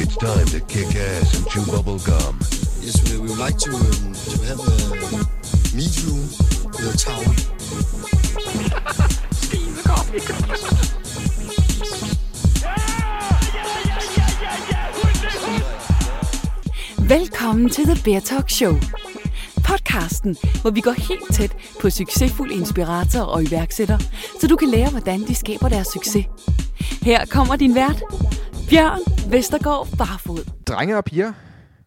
[0.00, 2.40] It's time to kick ass and chew bubble gum.
[2.80, 6.26] Yes, we, we would like to, um, to have a meet room
[6.72, 7.34] with a towel.
[17.08, 18.97] Velkommen til The Bear Talk Show.
[19.88, 24.00] Podcasten, hvor vi går helt tæt på succesfulde inspiratorer og iværksættere,
[24.40, 26.26] så du kan lære, hvordan de skaber deres succes.
[27.02, 28.02] Her kommer din vært,
[28.70, 30.44] Bjørn Vestergaard Barfod.
[30.66, 31.32] Drenge og piger,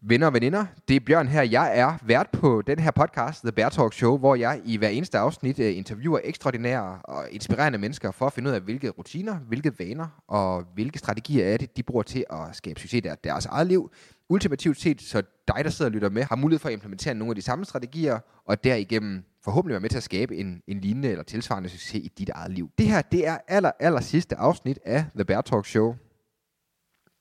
[0.02, 1.42] venner og veninder, det er Bjørn her.
[1.42, 4.88] Jeg er vært på den her podcast, The Bear Talk Show, hvor jeg i hver
[4.88, 9.34] eneste afsnit øh, interviewer ekstraordinære og inspirerende mennesker for at finde ud af, hvilke rutiner,
[9.34, 13.46] hvilke vaner og hvilke strategier er det, de bruger til at skabe succes i deres
[13.46, 13.90] eget liv.
[14.32, 17.30] Ultimativt set, så dig, der sidder og lytter med, har mulighed for at implementere nogle
[17.30, 21.08] af de samme strategier, og derigennem forhåbentlig være med til at skabe en, en lignende
[21.08, 22.70] eller tilsvarende succes i dit eget liv.
[22.78, 25.94] Det her, det er aller, aller sidste afsnit af The Bear Talk Show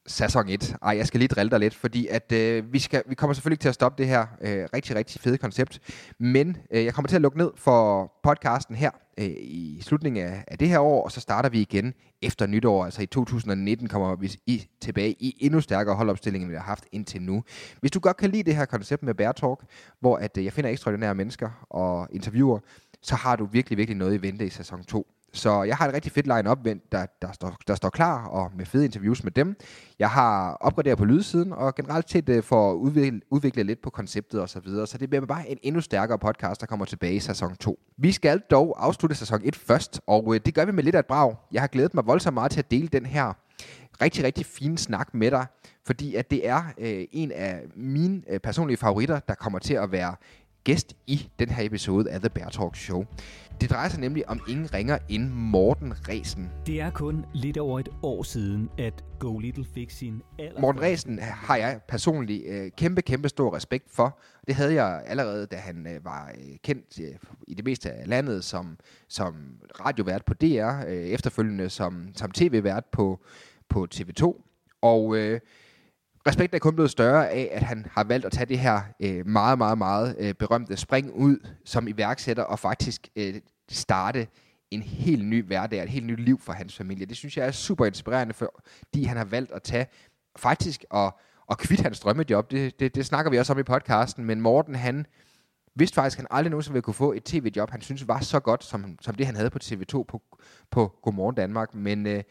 [0.08, 0.76] sæson 1.
[0.82, 3.54] Ej, jeg skal lige drille dig lidt, fordi at øh, vi, skal, vi kommer selvfølgelig
[3.54, 5.80] ikke til at stoppe det her øh, rigtig, rigtig fede koncept,
[6.20, 10.44] men øh, jeg kommer til at lukke ned for podcasten her øh, i slutningen af,
[10.48, 14.16] af det her år, og så starter vi igen efter nytår, altså i 2019 kommer
[14.16, 17.44] vi i, tilbage i endnu stærkere holdopstilling, end vi har haft indtil nu.
[17.80, 19.60] Hvis du godt kan lide det her koncept med Bear Talk,
[20.00, 22.60] hvor at, øh, jeg finder ekstraordinære mennesker og interviewer,
[23.02, 25.08] så har du virkelig, virkelig noget i vente i sæson 2.
[25.34, 26.58] Så jeg har et rigtig fedt line-up,
[26.92, 29.56] der, der, står, der står klar, og med fede interviews med dem.
[30.00, 33.90] Jeg har opgraderet på lydsiden, og generelt set uh, for at udvikle, udvikle lidt på
[33.90, 34.48] konceptet osv.
[34.48, 34.88] Så, videre.
[34.88, 37.80] så det bliver bare en endnu stærkere podcast, der kommer tilbage i sæson 2.
[37.98, 41.00] Vi skal dog afslutte sæson 1 først, og uh, det gør vi med lidt af
[41.00, 41.36] et brag.
[41.52, 43.34] Jeg har glædet mig voldsomt meget til at dele den her
[44.02, 45.46] rigtig, rigtig fine snak med dig,
[45.86, 49.92] fordi at det er øh, en af mine øh, personlige favoritter, der kommer til at
[49.92, 50.16] være
[50.64, 53.06] gæst i den her episode af The Bear Talk Show.
[53.62, 56.52] Det drejer sig nemlig om ingen ringer end Morten Resen.
[56.66, 60.62] Det er kun lidt over et år siden, at Go Little fik sin aller...
[60.62, 64.20] Morten Resen har jeg personligt øh, kæmpe, kæmpe stor respekt for.
[64.48, 67.16] Det havde jeg allerede, da han øh, var øh, kendt øh,
[67.48, 68.78] i det meste af landet som,
[69.08, 69.36] som
[69.86, 73.20] radiovært på DR, øh, efterfølgende som, som tv-vært på,
[73.70, 74.42] på TV2.
[74.82, 75.40] Og øh,
[76.28, 79.28] respekten er kun blevet større af, at han har valgt at tage det her øh,
[79.28, 83.34] meget, meget, meget øh, berømte spring ud som iværksætter og faktisk øh,
[83.72, 84.28] starte
[84.72, 87.06] en helt ny hverdag, et helt nyt liv for hans familie.
[87.06, 89.88] Det synes jeg er super inspirerende, fordi han har valgt at tage
[90.38, 92.52] faktisk og, og kvitte hans drømmejob.
[92.52, 95.06] Det, det, det snakker vi også om i podcasten, men Morten han
[95.76, 98.40] vidste faktisk, at han aldrig nogensinde ville kunne få et tv-job, han synes var så
[98.40, 100.22] godt, som, som det han havde på TV2 på,
[100.72, 101.76] på Godmorgen Danmark.
[101.76, 102.24] Men øh,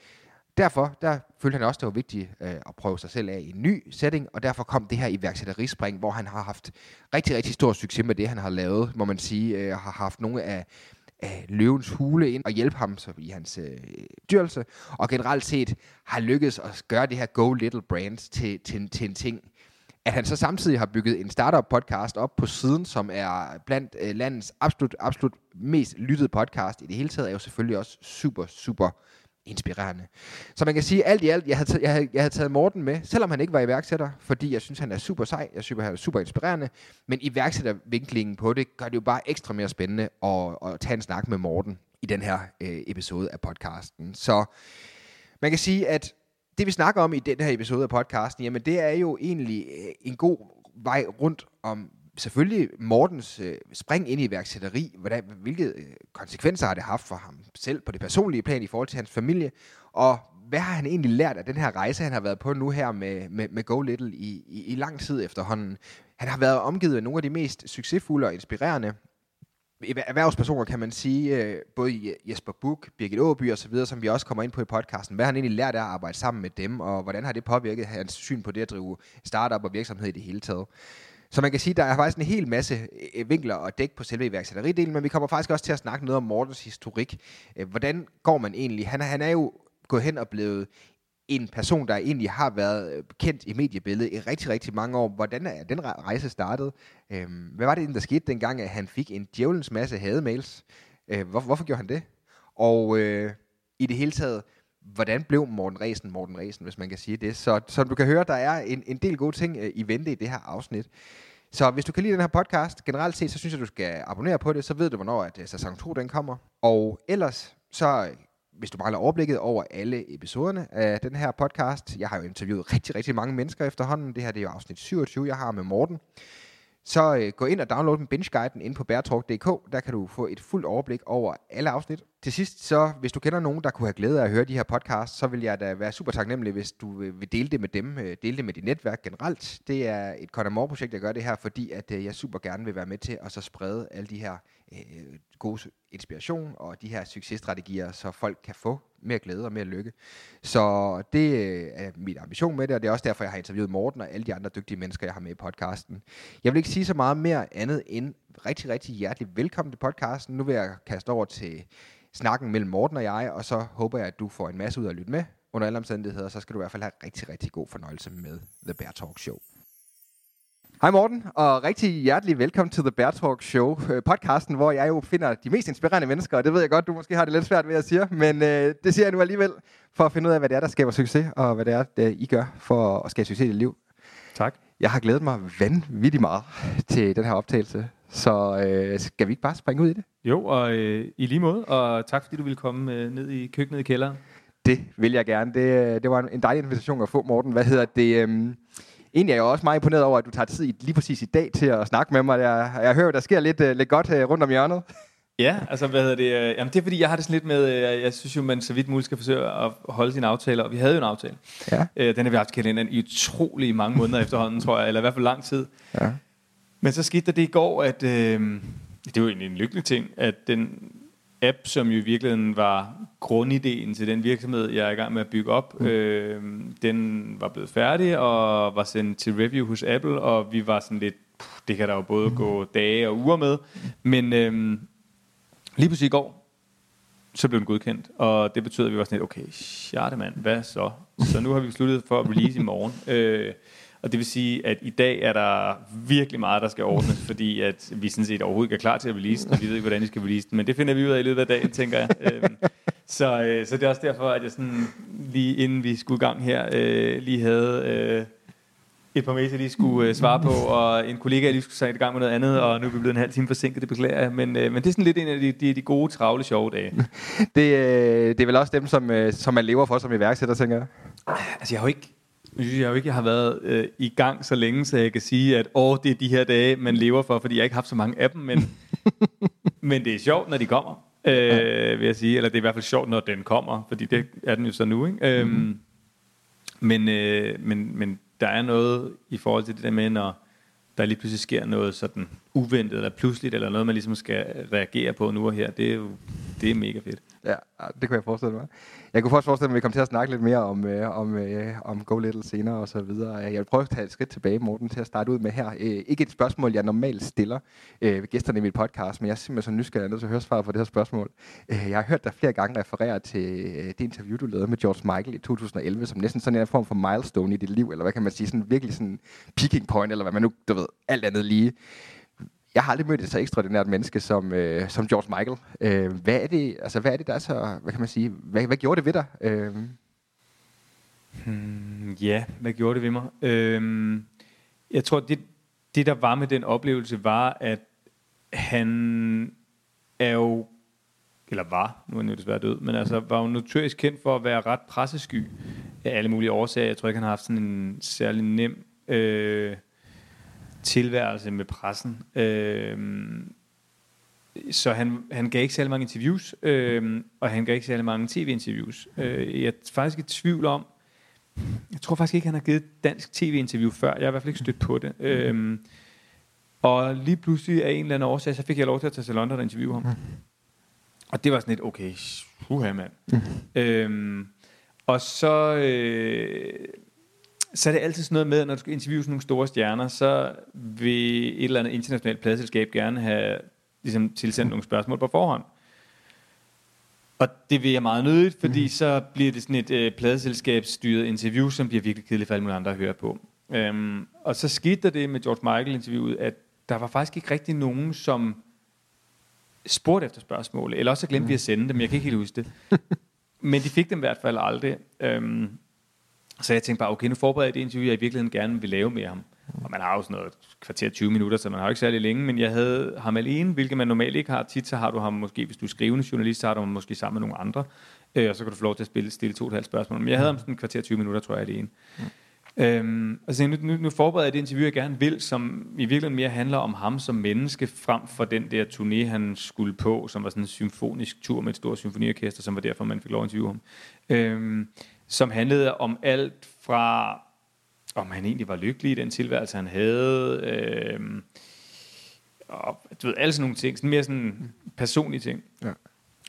[0.61, 3.51] derfor der følte han også, det var vigtigt øh, at prøve sig selv af i
[3.51, 6.71] en ny setting, og derfor kom det her iværksætterispring, hvor han har haft
[7.15, 10.21] rigtig, rigtig stor succes med det, han har lavet, må man sige, øh, har haft
[10.21, 10.67] nogle af
[11.23, 13.79] af løvens hule ind og hjælpe ham så i hans øh,
[14.31, 14.65] dyrelse,
[14.99, 19.09] og generelt set har lykkedes at gøre det her Go Little Brand til, til, til
[19.09, 19.41] en ting,
[20.05, 23.97] at han så samtidig har bygget en startup podcast op på siden, som er blandt
[24.01, 27.99] øh, landets absolut, absolut mest lyttede podcast i det hele taget, er jo selvfølgelig også
[28.03, 28.91] super, super
[29.51, 30.07] inspirerende.
[30.55, 32.51] Så man kan sige, alt i alt, jeg havde, taget, jeg, havde, jeg havde taget
[32.51, 35.65] Morten med, selvom han ikke var iværksætter, fordi jeg synes, han er super sej, jeg
[35.65, 36.69] synes, han er super inspirerende,
[37.09, 41.03] men iværksættervinklingen på det, gør det jo bare ekstra mere spændende at, at tage en
[41.03, 44.15] snak med Morten i den her øh, episode af podcasten.
[44.15, 44.45] Så
[45.43, 46.15] man kan sige, at
[46.59, 49.67] det vi snakker om i den her episode af podcasten, jamen det er jo egentlig
[49.69, 50.39] øh, en god
[50.75, 56.75] vej rundt om selvfølgelig Mortens øh, spring ind i iværksætteri, hvordan, hvilke øh, konsekvenser har
[56.75, 59.51] det haft for ham selv på det personlige plan i forhold til hans familie,
[59.93, 62.71] og hvad har han egentlig lært af den her rejse, han har været på nu
[62.71, 65.79] her med, med, med Go Little i, i, i lang tid efterhånden.
[66.17, 68.95] Han har været omgivet af nogle af de mest succesfulde og inspirerende
[70.07, 74.09] erhvervspersoner, kan man sige, øh, både Jesper Buch, Birgit Åby og så videre, som vi
[74.09, 75.15] også kommer ind på i podcasten.
[75.15, 77.45] Hvad har han egentlig lært af at arbejde sammen med dem, og hvordan har det
[77.45, 80.67] påvirket hans syn på det at drive startup og virksomhed i det hele taget?
[81.33, 83.93] Så man kan sige, at der er faktisk en hel masse øh, vinkler og dæk
[83.97, 87.19] på selve iværksætteridelen, men vi kommer faktisk også til at snakke noget om Mortens historik.
[87.57, 88.89] Øh, hvordan går man egentlig?
[88.89, 89.53] Han, han er jo
[89.89, 90.69] gået hen og blevet
[91.29, 95.09] en person, der egentlig har været øh, kendt i mediebilledet i rigtig, rigtig mange år.
[95.09, 96.73] Hvordan er den rejse startet?
[97.11, 100.65] Øhm, hvad var det, der skete dengang, at han fik en djævelens masse hademails?
[101.27, 102.03] Hvor, hvorfor gjorde han det?
[102.57, 103.33] Og øh,
[103.79, 104.43] i det hele taget,
[104.81, 107.37] hvordan blev Morten Resen Morten Resen, hvis man kan sige det?
[107.37, 110.15] Så som du kan høre, der er en, en del gode ting i vente i
[110.15, 110.89] det her afsnit.
[111.53, 114.05] Så hvis du kan lide den her podcast, generelt set, så synes jeg, du skal
[114.07, 116.37] abonnere på det, så ved du, hvornår at, øh, sæson 2 den kommer.
[116.63, 118.17] Og ellers, så øh,
[118.59, 122.73] hvis du mangler overblikket over alle episoderne af den her podcast, jeg har jo interviewet
[122.73, 125.63] rigtig, rigtig mange mennesker efterhånden, det her det er jo afsnit 27, jeg har med
[125.63, 125.99] Morten,
[126.85, 130.27] så øh, gå ind og download den binge-guiden ind på bærtalk.dk, der kan du få
[130.27, 133.87] et fuldt overblik over alle afsnit, til sidst, så hvis du kender nogen, der kunne
[133.87, 136.53] have glæde af at høre de her podcasts, så vil jeg da være super taknemmelig,
[136.53, 139.61] hvis du øh, vil dele det med dem, øh, dele det med dit netværk generelt.
[139.67, 142.75] Det er et Conamore-projekt, jeg gør det her, fordi at øh, jeg super gerne vil
[142.75, 144.37] være med til at så sprede alle de her
[144.73, 149.65] øh, god inspiration og de her successtrategier, så folk kan få mere glæde og mere
[149.65, 149.93] lykke.
[150.43, 150.63] Så
[151.13, 153.71] det øh, er min ambition med det, og det er også derfor, jeg har interviewet
[153.71, 156.03] Morten og alle de andre dygtige mennesker, jeg har med i podcasten.
[156.45, 158.15] Jeg vil ikke sige så meget mere andet end
[158.47, 160.37] rigtig, rigtig hjertelig velkommen til podcasten.
[160.37, 161.65] Nu vil jeg kaste over til
[162.13, 164.85] snakken mellem Morten og jeg, og så håber jeg, at du får en masse ud
[164.87, 165.25] af at lytte med.
[165.53, 168.41] Under alle omstændigheder, så skal du i hvert fald have rigtig, rigtig god fornøjelse med
[168.65, 169.39] The Bear Talk Show.
[170.83, 174.89] Hej Morten, og rigtig hjertelig velkommen til The Bear Talk Show, øh, podcasten, hvor jeg
[174.89, 177.33] jo finder de mest inspirerende mennesker, og det ved jeg godt, du måske har det
[177.33, 179.51] lidt svært ved at sige, men øh, det siger jeg nu alligevel,
[179.95, 181.83] for at finde ud af, hvad det er, der skaber succes, og hvad det er,
[181.83, 183.77] det I gør for at skabe succes i dit liv.
[184.35, 184.55] Tak.
[184.81, 186.43] Jeg har glædet mig vanvittigt meget
[186.89, 190.05] til den her optagelse, så øh, skal vi ikke bare springe ud i det?
[190.25, 193.47] Jo, og øh, i lige måde, og tak fordi du ville komme øh, ned i
[193.47, 194.17] køkkenet i kælderen.
[194.67, 195.53] Det vil jeg gerne.
[195.55, 197.53] Det, det var en dejlig invitation at få, Morten.
[197.53, 198.23] Hvad hedder det?
[198.23, 198.57] Øhm,
[199.15, 201.27] egentlig er jeg også meget imponeret over, at du tager tid i, lige præcis i
[201.27, 202.41] dag til at snakke med mig.
[202.41, 204.83] Jeg, jeg hører, der sker lidt, uh, lidt godt uh, rundt om hjørnet.
[205.39, 206.25] Ja, altså hvad hedder det?
[206.33, 208.43] øh, Jamen det er fordi, jeg har det sådan lidt med, øh, jeg synes jo,
[208.43, 211.05] man så vidt muligt skal forsøge at holde sine aftaler, og vi havde jo en
[211.05, 211.35] aftale.
[211.73, 211.87] Ja.
[211.97, 215.03] Øh, Den har vi haft kalenderen i utrolig mange måneder efterhånden, tror jeg, eller i
[215.03, 215.67] hvert fald lang tid.
[216.01, 216.11] Ja.
[216.81, 218.61] Men så skete der det i går, at øh,
[219.15, 220.69] det var egentlig en lykkelig ting, at den
[221.43, 225.21] app, som jo i virkeligheden var grundideen til den virksomhed, jeg er i gang med
[225.21, 225.87] at bygge op, mm.
[225.87, 226.43] øh,
[226.83, 230.99] den var blevet færdig og var sendt til review hos Apple, og vi var sådan
[230.99, 233.59] lidt, puh, det kan der jo både gå dage og uger med,
[234.03, 234.79] men øh,
[235.77, 236.41] lige pludselig i går,
[237.35, 240.35] så blev den godkendt, og det betød, at vi var sådan lidt, okay, sjarte mand,
[240.37, 240.91] hvad så?
[241.19, 242.93] Så nu har vi besluttet for at release i morgen.
[243.09, 243.55] Øh,
[244.03, 245.75] og det vil sige, at i dag er der
[246.09, 249.09] virkelig meget, der skal ordnes, fordi at vi sådan set overhovedet ikke er klar til
[249.09, 251.07] at release den, vi ved ikke, hvordan vi skal release den, men det finder vi
[251.07, 252.09] ud af i løbet af dagen, tænker jeg.
[252.33, 252.57] Øhm,
[253.07, 254.89] så, øh, så det er også derfor, at jeg sådan,
[255.33, 258.25] lige inden vi skulle i gang her, øh, lige havde øh,
[259.15, 261.95] et par mails, jeg lige skulle øh, svare på, og en kollega, lige skulle sætte
[261.95, 263.89] i gang med noget andet, og nu er vi blevet en halv time forsinket, det
[263.89, 266.13] beklager jeg, men, øh, men det er sådan lidt en af de, de, de gode,
[266.13, 266.93] travle, sjove dage.
[267.57, 270.55] Det, øh, det er vel også dem, som, øh, som man lever for som iværksætter,
[270.55, 270.87] tænker jeg.
[271.61, 272.20] Altså, jeg har jo ikke,
[272.57, 275.13] jeg synes jeg jo ikke, jeg har været øh, i gang så længe, så jeg
[275.13, 277.75] kan sige, at åh, det er de her dage, man lever for, fordi jeg ikke
[277.75, 278.71] har haft så mange af dem, men,
[279.81, 282.37] men det er sjovt, når de kommer, øh, vil jeg sige.
[282.37, 284.73] Eller det er i hvert fald sjovt, når den kommer, fordi det er den jo
[284.73, 285.07] så nu.
[285.07, 285.41] Ikke?
[285.41, 285.79] Øhm,
[286.81, 290.47] men, øh, men, men der er noget i forhold til det der med, når
[290.99, 295.13] der lige pludselig sker noget sådan uventet eller pludseligt, eller noget, man ligesom skal reagere
[295.13, 295.71] på nu og her.
[295.71, 296.11] Det er jo
[296.61, 297.21] det er mega fedt.
[297.45, 298.67] Ja, ah, det kunne jeg forestille mig.
[299.13, 301.19] Jeg kunne faktisk forestille mig, at vi kommer til at snakke lidt mere om, øh,
[301.19, 303.35] om, øh, om Go Little senere og så videre.
[303.35, 305.71] Jeg vil prøve at tage et skridt tilbage, Morten, til at starte ud med her.
[305.81, 307.59] Øh, ikke et spørgsmål, jeg normalt stiller
[308.03, 310.21] øh, ved gæsterne i mit podcast, men jeg er simpelthen så nysgerrig, at jeg nødt
[310.21, 311.31] til at høre svaret på det her spørgsmål.
[311.69, 314.79] Øh, jeg har hørt dig flere gange referere til øh, det interview, du lavede med
[314.79, 318.03] George Michael i 2011, som næsten sådan en form for milestone i dit liv, eller
[318.03, 319.21] hvad kan man sige, sådan virkelig sådan
[319.57, 321.73] peaking point, eller hvad man nu, du ved, alt andet lige
[322.75, 325.59] jeg har aldrig mødt et så ekstraordinært menneske som, øh, som George Michael.
[325.81, 328.29] Øh, hvad er det, altså hvad er det, der er så, hvad kan man sige,
[328.29, 329.25] hvad, hvad gjorde det ved dig?
[329.41, 329.75] Øh,
[331.45, 333.23] Hmm, ja, hvad gjorde det ved mig?
[333.43, 334.21] Øh,
[334.91, 335.39] jeg tror, det,
[335.95, 337.81] det der var med den oplevelse, var, at
[338.53, 339.53] han
[340.19, 340.67] er jo,
[341.49, 344.37] eller var, nu er han jo desværre død, men altså var jo notorisk kendt for
[344.37, 345.47] at være ret pressesky
[346.05, 346.87] af alle mulige årsager.
[346.87, 349.77] Jeg tror ikke, han har haft sådan en særlig nem øh,
[350.83, 352.23] tilværelse med pressen.
[352.35, 352.99] Øh,
[354.71, 358.29] så han, han gav ikke særlig mange interviews, øh, og han gav ikke særlig mange
[358.31, 359.09] tv-interviews.
[359.17, 360.87] Øh, jeg er faktisk i tvivl om,
[361.93, 364.15] jeg tror faktisk ikke, han har givet et dansk tv-interview før.
[364.15, 365.13] Jeg har i hvert fald ikke stødt på det.
[365.21, 365.81] Øhm,
[366.83, 369.25] og lige pludselig af en eller anden årsag, så fik jeg lov til at tage
[369.25, 370.05] til London og interviewe ham.
[371.29, 372.13] Og det var sådan lidt, okay,
[372.69, 373.13] uha mand.
[373.75, 374.47] øhm,
[375.07, 376.89] og så, øh,
[377.75, 379.67] så er det altid sådan noget med, at når du skal interviewe sådan nogle store
[379.67, 383.59] stjerner, så vil et eller andet internationalt pladselskab gerne have
[384.03, 385.63] ligesom, tilsendt nogle spørgsmål på forhånd.
[387.39, 388.89] Og det vil jeg meget nødigt, fordi mm.
[388.89, 392.77] så bliver det sådan et øh, pladeselskabsstyret interview, som bliver virkelig kedeligt for alle mulige
[392.77, 393.39] andre at høre på.
[393.71, 396.55] Øhm, og så skete der det med George Michael-interviewet, at
[396.89, 398.63] der var faktisk ikke rigtig nogen, som
[399.87, 402.37] spurgte efter spørgsmål, eller også så glemte vi at sende dem, jeg kan ikke helt
[402.37, 402.73] huske det.
[403.61, 404.97] Men de fik dem i hvert fald aldrig.
[405.21, 405.71] Øhm,
[406.61, 408.91] så jeg tænkte bare, okay, nu forbereder jeg det interview, jeg i virkeligheden gerne vil
[408.91, 409.45] lave med ham.
[409.75, 412.21] Og man har jo sådan noget kvarter 20 minutter, så man har jo ikke særlig
[412.21, 414.63] længe, men jeg havde ham alene, hvilket man normalt ikke har.
[414.63, 416.89] Tit så har du ham måske, hvis du er skrivende journalist, så har du ham
[416.89, 417.85] måske sammen med nogle andre,
[418.35, 419.87] øh, og så kan du få lov til at spille, stille to og et halvt
[419.87, 420.19] spørgsmål.
[420.21, 421.89] Men jeg havde ham sådan kvarter 20 minutter, tror jeg, alene.
[422.77, 426.37] Øhm, altså nu, nu, nu forbereder jeg det interview, jeg gerne vil, som i virkeligheden
[426.37, 430.45] mere handler om ham som menneske, frem for den der turné, han skulle på, som
[430.45, 433.43] var sådan en symfonisk tur med et stort symfoniorkester, som var derfor, man fik lov
[433.43, 433.81] at interviewe ham.
[434.29, 434.89] Øhm,
[435.31, 437.41] som handlede om alt fra,
[438.15, 441.45] om han egentlig var lykkelig i den tilværelse, han havde, øhm,
[442.69, 445.63] og du ved, alle sådan nogle ting, sådan mere sådan personlige ting.
[445.85, 445.93] Ja.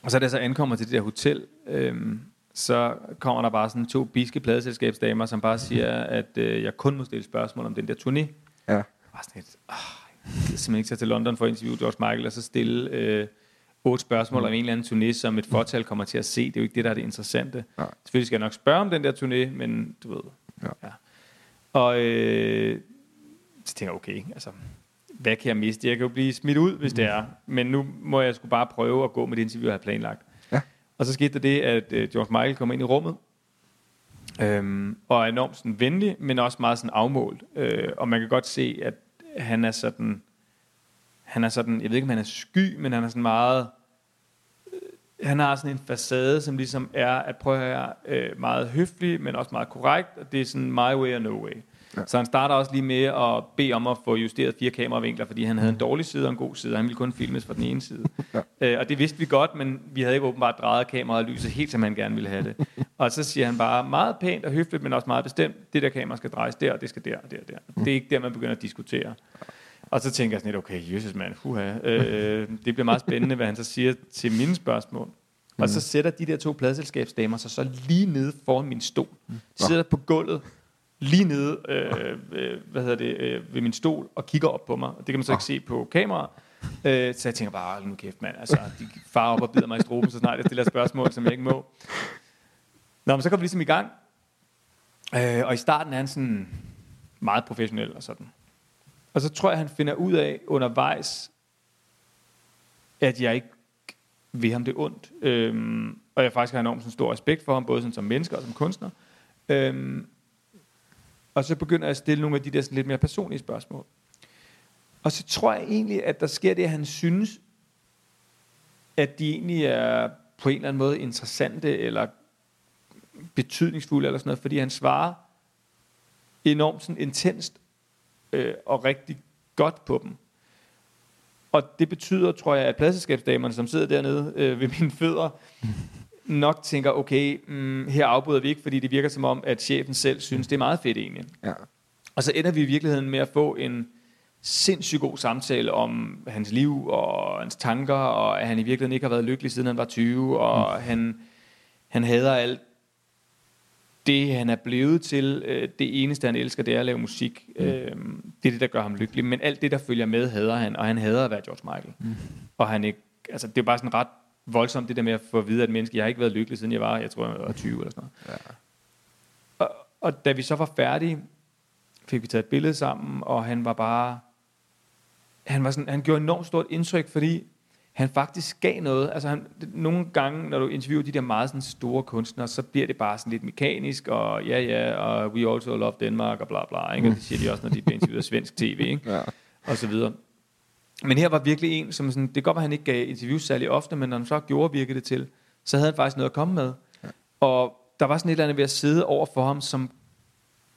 [0.02, 2.20] Og så da jeg så ankommer til det der hotel, øhm,
[2.54, 6.96] så kommer der bare sådan to biske pladeselskabsdamer, som bare siger, at øh, jeg kun
[6.96, 8.20] må stille spørgsmål om den der turné.
[8.68, 8.74] Ja.
[8.74, 9.74] Jeg var sådan lidt, oh,
[10.24, 13.26] jeg simpelthen ikke tage til London for at interviewe George Michael, og så stille øh,
[13.84, 14.46] otte spørgsmål mm.
[14.46, 16.46] om en eller anden turné, som et fortal kommer til at se.
[16.46, 17.64] Det er jo ikke det, der er det interessante.
[17.78, 17.84] Ja.
[18.04, 20.22] Selvfølgelig skal jeg nok spørge om den der turné, men du ved.
[20.62, 20.68] Ja.
[20.82, 20.88] ja.
[21.72, 22.80] Og øh,
[23.64, 24.50] så tænker jeg, okay, altså,
[25.14, 25.88] hvad kan jeg miste?
[25.88, 27.24] Jeg kan jo blive smidt ud, hvis det er.
[27.46, 30.26] Men nu må jeg sgu bare prøve at gå med det interview, jeg har planlagt.
[30.52, 30.60] Ja.
[30.98, 33.16] Og så skete der det, at øh, George Michael kom ind i rummet,
[34.40, 37.42] øhm, og er enormt sådan venlig, men også meget sådan afmålt.
[37.56, 38.94] Øh, og man kan godt se, at
[39.38, 40.22] han er sådan,
[41.32, 43.66] han er sådan, jeg ved ikke, om han er sky, men han er sådan meget,
[44.72, 48.68] øh, han har sådan en facade, som ligesom er, at prøve at høre, øh, meget
[48.68, 51.52] høflig, men også meget korrekt, og det er sådan my way or no way.
[51.96, 52.02] Ja.
[52.06, 55.44] Så han starter også lige med at bede om at få justeret fire kameravinkler, fordi
[55.44, 57.54] han havde en dårlig side og en god side, og han ville kun filmes fra
[57.54, 58.04] den ene side.
[58.34, 58.40] Ja.
[58.60, 61.50] Øh, og det vidste vi godt, men vi havde ikke åbenbart drejet kameraet og lyset
[61.50, 62.68] helt, som han gerne ville have det.
[62.98, 65.88] og så siger han bare meget pænt og høfligt, men også meget bestemt, det der
[65.88, 67.82] kamera skal drejes der, og det skal der og der og der.
[67.84, 69.14] Det er ikke der, man begynder at diskutere.
[69.92, 71.78] Og så tænker jeg sådan lidt, okay, Jesus mand, huha.
[71.78, 75.08] Øh, det bliver meget spændende, hvad han så siger til mine spørgsmål.
[75.58, 79.06] Og så sætter de der to pladselskabsdamer sig så lige nede foran min stol.
[79.28, 80.40] De sidder på gulvet,
[80.98, 84.76] lige nede øh, øh, hvad hedder det, øh, ved min stol, og kigger op på
[84.76, 84.88] mig.
[84.88, 86.30] Og det kan man så ikke se på kamera.
[86.84, 89.78] Øh, så jeg tænker bare, nu kæft mand, altså, de farer op og bider mig
[89.78, 91.66] i struben, så snart jeg stiller spørgsmål, som jeg ikke må.
[93.04, 93.88] Nå, men så kommer vi ligesom i gang.
[95.14, 96.48] Øh, og i starten er han sådan
[97.20, 98.26] meget professionel og sådan.
[99.14, 101.30] Og så tror jeg, han finder ud af undervejs,
[103.00, 103.48] at jeg ikke
[104.32, 105.12] vil ham det ondt.
[105.22, 108.36] Øhm, og jeg faktisk har enormt sådan stor respekt for ham, både sådan som menneske
[108.36, 108.90] og som kunstner.
[109.48, 110.06] Øhm,
[111.34, 113.86] og så begynder jeg at stille nogle af de der sådan lidt mere personlige spørgsmål.
[115.02, 117.40] Og så tror jeg egentlig, at der sker det, at han synes,
[118.96, 122.06] at de egentlig er på en eller anden måde interessante, eller
[123.34, 125.14] betydningsfulde, eller sådan noget, fordi han svarer
[126.44, 127.60] enormt sådan intenst
[128.32, 129.22] øh, og rigtig
[129.56, 130.16] godt på dem.
[131.52, 135.30] Og det betyder, tror jeg, at pladselskabsdamerne, som sidder dernede øh, ved mine fødder,
[136.24, 139.94] nok tænker, okay, mm, her afbryder vi ikke, fordi det virker som om, at chefen
[139.94, 141.24] selv synes, det er meget fedt egentlig.
[141.44, 141.52] Ja.
[142.14, 143.88] Og så ender vi i virkeligheden med at få en
[144.42, 149.04] sindssygt god samtale om hans liv og hans tanker, og at han i virkeligheden ikke
[149.04, 150.84] har været lykkelig, siden han var 20, og mm.
[150.84, 151.20] han,
[151.88, 152.60] han hader alt
[154.06, 155.42] det, han er blevet til.
[155.46, 157.48] Øh, det eneste, han elsker, det er at lave musik.
[157.58, 157.64] Mm.
[157.64, 157.90] Øh,
[158.42, 159.24] det er det, der gør ham lykkelig.
[159.24, 161.94] Men alt det, der følger med, hader han, og han hader at være George Michael.
[161.98, 162.14] Mm.
[162.58, 164.08] Og han ikke, altså, det er bare sådan ret
[164.46, 166.58] voldsomt, det der med at få at vide, at menneske, jeg har ikke været lykkelig,
[166.58, 168.40] siden jeg var, jeg tror, jeg var 20 eller sådan noget.
[168.48, 168.54] Ja.
[169.58, 171.18] Og, og da vi så var færdige,
[172.08, 174.20] fik vi taget et billede sammen, og han var bare,
[175.46, 177.44] han, var sådan, han gjorde enormt stort indtryk, fordi
[177.92, 179.10] han faktisk gav noget.
[179.12, 182.86] Altså han, nogle gange, når du interviewer de der meget sådan store kunstnere, så bliver
[182.86, 186.64] det bare sådan lidt mekanisk, og ja, ja, og we also love Denmark, og bla
[186.68, 187.08] bla, ikke?
[187.08, 189.10] Og det siger de også, når de bliver interviewet af svensk tv, ikke?
[189.10, 189.20] Ja.
[189.66, 190.12] og så videre.
[191.04, 193.42] Men her var virkelig en, som sådan, det kan godt være, han ikke gav interviews
[193.42, 195.26] særlig ofte, men når han så gjorde virkede det til,
[195.64, 196.72] så havde han faktisk noget at komme med.
[197.04, 197.08] Ja.
[197.40, 199.90] Og der var sådan et eller andet ved at sidde over for ham, som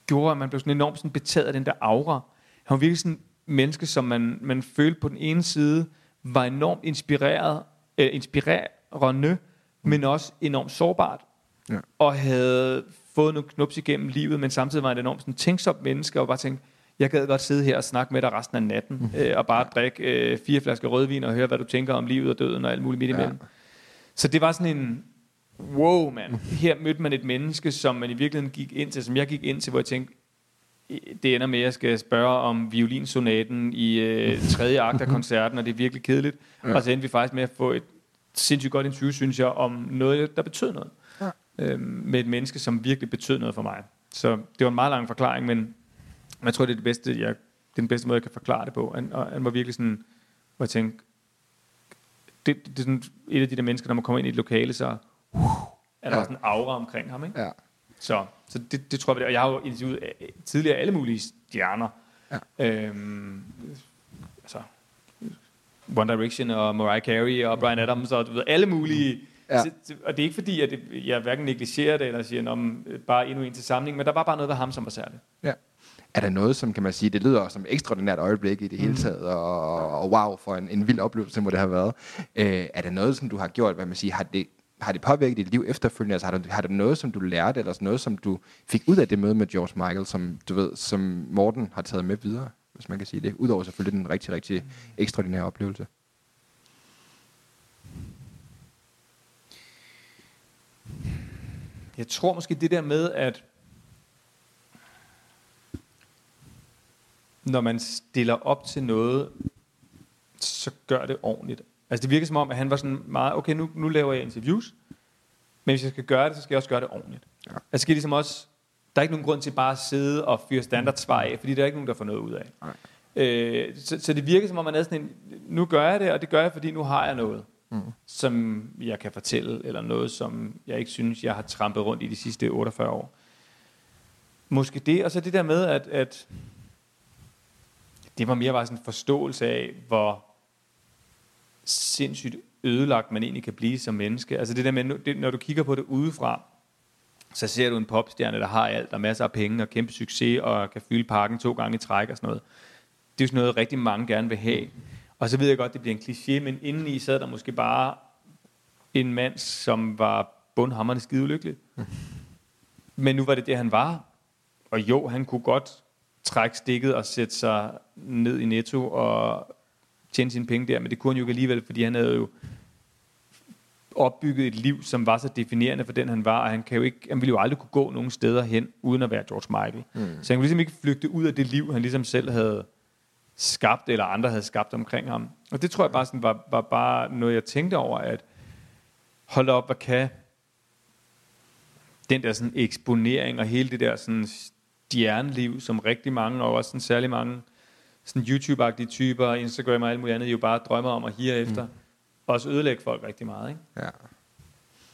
[0.08, 2.22] gjorde, at man blev sådan enormt sådan betaget af den der aura.
[2.64, 5.86] Han var virkelig sådan en menneske, som man, man følte på den ene side,
[6.26, 7.64] var enormt inspireret,
[7.98, 9.38] øh, inspirerende,
[9.84, 11.22] men også enormt sårbart.
[11.70, 11.80] Ja.
[12.00, 12.84] Og havde
[13.16, 16.38] fået nogle knups igennem livet, men samtidig var han enormt sådan, tænksomt menneske, og bare
[16.38, 16.66] tænkte,
[17.00, 19.20] jeg gad godt sidde her og snakke med dig resten af natten, mm.
[19.20, 22.30] øh, og bare drikke øh, fire flasker rødvin, og høre, hvad du tænker om livet
[22.30, 23.38] og døden, og alt muligt midt imellem.
[23.42, 23.48] Ja.
[24.16, 25.04] Så det var sådan en,
[25.76, 29.18] wow mand, her mødte man et menneske, som man i virkeligheden gik ind til, som
[29.18, 30.14] jeg gik ind til, hvor jeg tænkte,
[31.24, 35.58] det ender med, at jeg skal spørge om violinsonaten i øh, tredje akt af koncerten,
[35.58, 36.38] og det er virkelig kedeligt.
[36.64, 36.76] Ja.
[36.76, 37.84] Og så endte vi faktisk med at få et
[38.34, 40.90] sindssygt godt interview, synes jeg, om noget, der betød noget.
[41.22, 41.30] Ja.
[41.60, 43.84] Øhm, med et menneske, som virkelig betød noget for mig.
[44.14, 45.76] Så det var en meget lang forklaring, men
[46.44, 47.36] jeg tror, det er det bedste, jeg, det er
[47.76, 48.92] den bedste måde, jeg kan forklare det på.
[48.96, 50.06] Han, og han var virkelig sådan,
[50.58, 51.06] hvor jeg tænkte,
[52.46, 54.36] det, det er sådan et af de der mennesker, når man kommer ind i et
[54.36, 54.98] lokale, så
[55.32, 55.42] uh,
[56.02, 56.24] er der ja.
[56.24, 57.24] sådan en aura omkring ham.
[57.24, 57.42] Ikke?
[57.42, 57.50] Ja.
[58.00, 59.26] Så, så det, det tror jeg, det.
[59.26, 61.88] og jeg har jo interviewet øh, tidligere alle mulige stjerner.
[62.32, 62.88] Ja.
[62.88, 63.44] Øhm,
[64.44, 64.62] altså,
[65.96, 69.64] One Direction og Mariah Carey og Brian Adams og du ved, alle mulige Ja.
[69.64, 73.28] Så, og det er ikke fordi, at jeg hverken negligerer det, eller siger, om bare
[73.28, 75.22] endnu en til samling, men der var bare noget ved ham, som var særligt.
[75.44, 75.54] Ja.
[76.14, 78.80] Er der noget, som kan man sige, det lyder som et ekstraordinært øjeblik i det
[78.80, 81.94] hele taget, og, og wow, for en, en vild oplevelse må det have været.
[82.36, 84.48] Øh, er der noget, som du har gjort, hvad man siger, har det,
[84.82, 86.14] har det påvirket dit liv efterfølgende?
[86.14, 88.98] Altså, har, du, har der noget, som du lærte, eller noget, som du fik ud
[88.98, 92.50] af det møde med George Michael, som du ved, som Morten har taget med videre,
[92.74, 93.34] hvis man kan sige det?
[93.34, 94.64] Udover selvfølgelig den rigtig, rigtig
[94.98, 95.88] ekstraordinære oplevelse.
[101.98, 103.44] Jeg tror måske det der med, at
[107.44, 109.30] når man stiller op til noget,
[110.40, 111.62] så gør det ordentligt.
[111.96, 114.22] Altså det virker som om, at han var sådan meget, okay, nu, nu laver jeg
[114.22, 114.74] interviews,
[115.66, 117.24] men hvis jeg skal gøre det, så skal jeg også gøre det ordentligt.
[117.48, 117.56] Ja.
[117.72, 118.48] Altså skal ligesom også,
[118.96, 121.62] der er ikke nogen grund til bare at sidde og fyre standardsvar af, fordi der
[121.62, 122.52] er ikke nogen, der får noget ud af.
[122.62, 122.76] Nej.
[123.26, 125.10] Øh, så, så det virker som om, man er sådan en,
[125.48, 127.82] nu gør jeg det, og det gør jeg, fordi nu har jeg noget, mm.
[128.06, 132.08] som jeg kan fortælle, eller noget, som jeg ikke synes, jeg har trampet rundt i
[132.08, 133.14] de sidste 48 år.
[134.50, 136.28] Måske det, og så det der med, at, at
[138.18, 140.26] det var mere bare sådan en forståelse af, hvor
[141.66, 144.40] sindssygt ødelagt man egentlig kan blive som menneske.
[144.40, 146.42] Altså det der med, det, når du kigger på det udefra,
[147.34, 150.40] så ser du en popstjerne, der har alt, og masser af penge, og kæmpe succes,
[150.44, 152.42] og kan fylde parken to gange i træk og sådan noget.
[153.18, 154.68] Det er jo sådan noget, rigtig mange gerne vil have.
[155.20, 157.96] Og så ved jeg godt, det bliver en kliché, men indeni sad der måske bare
[158.94, 161.56] en mand, som var bundhammerende skide ulykkelig.
[162.96, 164.04] Men nu var det det, han var.
[164.72, 165.84] Og jo, han kunne godt
[166.24, 169.55] trække stikket og sætte sig ned i netto og
[170.16, 172.30] tjene sine penge der, men det kunne han jo ikke alligevel, fordi han havde jo
[173.96, 176.84] opbygget et liv, som var så definerende for den, han var, og han, kan jo
[176.84, 179.84] ikke, han ville jo aldrig kunne gå nogen steder hen, uden at være George Michael.
[179.94, 180.24] Mm.
[180.24, 182.66] Så han kunne ligesom ikke flygte ud af det liv, han ligesom selv havde
[183.36, 185.30] skabt, eller andre havde skabt omkring ham.
[185.52, 188.24] Og det tror jeg bare sådan var, var bare noget, jeg tænkte over, at
[189.26, 190.10] hold op, hvad kan
[192.10, 196.68] den der sådan eksponering og hele det der sådan stjerneliv, som rigtig mange, og også
[196.68, 197.42] sådan særlig mange
[198.06, 201.64] sådan YouTube-agtige typer, Instagram og alt muligt andet, jo bare drømmer om at hire efter,
[201.64, 201.72] mm.
[202.28, 203.50] også ødelægge folk rigtig meget.
[203.50, 203.62] Ikke?
[203.78, 203.90] Ja.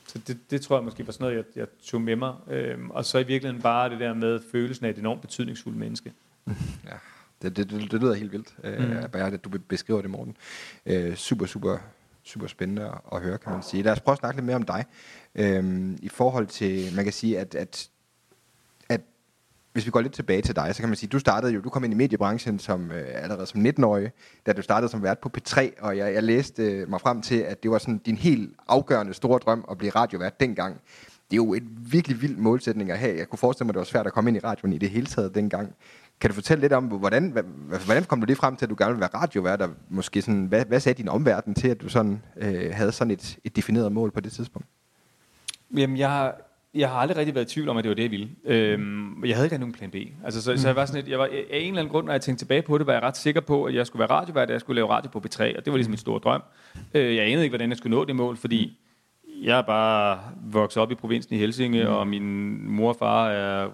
[0.08, 2.34] Så det, det tror jeg måske var sådan noget, jeg, jeg tog med mig.
[2.48, 6.14] Øhm, og så i virkeligheden bare det der med følelsen af et enormt betydningsfuldt menneske.
[6.86, 6.96] Ja,
[7.42, 8.70] det, det, det, det lyder helt vildt, mm.
[8.70, 10.38] øh, bare at du be- beskriver det, Morten.
[10.86, 11.78] Øh, super, super,
[12.24, 13.84] super spændende at, høre, kan man sige.
[13.84, 14.86] Lad os prøve at snakke lidt mere om dig.
[15.36, 17.90] Øh, I forhold til, man kan sige, at, at
[19.74, 21.70] hvis vi går lidt tilbage til dig, så kan man sige, du startede jo, du
[21.70, 24.12] kom ind i mediebranchen som øh, allerede som 19-årig,
[24.46, 27.36] da du startede som vært på P3, og jeg, jeg læste øh, mig frem til,
[27.36, 30.82] at det var sådan din helt afgørende store drøm at blive radiovært dengang.
[31.32, 33.18] Det er jo en virkelig vild målsætning at have.
[33.18, 34.90] Jeg kunne forestille mig, at det var svært at komme ind i radioen i det
[34.90, 35.76] hele taget dengang.
[36.22, 37.38] Kan du fortælle lidt om, hvordan,
[37.86, 40.46] hvordan kom du lige frem til, at du gerne ville være radiovært, og måske sådan,
[40.46, 43.92] hvad, hvad sagde din omverden til, at du sådan, øh, havde sådan et, et defineret
[43.92, 44.68] mål på det tidspunkt?
[45.78, 46.36] Jamen, jeg har,
[46.74, 48.30] jeg har aldrig rigtig været i tvivl om, at det var det, jeg ville.
[48.46, 49.96] Øhm, jeg havde ikke nogen plan B.
[50.26, 52.14] Altså, så, så jeg var sådan lidt, jeg var, af en eller anden grund, når
[52.14, 54.50] jeg tænkte tilbage på det, var jeg ret sikker på, at jeg skulle være radiovært,
[54.50, 56.44] at jeg skulle lave radio på B3, og det var ligesom en stor drøm.
[56.94, 58.78] Øh, jeg anede ikke, hvordan jeg skulle nå det mål, fordi
[59.42, 63.70] jeg er bare vokset op i provinsen i Helsinge, og min mor og far er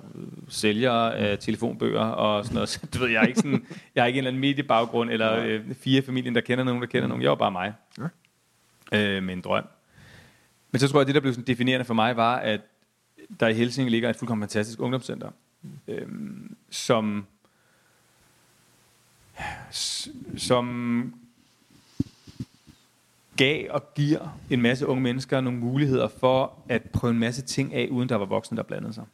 [0.49, 2.69] sælger af telefonbøger og sådan noget.
[2.73, 5.43] Så du ved, jeg er ikke, sådan, jeg har ikke en eller anden mediebaggrund, eller
[5.43, 7.21] øh, fire familien, der kender nogen, der kender nogen.
[7.21, 7.73] Jeg var bare mig.
[8.91, 9.63] Øh, med en drøm.
[10.71, 12.61] Men så tror jeg, at det, der blev sådan definerende for mig, var, at
[13.39, 15.31] der i Helsinge ligger et fuldkommen fantastisk ungdomscenter,
[15.87, 17.25] øhm, som,
[20.37, 21.13] som
[23.37, 27.73] gav og giver en masse unge mennesker nogle muligheder for at prøve en masse ting
[27.73, 29.05] af, uden der var voksne, der blandede sig.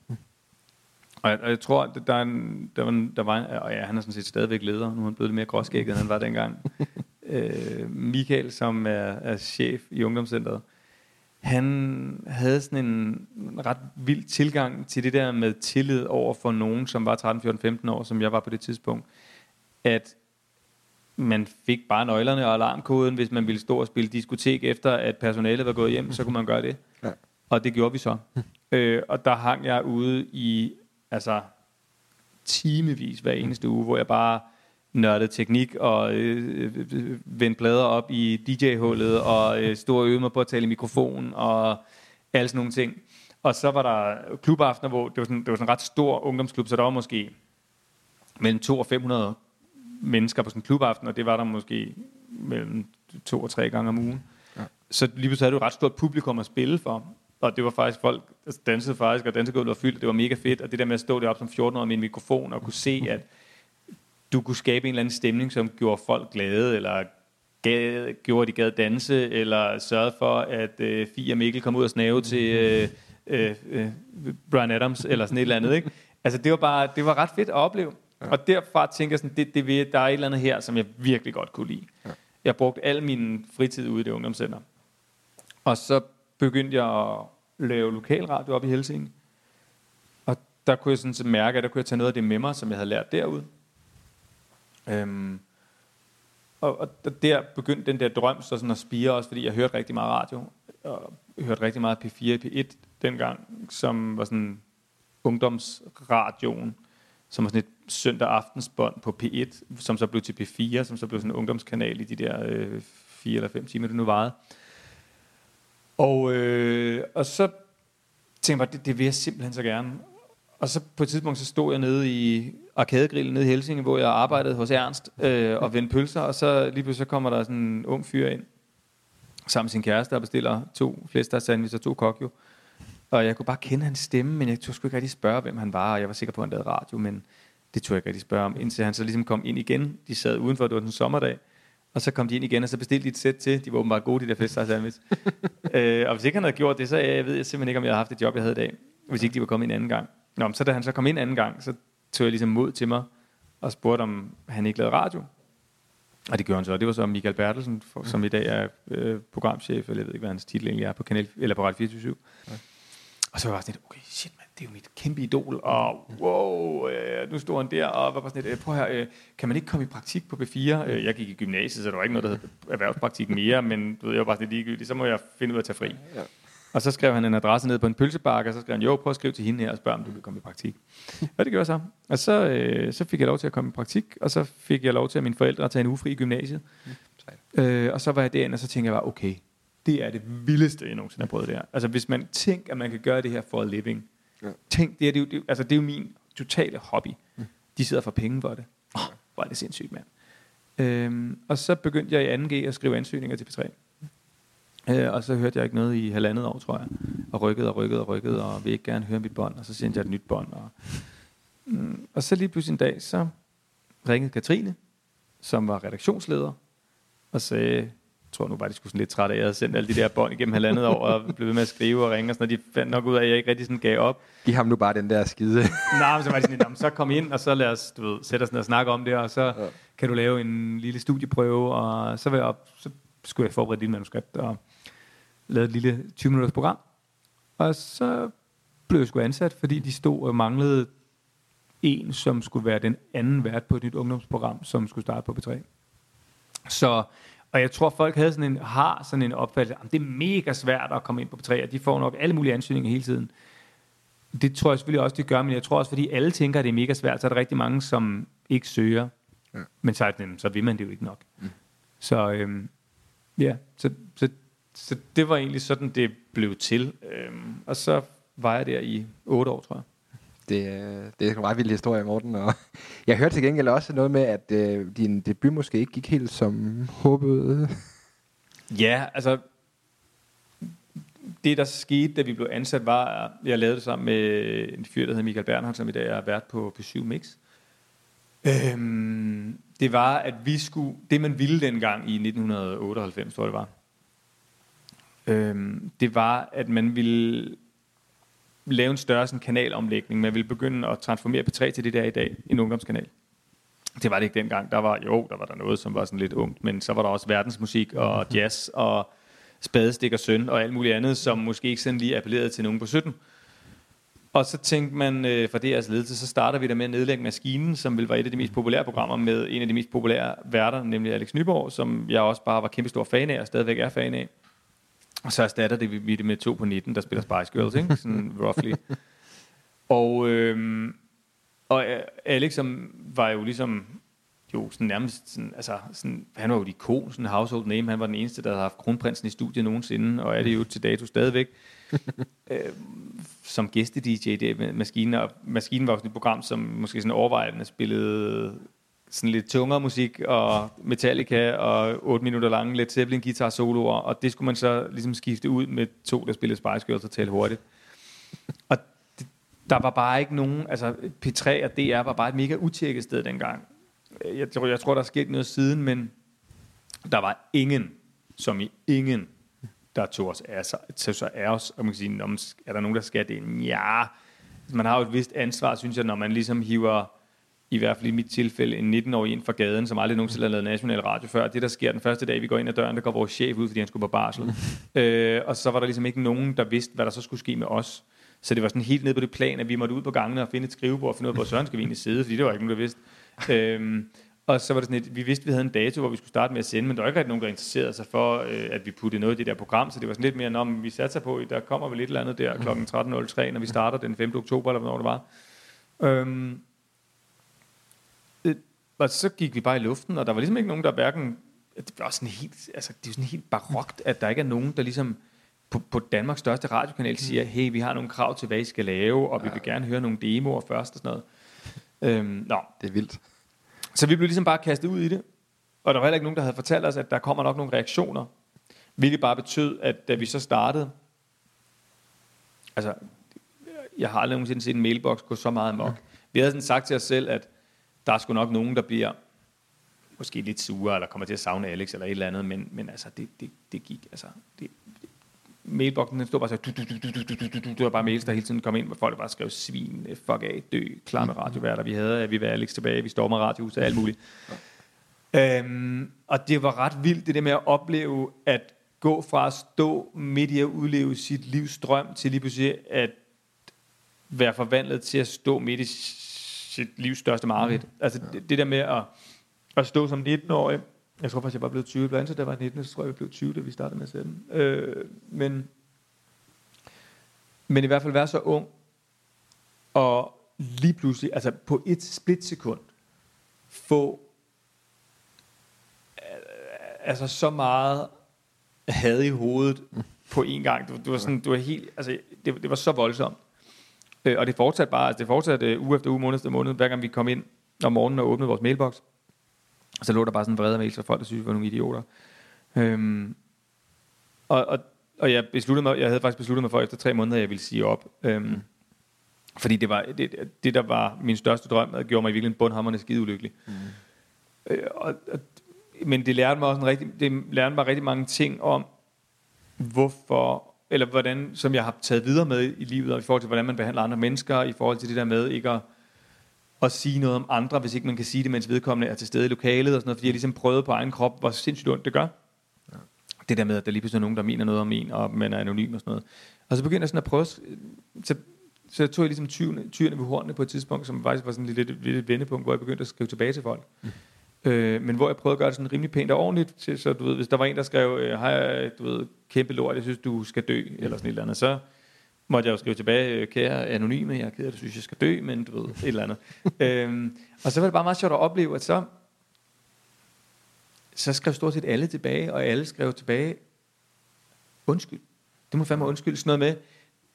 [1.21, 3.45] Og jeg, og jeg tror, at der, er en, der, var en, der var en,
[3.45, 5.91] og ja, han er sådan set stadigvæk leder, nu er han blevet lidt mere gråskægget,
[5.91, 6.57] end han var dengang.
[7.25, 10.61] øh, Michael, som er, er chef i ungdomscenteret,
[11.43, 13.27] han havde sådan en
[13.65, 17.59] ret vild tilgang til det der med tillid over for nogen, som var 13, 14,
[17.59, 19.05] 15 år, som jeg var på det tidspunkt,
[19.83, 20.15] at
[21.15, 25.17] man fik bare nøglerne og alarmkoden, hvis man ville stå og spille diskotek efter, at
[25.17, 26.77] personalet var gået hjem, så kunne man gøre det.
[27.03, 27.11] Ja.
[27.49, 28.17] Og det gjorde vi så.
[28.71, 30.73] øh, og der hang jeg ude i
[31.11, 31.41] altså
[32.45, 34.39] timevis hver eneste uge, hvor jeg bare
[34.93, 36.71] nørdede teknik og øh,
[37.41, 41.31] øh, plader op i DJ-hullet og øh, stod og mig på at tale i mikrofon
[41.35, 41.77] og
[42.33, 42.93] alle sådan nogle ting.
[43.43, 46.25] Og så var der klubaftener, hvor det var sådan, det var sådan en ret stor
[46.25, 47.29] ungdomsklub, så der var måske
[48.39, 49.33] mellem 2 og 500
[50.01, 51.95] mennesker på sådan en klubaften, og det var der måske
[52.29, 52.85] mellem
[53.25, 54.23] to og tre gange om ugen.
[54.57, 54.61] Ja.
[54.91, 57.05] Så lige pludselig havde du et ret stort publikum at spille for.
[57.41, 60.13] Og det var faktisk folk, der dansede faktisk, og dansegulvet var fyldt, og det var
[60.13, 60.61] mega fedt.
[60.61, 62.73] Og det der med at stå deroppe som 14 år med en mikrofon, og kunne
[62.73, 63.21] se, at
[64.33, 67.03] du kunne skabe en eller anden stemning, som gjorde folk glade, eller
[67.61, 71.75] gad, gjorde, at de gad danse, eller sørgede for, at øh, Fie og Mikkel kom
[71.75, 72.89] ud og snave til øh,
[73.27, 73.87] øh, øh,
[74.51, 75.73] Brian Adams, eller sådan et eller andet.
[75.75, 75.91] Ikke?
[76.23, 77.91] Altså, det var bare, det var ret fedt at opleve.
[78.21, 78.29] Ja.
[78.31, 80.77] Og derfra tænker jeg sådan, det, det, vil- der er et eller andet her, som
[80.77, 81.85] jeg virkelig godt kunne lide.
[82.05, 82.09] Ja.
[82.45, 84.57] Jeg brugte al min fritid ude i det ungdomscenter.
[85.63, 86.01] Og så
[86.37, 87.17] begyndte jeg at
[87.67, 89.11] lave lokalradio op i Helsinge.
[90.25, 92.23] Og der kunne jeg sådan set mærke, at der kunne jeg tage noget af det
[92.23, 93.43] med mig, som jeg havde lært derude.
[94.87, 95.39] Øhm,
[96.61, 96.89] og, og
[97.21, 100.09] der begyndte den der drøm så sådan at spire også, fordi jeg hørte rigtig meget
[100.09, 100.43] radio.
[100.83, 104.61] Og hørte rigtig meget P4 og P1 dengang, som var sådan
[105.23, 106.75] ungdomsradioen,
[107.29, 111.07] som var sådan et søndag aftensbånd på P1, som så blev til P4, som så
[111.07, 114.31] blev sådan en ungdomskanal i de der øh, fire eller fem timer, det nu varede.
[115.97, 117.47] Og, øh, og så
[118.41, 119.93] tænkte jeg bare, det, det vil jeg simpelthen så gerne.
[120.59, 123.97] Og så på et tidspunkt, så stod jeg nede i Arkadegrillen nede i Helsinge, hvor
[123.97, 127.43] jeg arbejdede hos Ernst øh, og vendte pølser, og så lige pludselig så kommer der
[127.43, 128.43] sådan en ung fyr ind,
[129.47, 132.31] sammen med sin kæreste, og bestiller to flæster sandwich og to kokjo.
[133.11, 135.57] Og jeg kunne bare kende hans stemme, men jeg turde sgu ikke rigtig spørge, hvem
[135.57, 137.25] han var, og jeg var sikker på, at han lavede radio, men
[137.73, 139.97] det turde jeg ikke rigtig spørge om, indtil han så ligesom kom ind igen.
[140.07, 141.37] De sad udenfor, det var en sommerdag,
[141.93, 143.65] og så kom de ind igen, og så bestilte de et sæt til.
[143.65, 144.99] De var åbenbart gode, de der flæster sandwich.
[145.73, 147.77] øh, og hvis ikke han havde gjort det, så jeg, jeg ved jeg simpelthen ikke,
[147.77, 148.73] om jeg havde haft det job, jeg havde i dag,
[149.09, 150.09] hvis ikke de var kommet en anden gang.
[150.37, 151.73] Nå, men så da han så kom ind anden gang, så
[152.13, 153.03] tog jeg ligesom mod til mig,
[153.61, 155.23] og spurgte, om han ikke lavede radio.
[156.31, 156.77] Og det gjorde han så.
[156.77, 160.13] Det var så Michael Bertelsen, for, som i dag er øh, programchef, eller jeg ved
[160.13, 162.15] ikke, hvad hans titel egentlig er, på, kanal, eller på Radio 24
[162.47, 162.57] okay.
[163.31, 165.59] Og så var jeg sådan lidt, okay, shit man, det er jo mit kæmpe idol,
[165.63, 168.87] og wow, øh, nu står han der, og var bare sådan lidt, øh, prøv her,
[168.89, 170.57] øh, kan man ikke komme i praktik på B4?
[170.57, 173.95] Øh, jeg gik i gymnasiet, så der var ikke noget, der hed erhvervspraktik mere, men
[173.95, 175.65] du ved, jeg var bare sådan lidt ligegyldig, så må jeg finde ud af at
[175.65, 175.95] tage fri.
[176.15, 176.21] Ja.
[176.73, 178.95] Og så skrev han en adresse ned på en pølsebakke, og så skrev han, jo,
[178.95, 180.75] prøv at skrive til hende her og spørg, om du vil komme i praktik.
[181.37, 181.79] og det gjorde jeg så.
[182.09, 184.83] Og så, øh, så fik jeg lov til at komme i praktik, og så fik
[184.83, 186.61] jeg lov til at mine forældre at tage en uge fri i gymnasiet.
[187.57, 189.35] Øh, og så var jeg derinde, og så tænkte jeg bare, okay,
[189.85, 191.61] det er det vildeste, jeg nogensinde har prøvet det her.
[191.73, 194.05] Altså hvis man tænker, at man kan gøre det her for a living.
[194.43, 194.47] Ja.
[194.69, 197.07] Tænk, det er, det, er det, er- altså, det er jo min totale hobby.
[197.35, 197.43] Mm.
[197.77, 198.65] De sidder for penge for det.
[198.95, 199.01] Oh,
[199.33, 200.03] hvor er det sindssygt, mand.
[200.77, 203.69] Øhm, og så begyndte jeg i 2G at skrive ansøgninger til P3.
[204.89, 206.87] Øh, og så hørte jeg ikke noget i halvandet år, tror jeg.
[207.33, 209.55] Og rykkede og rykkede og rykkede, og ville ikke gerne høre mit bånd.
[209.55, 210.47] Og så sendte jeg et nyt bånd.
[210.53, 210.69] Og,
[211.65, 213.27] mm, og så lige pludselig en dag, så
[214.09, 214.75] ringede Katrine,
[215.41, 216.51] som var redaktionsleder,
[217.31, 217.89] og sagde, jeg
[218.31, 219.93] tror nu bare, de skulle sådan lidt trætte af, at jeg havde sendt alle de
[219.93, 222.47] der bånd igennem halvandet år, og blev ved med at skrive og ringe, og sådan
[222.47, 222.59] noget.
[222.65, 224.21] De fandt nok ud af, at jeg ikke rigtig sådan gav op.
[224.45, 225.63] Giv ham nu bare den der skide.
[225.99, 227.91] Nej, men så var de sådan, "Nå, men så kom ind, og så lad os
[227.91, 229.53] du ved, sætte os ned og snakke om det, og så ja.
[229.97, 232.89] kan du lave en lille studieprøve, og så, vil jeg op, så
[233.23, 234.57] skulle jeg forberede dit manuskript, og
[235.47, 236.77] lave et lille 20-minutters program.
[237.57, 238.29] Og så
[238.87, 240.87] blev jeg sgu ansat, fordi de stod og manglede
[241.81, 245.35] en, som skulle være den anden vært på et nyt ungdomsprogram, som skulle starte på
[245.39, 245.57] B3.
[246.69, 247.03] Så,
[247.51, 250.53] og jeg tror, folk havde sådan en, har sådan en opfattelse, at det er mega
[250.53, 253.31] svært at komme ind på B3, og de får nok alle mulige ansøgninger hele tiden.
[254.41, 256.63] Det tror jeg selvfølgelig også, de gør, men jeg tror også, fordi alle tænker, at
[256.63, 259.09] det er mega svært, så er der rigtig mange, som ikke søger.
[259.53, 259.59] Ja.
[259.81, 261.19] Men så, så vil man det jo ikke nok.
[261.39, 261.49] Mm.
[261.99, 262.69] Så øhm,
[263.37, 264.29] ja, så, så,
[264.75, 266.93] så det var egentlig sådan, det blev til.
[267.11, 268.01] Øhm, og så
[268.35, 269.83] var jeg der i otte år, tror jeg.
[270.49, 272.35] Det, øh, det er en meget vild historie, Morten.
[272.35, 272.53] Og
[273.07, 276.29] jeg hørte til gengæld også noget med, at øh, din debut måske ikke gik helt
[276.29, 277.69] som håbet.
[278.79, 279.37] Ja, altså
[281.43, 284.85] det der skete, da vi blev ansat, var, at jeg lavede det sammen med en
[284.85, 287.35] fyr, der hedder Michael Bernhardt, som i dag er vært på P7 Mix.
[288.47, 293.53] Øhm, det var, at vi skulle, det man ville dengang i 1998, tror jeg det
[293.53, 293.67] var,
[295.27, 297.55] øhm, det var, at man ville
[298.65, 300.21] lave en større sådan, kanalomlægning.
[300.21, 303.07] Man ville begynde at transformere P3 til det der i dag, en ungdomskanal.
[304.03, 304.71] Det var det ikke dengang.
[304.71, 307.01] Der var, jo, der var der noget, som var sådan lidt ungt, men så var
[307.01, 309.09] der også verdensmusik og jazz og
[309.61, 312.79] spadestik og søn og alt muligt andet, som måske ikke sådan lige appellerede til nogen
[312.79, 313.13] på 17.
[314.33, 317.23] Og så tænkte man øh, fra DR's ledelse, så starter vi der med at nedlægge
[317.23, 319.91] Maskinen, som vil være et af de mest populære programmer med en af de mest
[319.91, 323.47] populære værter, nemlig Alex Nyborg, som jeg også bare var kæmpe stor fan af og
[323.47, 324.29] stadigvæk er fan af.
[325.23, 327.95] Og så erstatter det vi det med to på 19, der spiller Spice Girls, ikke?
[327.95, 328.73] Sådan roughly.
[329.89, 330.95] Og, øhm,
[331.69, 333.85] og øh, Alex som var jo ligesom
[334.53, 337.99] jo sådan nærmest sådan, altså sådan, han var jo et ikon, sådan household name, han
[337.99, 340.83] var den eneste, der havde haft kronprinsen i studiet nogensinde, og er det jo til
[340.83, 341.47] dato stadigvæk.
[342.51, 342.59] øh,
[343.43, 347.11] som gæste-DJ det med Maskinen, og Maskinen var jo sådan et program, som måske sådan
[347.11, 348.59] overvejende spillede
[349.13, 354.21] sådan lidt tungere musik, og Metallica, og 8 minutter lange Led Zeppelin guitar soloer, og
[354.21, 357.31] det skulle man så ligesom skifte ud med to, der spillede Spice Girls og talte
[357.31, 357.61] hurtigt.
[358.69, 358.77] Og
[359.19, 359.27] det,
[359.69, 360.95] der var bare ikke nogen, altså
[361.25, 363.67] P3 og DR var bare et mega utjekket sted dengang.
[364.25, 366.11] Jeg tror, jeg tror der er sket noget siden, men
[367.11, 367.91] Der var ingen,
[368.37, 369.27] som i ingen,
[369.95, 372.21] der tog os af, sig, tog sig af os, og man kan sige,
[372.65, 373.65] er der nogen, der skal det?
[373.65, 374.03] Ja,
[374.73, 377.11] man har jo et vist ansvar, synes jeg, når man ligesom hiver,
[377.73, 380.49] i hvert fald i mit tilfælde, en 19-årig ind fra gaden, som aldrig nogensinde har
[380.49, 381.47] lavet national radio før.
[381.47, 383.57] Det, der sker den første dag, vi går ind ad døren, der går vores chef
[383.57, 384.53] ud, fordi han skulle på barsel.
[385.01, 387.55] øh, og så var der ligesom ikke nogen, der vidste, hvad der så skulle ske
[387.55, 388.03] med os.
[388.41, 390.41] Så det var sådan helt ned på det plan, at vi måtte ud på gangene
[390.41, 392.37] og finde et skrivebord og finde ud af, hvor søren skal vi egentlig sidde, fordi
[392.37, 392.99] det var ikke nogen, der vidste.
[393.49, 394.09] Øhm,
[394.47, 396.29] og så var det sådan et, vi vidste, vi havde en dato, hvor vi skulle
[396.29, 398.67] starte med at sende, men der var ikke rigtig nogen, der interesserede sig for, øh,
[398.71, 400.65] at vi puttede noget i det der program, så det var sådan lidt mere, når
[400.65, 402.67] vi satte sig på, der kommer vel et eller andet der kl.
[402.67, 404.35] 13.03, når vi starter den 5.
[404.35, 405.21] oktober, eller hvornår det var.
[406.09, 406.57] Øhm, øh,
[408.97, 411.37] og så gik vi bare i luften, og der var ligesom ikke nogen, der hverken...
[411.77, 414.71] Det var sådan helt, altså, det er sådan helt barokt, at der ikke er nogen,
[414.71, 415.17] der ligesom
[415.69, 418.85] på, på Danmarks største radiokanal siger, hey, vi har nogle krav til, hvad I skal
[418.85, 421.23] lave, og vi vil gerne høre nogle demoer først og sådan noget.
[422.01, 423.19] Øhm, nå, Det er vildt.
[423.95, 425.23] så vi blev ligesom bare kastet ud i det.
[425.83, 427.73] Og der var heller ikke nogen, der havde fortalt os, at der kommer nok nogle
[427.73, 428.25] reaktioner.
[428.95, 430.91] Hvilket bare betød, at da vi så startede,
[432.75, 432.93] altså,
[433.97, 435.93] jeg har aldrig nogensinde set en mailbox gå så meget amok.
[436.33, 437.47] Vi havde sådan sagt til os selv, at
[438.07, 439.11] der er sgu nok nogen, der bliver
[440.17, 442.89] måske lidt sure, eller kommer til at savne Alex, eller et eller andet, men, men
[442.89, 444.27] altså, det, det, det gik, altså,
[444.59, 444.71] det,
[445.63, 448.03] mailboxen den stod bare så, du, du, du, du, du, du, du, du, var bare
[448.03, 450.83] mails, der hele tiden kom ind, hvor folk bare skrev svin, eh, fuck af, dø,
[451.05, 454.19] klar med radioværter, vi havde, at vi var Alex tilbage, vi stormer radiohuset, alt muligt.
[455.35, 459.53] Øhm, og det var ret vildt, det der med at opleve, at gå fra at
[459.53, 463.11] stå midt i at udleve sit livs drøm, til lige pludselig at
[464.29, 465.83] være forvandlet til at stå midt i
[466.73, 467.87] sit livs største mareridt.
[467.99, 469.03] Altså det, det der med at,
[469.75, 470.79] at stå som 19-årig,
[471.21, 473.03] jeg tror faktisk, jeg var blevet 20, blandt andet, da jeg var 19, så tror
[473.03, 474.35] jeg, jeg blev 20, da vi startede med at sende.
[474.51, 475.69] Øh, men,
[477.67, 478.67] men i hvert fald være så ung,
[479.93, 482.79] og lige pludselig, altså på et splitsekund,
[483.67, 484.19] få
[486.17, 486.37] øh,
[486.99, 488.07] altså så meget
[488.87, 489.83] had i hovedet
[490.31, 490.87] på en gang.
[490.87, 493.37] Du, du var sådan, du var helt, altså det, det var så voldsomt.
[494.25, 496.73] Øh, og det fortsatte bare, altså det fortsatte øh, uge efter uge, måned efter måned,
[496.73, 497.43] hver gang vi kom ind
[497.83, 498.95] om morgenen og åbnede vores mailbox.
[500.01, 501.67] Så lå der bare sådan en vrede mails fra folk, der synes, vi var nogle
[501.67, 502.01] idioter.
[502.75, 503.35] Øhm,
[504.47, 504.79] og, og,
[505.19, 507.49] og jeg, besluttede mig, jeg havde faktisk besluttet mig for efter tre måneder, at jeg
[507.49, 508.05] ville sige op.
[508.23, 508.61] Øhm, mm.
[509.57, 512.57] Fordi det, var, det, det, der var min største drøm, og gjorde mig i virkeligheden
[512.57, 513.51] bundhammerende skide ulykkelig.
[513.67, 513.73] Mm.
[514.69, 515.39] Øh, og, og,
[516.05, 518.85] men det lærte mig også en rigtig, det lærte mig rigtig mange ting om,
[519.77, 523.47] hvorfor, eller hvordan, som jeg har taget videre med i livet, og i forhold til,
[523.47, 525.79] hvordan man behandler andre mennesker, i forhold til det der med ikke at,
[526.81, 529.27] at sige noget om andre, hvis ikke man kan sige det, mens vedkommende er til
[529.27, 531.89] stede i lokalet, og sådan noget, fordi jeg ligesom prøvede på egen krop, hvor sindssygt
[531.89, 532.27] ondt det gør.
[532.93, 532.97] Ja.
[533.49, 535.33] Det der med, at der lige pludselig er nogen, der mener noget om en, og
[535.33, 536.23] man er anonym og sådan noget.
[536.69, 538.35] Og så begyndte jeg sådan at prøve, så,
[538.89, 541.65] så tog jeg ligesom tyren, tyrene ved hornene på et tidspunkt, som faktisk var sådan
[541.65, 543.87] lidt, lidt, lidt et vendepunkt, hvor jeg begyndte at skrive tilbage til folk.
[544.01, 544.09] Mm.
[544.65, 547.13] Øh, men hvor jeg prøvede at gøre det sådan rimelig pænt og ordentligt, til, så
[547.13, 550.03] du ved, hvis der var en, der skrev, øh, hej, du ved, kæmpe lort, jeg
[550.03, 551.79] synes, du skal dø, eller sådan et eller andet, så
[552.47, 555.03] måtte jeg jo skrive tilbage, øh, kære anonyme, jeg er ked af, du synes, jeg
[555.03, 556.37] skal dø, men du ved, et eller andet.
[556.79, 559.03] øhm, og så var det bare meget sjovt at opleve, at så,
[561.15, 563.55] så skrev stort set alle tilbage, og alle skrev tilbage,
[564.87, 565.19] undskyld.
[565.71, 566.83] Det må fandme undskyld, sådan noget med,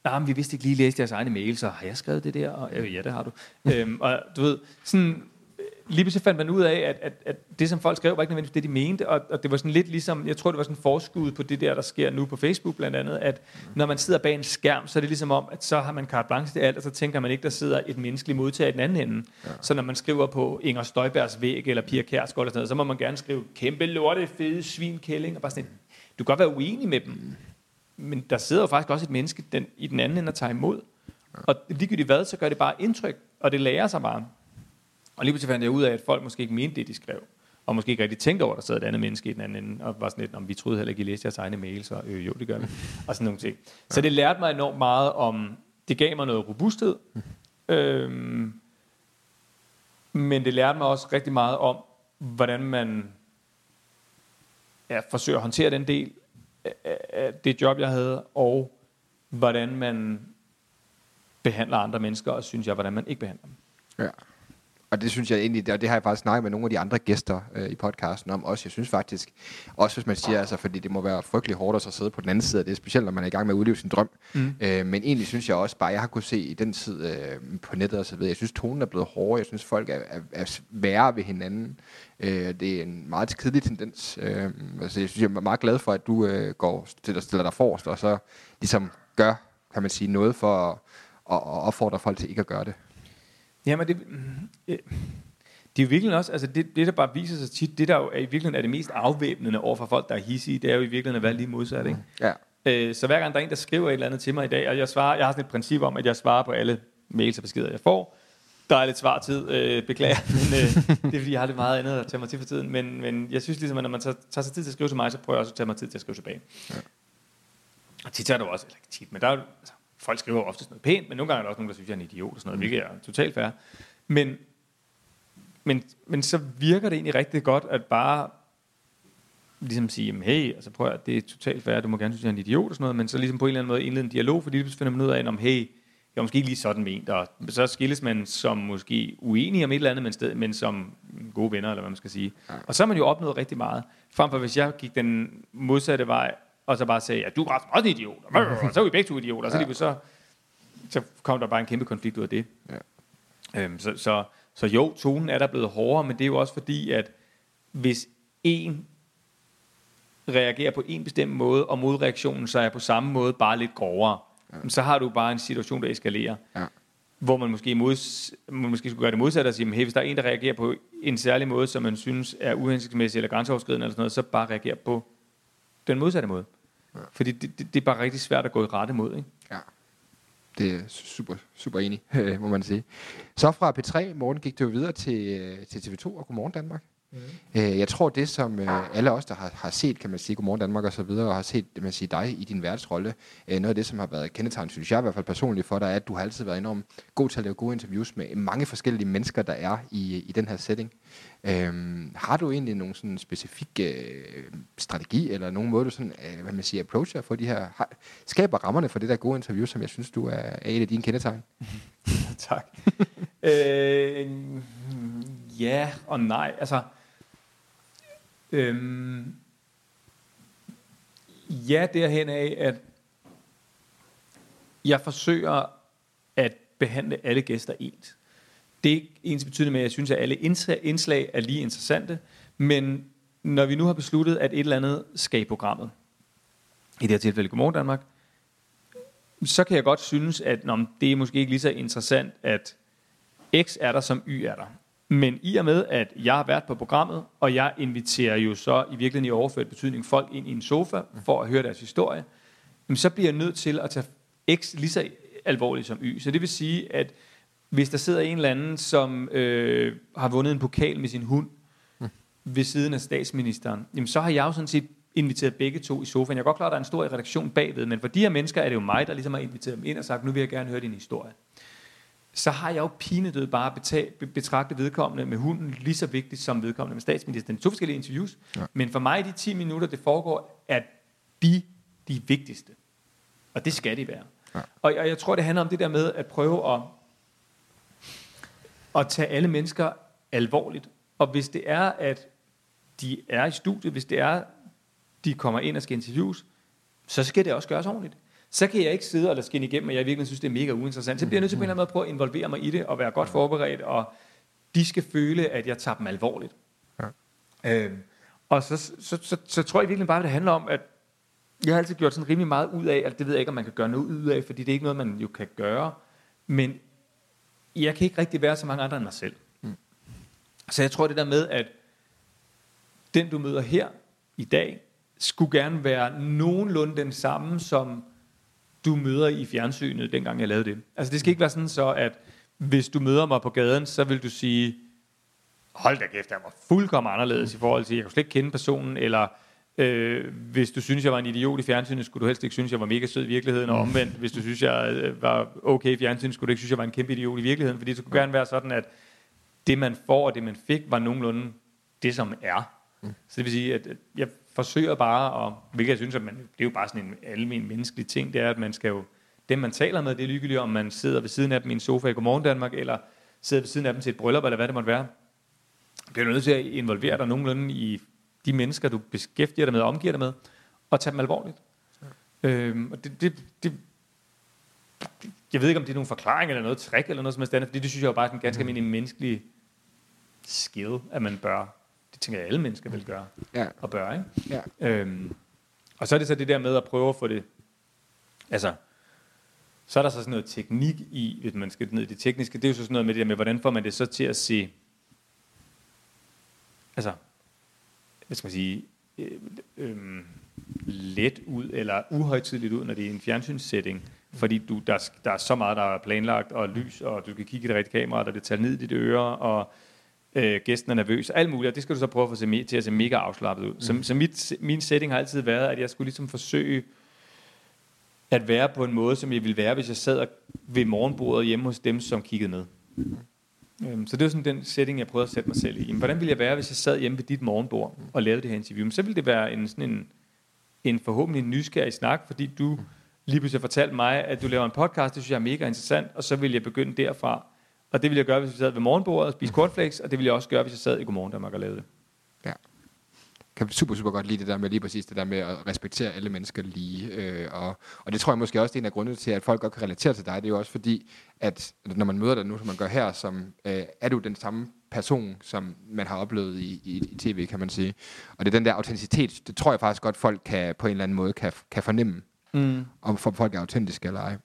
[0.04, 2.34] ah, men vi vidste ikke lige læse jeres egne mail, så har jeg skrevet det
[2.34, 2.50] der?
[2.50, 3.30] Og, øh, ja, det har du.
[3.72, 5.24] øhm, og du ved, sådan,
[5.88, 8.32] lige pludselig fandt man ud af, at, at, at det, som folk skrev, var ikke
[8.32, 10.64] nødvendigvis det, de mente, og, og det var sådan lidt ligesom, jeg tror, det var
[10.64, 13.40] sådan en forskud på det der, der sker nu på Facebook blandt andet, at
[13.74, 16.06] når man sidder bag en skærm, så er det ligesom om, at så har man
[16.06, 18.72] carte blanche til alt, og så tænker man ikke, der sidder et menneskeligt modtager i
[18.72, 19.24] den anden ende.
[19.44, 19.50] Ja.
[19.60, 22.74] Så når man skriver på Inger Støjbergs væg, eller Pia Kjærsgaard, eller sådan noget, så
[22.74, 25.68] må man gerne skrive, kæmpe lorte, fede svin, kælling, og bare sådan,
[26.18, 27.34] du kan godt være uenig med dem,
[27.96, 30.50] men der sidder jo faktisk også et menneske den, i den anden ende og tager
[30.50, 30.80] imod.
[31.32, 34.26] Og ligegyldigt hvad, så gør det bare indtryk, og det lærer sig bare.
[35.18, 37.20] Og lige pludselig fandt jeg ud af, at folk måske ikke mente det, de skrev.
[37.66, 39.64] Og måske ikke rigtig tænkte over, at der sad et andet menneske i den anden
[39.64, 41.86] ende, og var sådan lidt, om vi troede heller ikke, I læste jeres egne mails,
[41.86, 42.66] så øh, jo, det gør vi.
[43.08, 43.56] og sådan nogle ting.
[43.90, 45.56] Så det lærte mig enormt meget om,
[45.88, 46.96] det gav mig noget robusthed,
[47.68, 48.60] øhm,
[50.12, 51.76] men det lærte mig også rigtig meget om,
[52.18, 53.12] hvordan man
[54.90, 56.12] ja, forsøger at håndtere den del
[56.64, 58.78] af, af det job, jeg havde, og
[59.28, 60.20] hvordan man
[61.42, 63.54] behandler andre mennesker, og synes jeg, hvordan man ikke behandler dem.
[64.04, 64.10] Ja.
[64.90, 66.78] Og det synes jeg egentlig, og det har jeg faktisk snakket med nogle af de
[66.78, 68.62] andre gæster øh, i podcasten om også.
[68.66, 69.32] Jeg synes faktisk,
[69.76, 72.20] også hvis man siger, altså, fordi det må være frygtelig hårdt at så sidde på
[72.20, 73.88] den anden side af det, specielt når man er i gang med at udleve sin
[73.88, 74.10] drøm.
[74.34, 74.54] Mm.
[74.60, 77.58] Øh, men egentlig synes jeg også bare, jeg har kunnet se i den tid øh,
[77.62, 79.98] på nettet og så videre, jeg synes tonen er blevet hårdere, jeg synes folk er,
[80.10, 81.80] er, er værre ved hinanden.
[82.20, 84.18] Øh, det er en meget kedelig tendens.
[84.22, 84.50] Øh,
[84.82, 87.52] altså, jeg synes, jeg er meget glad for, at du øh, går stiller, stiller dig
[87.52, 88.18] forrest, og så
[88.60, 89.34] ligesom gør,
[89.72, 90.78] kan man sige, noget for at,
[91.30, 92.74] at, at opfordre folk til ikke at gøre det.
[93.68, 93.96] Jamen, det,
[94.68, 94.78] øh,
[95.76, 97.96] det er jo virkelig også, altså det, det der bare viser sig tit, det der
[97.96, 100.70] jo er i virkeligheden er det mest afvæbnende over for folk, der er hissige, det
[100.70, 101.98] er jo i virkeligheden at være lige modsat, ikke?
[102.20, 102.32] Ja.
[102.66, 104.48] Øh, så hver gang der er en, der skriver et eller andet til mig i
[104.48, 106.80] dag, og jeg, svarer, jeg har sådan et princip om, at jeg svarer på alle
[107.08, 108.18] mails og beskeder, jeg får.
[108.70, 111.78] Der er lidt svartid, øh, beklager, men øh, det er fordi, jeg har lidt meget
[111.78, 112.70] andet at tage mig til for tiden.
[112.70, 114.88] Men, men jeg synes ligesom, at når man tager, tager sig tid til at skrive
[114.88, 116.40] til mig, så prøver jeg også at tage mig tid til at skrive tilbage.
[116.70, 116.74] Ja.
[118.04, 120.64] Og tit er jo også, eller ikke tit, men der er, altså, folk skriver ofte
[120.64, 122.04] sådan noget pænt, men nogle gange er der også nogen, der synes, jeg er en
[122.04, 123.50] idiot og sådan noget, hvilket er totalt fair.
[124.06, 124.36] Men,
[125.64, 128.30] men, men så virker det egentlig rigtig godt, at bare
[129.60, 132.24] ligesom sige, jamen, hey, altså prøv at det er totalt fair, du må gerne synes,
[132.24, 133.82] jeg er en idiot og sådan noget, men så ligesom på en eller anden måde
[133.82, 135.70] indlede en dialog, fordi så finder man ud af, om hey,
[136.16, 139.72] jeg er måske ikke lige sådan ment, og så skilles man som måske uenig om
[139.72, 140.94] et eller andet, men, sted, men som
[141.34, 142.32] gode venner, eller hvad man skal sige.
[142.66, 143.82] Og så har man jo opnået rigtig meget.
[144.14, 146.34] Frem for hvis jeg gik den modsatte vej,
[146.68, 149.08] og så bare sagde, at du er også en idiot, og så er vi begge
[149.08, 149.94] to idioter, og så, lige så,
[150.90, 152.44] så kom der bare en kæmpe konflikt ud af det.
[153.56, 156.52] Øhm, så, så, så jo, tonen er der blevet hårdere, men det er jo også
[156.52, 157.10] fordi, at
[157.72, 158.08] hvis
[158.44, 158.86] en
[160.28, 164.18] reagerer på en bestemt måde, og modreaktionen så er på samme måde bare lidt grovere,
[164.52, 164.68] ja.
[164.68, 166.36] så har du bare en situation, der eskalerer.
[166.56, 166.66] Ja.
[167.18, 170.00] Hvor man måske, mods, man måske skulle gøre det modsatte og sige, hey, hvis der
[170.00, 173.84] er en, der reagerer på en særlig måde, som man synes er uhensigtsmæssig eller grænseoverskridende
[173.84, 175.04] eller sådan noget, så bare reagere på
[175.86, 176.44] den modsatte måde.
[176.98, 177.04] Ja.
[177.12, 179.16] Fordi det, det, det, er bare rigtig svært at gå i rette mod.
[179.16, 179.28] Ikke?
[179.50, 179.58] Ja.
[180.58, 182.02] Det er super, super enig,
[182.40, 182.84] må man sige.
[183.36, 186.82] Så fra P3, morgen gik det jo videre til, øh, til TV2 og Godmorgen Danmark.
[187.12, 187.18] Mm.
[187.54, 190.36] Øh, jeg tror, det som øh, alle os, der har, har set, kan man sige,
[190.36, 193.14] Godmorgen Danmark og så videre, og har set man sige, dig i din værtsrolle,
[193.48, 195.78] øh, noget af det, som har været kendetegn, synes jeg i hvert fald personligt for
[195.78, 198.36] dig, er, at du har altid været enormt god til at lave gode interviews med
[198.36, 200.92] mange forskellige mennesker, der er i, i den her setting.
[201.44, 204.44] Øhm, har du egentlig nogen sådan specifik øh,
[204.78, 207.90] strategi, eller nogen måde, du sådan, øh, hvad man siger, approacher for de her, har,
[208.26, 210.88] skaber rammerne for det der gode interview, som jeg synes, du er, er et af
[210.88, 211.42] dine kendetegn?
[212.48, 212.66] tak.
[213.42, 214.30] øh,
[215.60, 216.54] ja og nej.
[216.58, 216.82] Altså,
[218.52, 219.34] øhm,
[221.50, 222.74] ja, derhen af, at
[224.84, 225.66] jeg forsøger
[226.36, 228.16] at behandle alle gæster ens.
[228.84, 232.18] Det er ikke ens betydende med, at jeg synes, at alle indslag er lige interessante,
[232.58, 233.04] men
[233.42, 235.90] når vi nu har besluttet, at et eller andet skal i programmet,
[237.00, 238.00] i det her tilfælde Godmorgen Danmark,
[239.44, 242.76] så kan jeg godt synes, at nå, det er måske ikke lige så interessant, at
[243.62, 244.66] X er der, som Y er der.
[245.10, 248.84] Men i og med, at jeg har været på programmet, og jeg inviterer jo så
[248.92, 252.24] i virkeligheden i overført betydning folk ind i en sofa for at høre deres historie,
[252.88, 254.06] jamen, så bliver jeg nødt til at tage
[254.56, 255.08] X lige så
[255.44, 256.18] alvorligt som Y.
[256.18, 257.14] Så det vil sige, at
[257.70, 261.48] hvis der sidder en eller anden, som øh, har vundet en pokal med sin hund
[262.44, 266.04] ved siden af statsministeren, jamen, så har jeg jo sådan set inviteret begge to i
[266.04, 266.36] sofaen.
[266.36, 268.28] Jeg er godt klar, at der er en stor redaktion bagved, men for de her
[268.28, 270.40] mennesker er det jo mig, der ligesom har inviteret dem ind og sagt, nu vil
[270.40, 271.32] jeg gerne høre din historie
[272.38, 273.74] så har jeg jo pinedød bare
[274.34, 277.56] betragtet vedkommende med hunden lige så vigtigt som vedkommende med statsministeren.
[277.56, 278.66] Det er to forskellige interviews, ja.
[278.72, 280.80] men for mig de 10 minutter, det foregår, er
[281.42, 281.62] de
[282.08, 282.72] de vigtigste.
[283.54, 284.24] Og det skal de være.
[284.54, 284.60] Ja.
[284.82, 286.80] Og, og jeg tror, det handler om det der med at prøve at,
[288.94, 289.92] at tage alle mennesker
[290.32, 290.88] alvorligt.
[291.18, 292.28] Og hvis det er, at
[293.00, 294.44] de er i studiet, hvis det er,
[295.24, 296.44] de kommer ind og skal interviews,
[297.06, 298.16] så skal det også gøres ordentligt.
[298.50, 300.52] Så kan jeg ikke sidde og lade skinne igennem, og jeg virkelig synes, det er
[300.52, 301.20] mega uinteressant.
[301.20, 302.64] Så bliver jeg nødt til på en eller anden måde at prøve at involvere mig
[302.64, 304.12] i det, og være godt forberedt, og
[304.74, 306.52] de skal føle, at jeg tager dem alvorligt.
[307.02, 307.08] Ja.
[307.64, 308.02] Øhm,
[308.48, 310.80] og så, så, så, så, så tror jeg virkelig bare, at det handler om, at
[311.66, 313.54] jeg har altid gjort sådan rimelig meget ud af, at det ved jeg ikke, om
[313.54, 315.92] man kan gøre noget ud af, fordi det er ikke noget, man jo kan gøre.
[316.46, 316.80] Men
[317.76, 319.36] jeg kan ikke rigtig være så mange andre end mig selv.
[319.62, 319.76] Mm.
[320.70, 321.66] Så jeg tror det der med, at
[323.14, 323.88] den du møder her
[324.36, 324.82] i dag,
[325.18, 328.04] skulle gerne være nogenlunde den samme, som
[328.84, 330.78] du møder i fjernsynet, dengang jeg lavede det.
[330.96, 332.18] Altså det skal ikke være sådan så, at
[332.58, 334.76] hvis du møder mig på gaden, så vil du sige,
[335.74, 338.50] hold da kæft, jeg var fuldkommen anderledes i forhold til, jeg kunne slet ikke kende
[338.50, 339.26] personen, eller
[339.78, 342.72] øh, hvis du synes, jeg var en idiot i fjernsynet, skulle du helst ikke synes,
[342.72, 345.90] jeg var mega sød i virkeligheden, og omvendt, hvis du synes, jeg øh, var okay
[345.90, 347.98] i fjernsynet, skulle du ikke synes, jeg var en kæmpe idiot i virkeligheden, fordi det
[347.98, 348.84] skulle gerne være sådan, at
[349.66, 351.52] det man får, og det man fik, var nogenlunde
[352.02, 352.74] det, som er.
[353.28, 353.88] Så det vil sige, at
[354.18, 357.14] jeg forsøger bare, og, hvilket jeg synes, at man, det er jo bare sådan en
[357.22, 359.04] almen menneskelig ting, det er, at man skal jo,
[359.48, 361.74] dem man taler med, det er ligegyldigt, om man sidder ved siden af dem i
[361.74, 362.98] en sofa i Godmorgen Danmark, eller
[363.40, 365.06] sidder ved siden af dem til et bryllup, eller hvad det måtte være.
[366.08, 368.00] Du bliver nødt til at involvere dig nogenlunde i
[368.44, 370.32] de mennesker, du beskæftiger dig med og omgiver dig med,
[370.90, 371.56] og tage dem alvorligt.
[372.42, 372.48] Ja.
[372.48, 373.72] Øhm, og det, det, det,
[375.52, 377.54] jeg ved ikke, om det er nogen forklaring eller noget trick eller noget som helst
[377.54, 379.42] andet, fordi det synes jeg jo bare er en ganske almindelig menneskelig
[380.46, 381.77] skill, at man bør.
[382.18, 383.66] Det tænker jeg, alle mennesker vil gøre Ja.
[383.80, 384.24] og bør, ikke?
[384.80, 384.88] Ja.
[384.88, 385.34] Øhm,
[385.98, 387.44] og så er det så det der med at prøve at få det,
[388.50, 388.74] altså,
[389.86, 392.58] så er der så sådan noget teknik i, hvis man skal ned i det tekniske,
[392.58, 394.06] det er jo så sådan noget med det der med, hvordan får man det så
[394.06, 394.70] til at se
[396.96, 397.12] altså,
[398.26, 398.84] hvad skal man sige,
[399.18, 399.40] øh,
[399.76, 399.96] øh,
[400.86, 404.02] let ud, eller uhøjtidligt ud, når det er en fjernsynssætning.
[404.34, 407.34] Fordi du, der, er- der er så meget, der er planlagt, og lys, og du
[407.34, 409.72] kan kigge i det rigtige kamera, der det tager ned i dit øre, og
[410.34, 412.64] øh, gæsten er nervøs, alt muligt, og det skal du så prøve at få se
[412.64, 413.74] til at se mega afslappet ud.
[413.78, 416.82] Så, så mit, min setting har altid været, at jeg skulle ligesom forsøge
[418.30, 420.26] at være på en måde, som jeg ville være, hvis jeg sad
[420.66, 422.64] ved morgenbordet hjemme hos dem, som kiggede med.
[423.86, 425.82] Øhm, Så det var sådan den setting, jeg prøvede at sætte mig selv i.
[425.82, 428.50] Jamen, hvordan ville jeg være, hvis jeg sad hjemme ved dit morgenbord og lavede det
[428.50, 428.84] her interview?
[428.84, 430.06] Men så ville det være en, sådan en,
[430.84, 432.78] en forhåbentlig nysgerrig snak, fordi du
[433.26, 436.06] lige pludselig fortalte mig, at du laver en podcast, det synes jeg er mega interessant,
[436.14, 437.46] og så ville jeg begynde derfra.
[437.90, 440.18] Og det ville jeg gøre, hvis jeg sad ved morgenbordet og spiste cornflakes, og det
[440.18, 441.84] ville jeg også gøre, hvis jeg sad i Godmorgen Danmark og lavede det.
[442.46, 442.52] Ja.
[443.56, 446.12] Kan super, super godt lide det der med lige præcis det der med at respektere
[446.12, 447.12] alle mennesker lige.
[447.14, 449.42] Øh, og, og det tror jeg måske også, det er en af grundene til, at
[449.42, 450.36] folk godt kan relatere til dig.
[450.36, 451.10] Det er jo også fordi,
[451.40, 454.34] at når man møder dig nu, som man gør her, som, øh, er du den
[454.36, 457.94] samme person, som man har oplevet i, i, i tv, kan man sige.
[458.38, 460.90] Og det er den der autenticitet, det tror jeg faktisk godt, folk kan, på en
[460.90, 462.22] eller anden måde kan, kan fornemme,
[462.52, 462.84] Mm.
[463.02, 464.36] om folk er autentiske eller ej.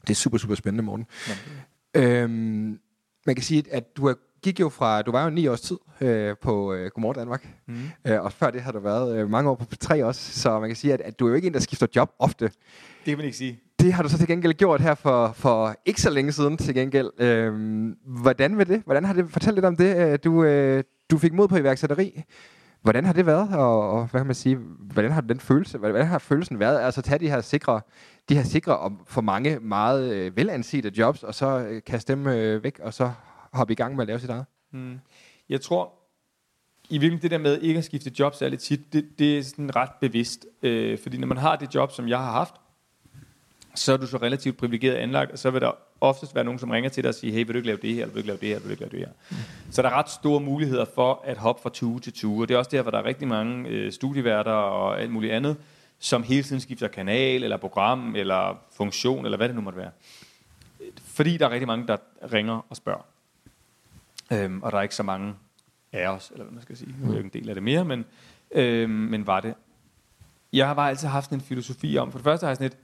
[0.00, 1.06] Det er super, super spændende, Morten.
[1.96, 2.78] Øhm,
[3.26, 5.76] man kan sige, at du er, gik jo fra, du var jo ni års tid
[6.00, 7.74] øh, på øh, Godmorgen Danmark, Mm.
[8.06, 10.68] øh, og før det har du været øh, mange år på P3 også, så man
[10.68, 12.44] kan sige, at, at du er jo ikke en, der skifter job ofte.
[12.44, 12.52] Det
[13.04, 13.60] kan man ikke sige.
[13.80, 16.74] Det har du så til gengæld gjort her for, for ikke så længe siden til
[16.74, 17.10] gengæld.
[17.18, 18.82] Øhm, hvordan med det?
[18.84, 19.30] Hvordan har det?
[19.30, 19.96] Fortæl lidt om det.
[20.12, 22.22] Øh, Du, øh, du fik mod på iværksætteri.
[22.82, 26.06] Hvordan har det været, og, og hvad kan man sige, hvordan har den følelse, hvordan
[26.06, 27.80] har følelsen været, altså tage de her sikre,
[28.28, 32.26] de her sikre og for mange meget øh, velansete jobs, og så øh, kaste dem
[32.26, 33.12] øh, væk, og så
[33.52, 34.44] hoppe i gang med at lave sit eget?
[34.72, 34.98] Mm.
[35.48, 35.92] Jeg tror,
[36.90, 39.76] i virkeligheden det der med ikke at skifte job særligt tit, det, det er sådan
[39.76, 40.46] ret bevidst.
[40.62, 42.54] Øh, fordi når man har det job, som jeg har haft,
[43.74, 46.70] så er du så relativt privilegeret anlagt, og så vil der oftest være nogen, som
[46.70, 48.18] ringer til dig og siger, hey, vil du ikke lave det her, eller vil du
[48.18, 49.36] ikke lave det her, eller vil du ikke lave det her.
[49.36, 49.72] Mm.
[49.72, 52.54] Så der er ret store muligheder for at hoppe fra tue til tue, og det
[52.54, 55.56] er også derfor, der er rigtig mange øh, studieværter og alt muligt andet,
[55.98, 59.90] som hele tiden skifter kanal, eller program, eller funktion, eller hvad det nu måtte være.
[61.02, 61.96] Fordi der er rigtig mange, der
[62.32, 63.06] ringer og spørger.
[64.32, 65.34] Øhm, og der er ikke så mange
[65.92, 66.94] af os, eller hvad man skal sige.
[67.00, 68.04] Nu er jeg jo ikke en del af det mere, men,
[68.50, 69.54] øhm, men var det.
[70.52, 72.76] Jeg har bare altid haft en filosofi om, for det første har jeg sådan et,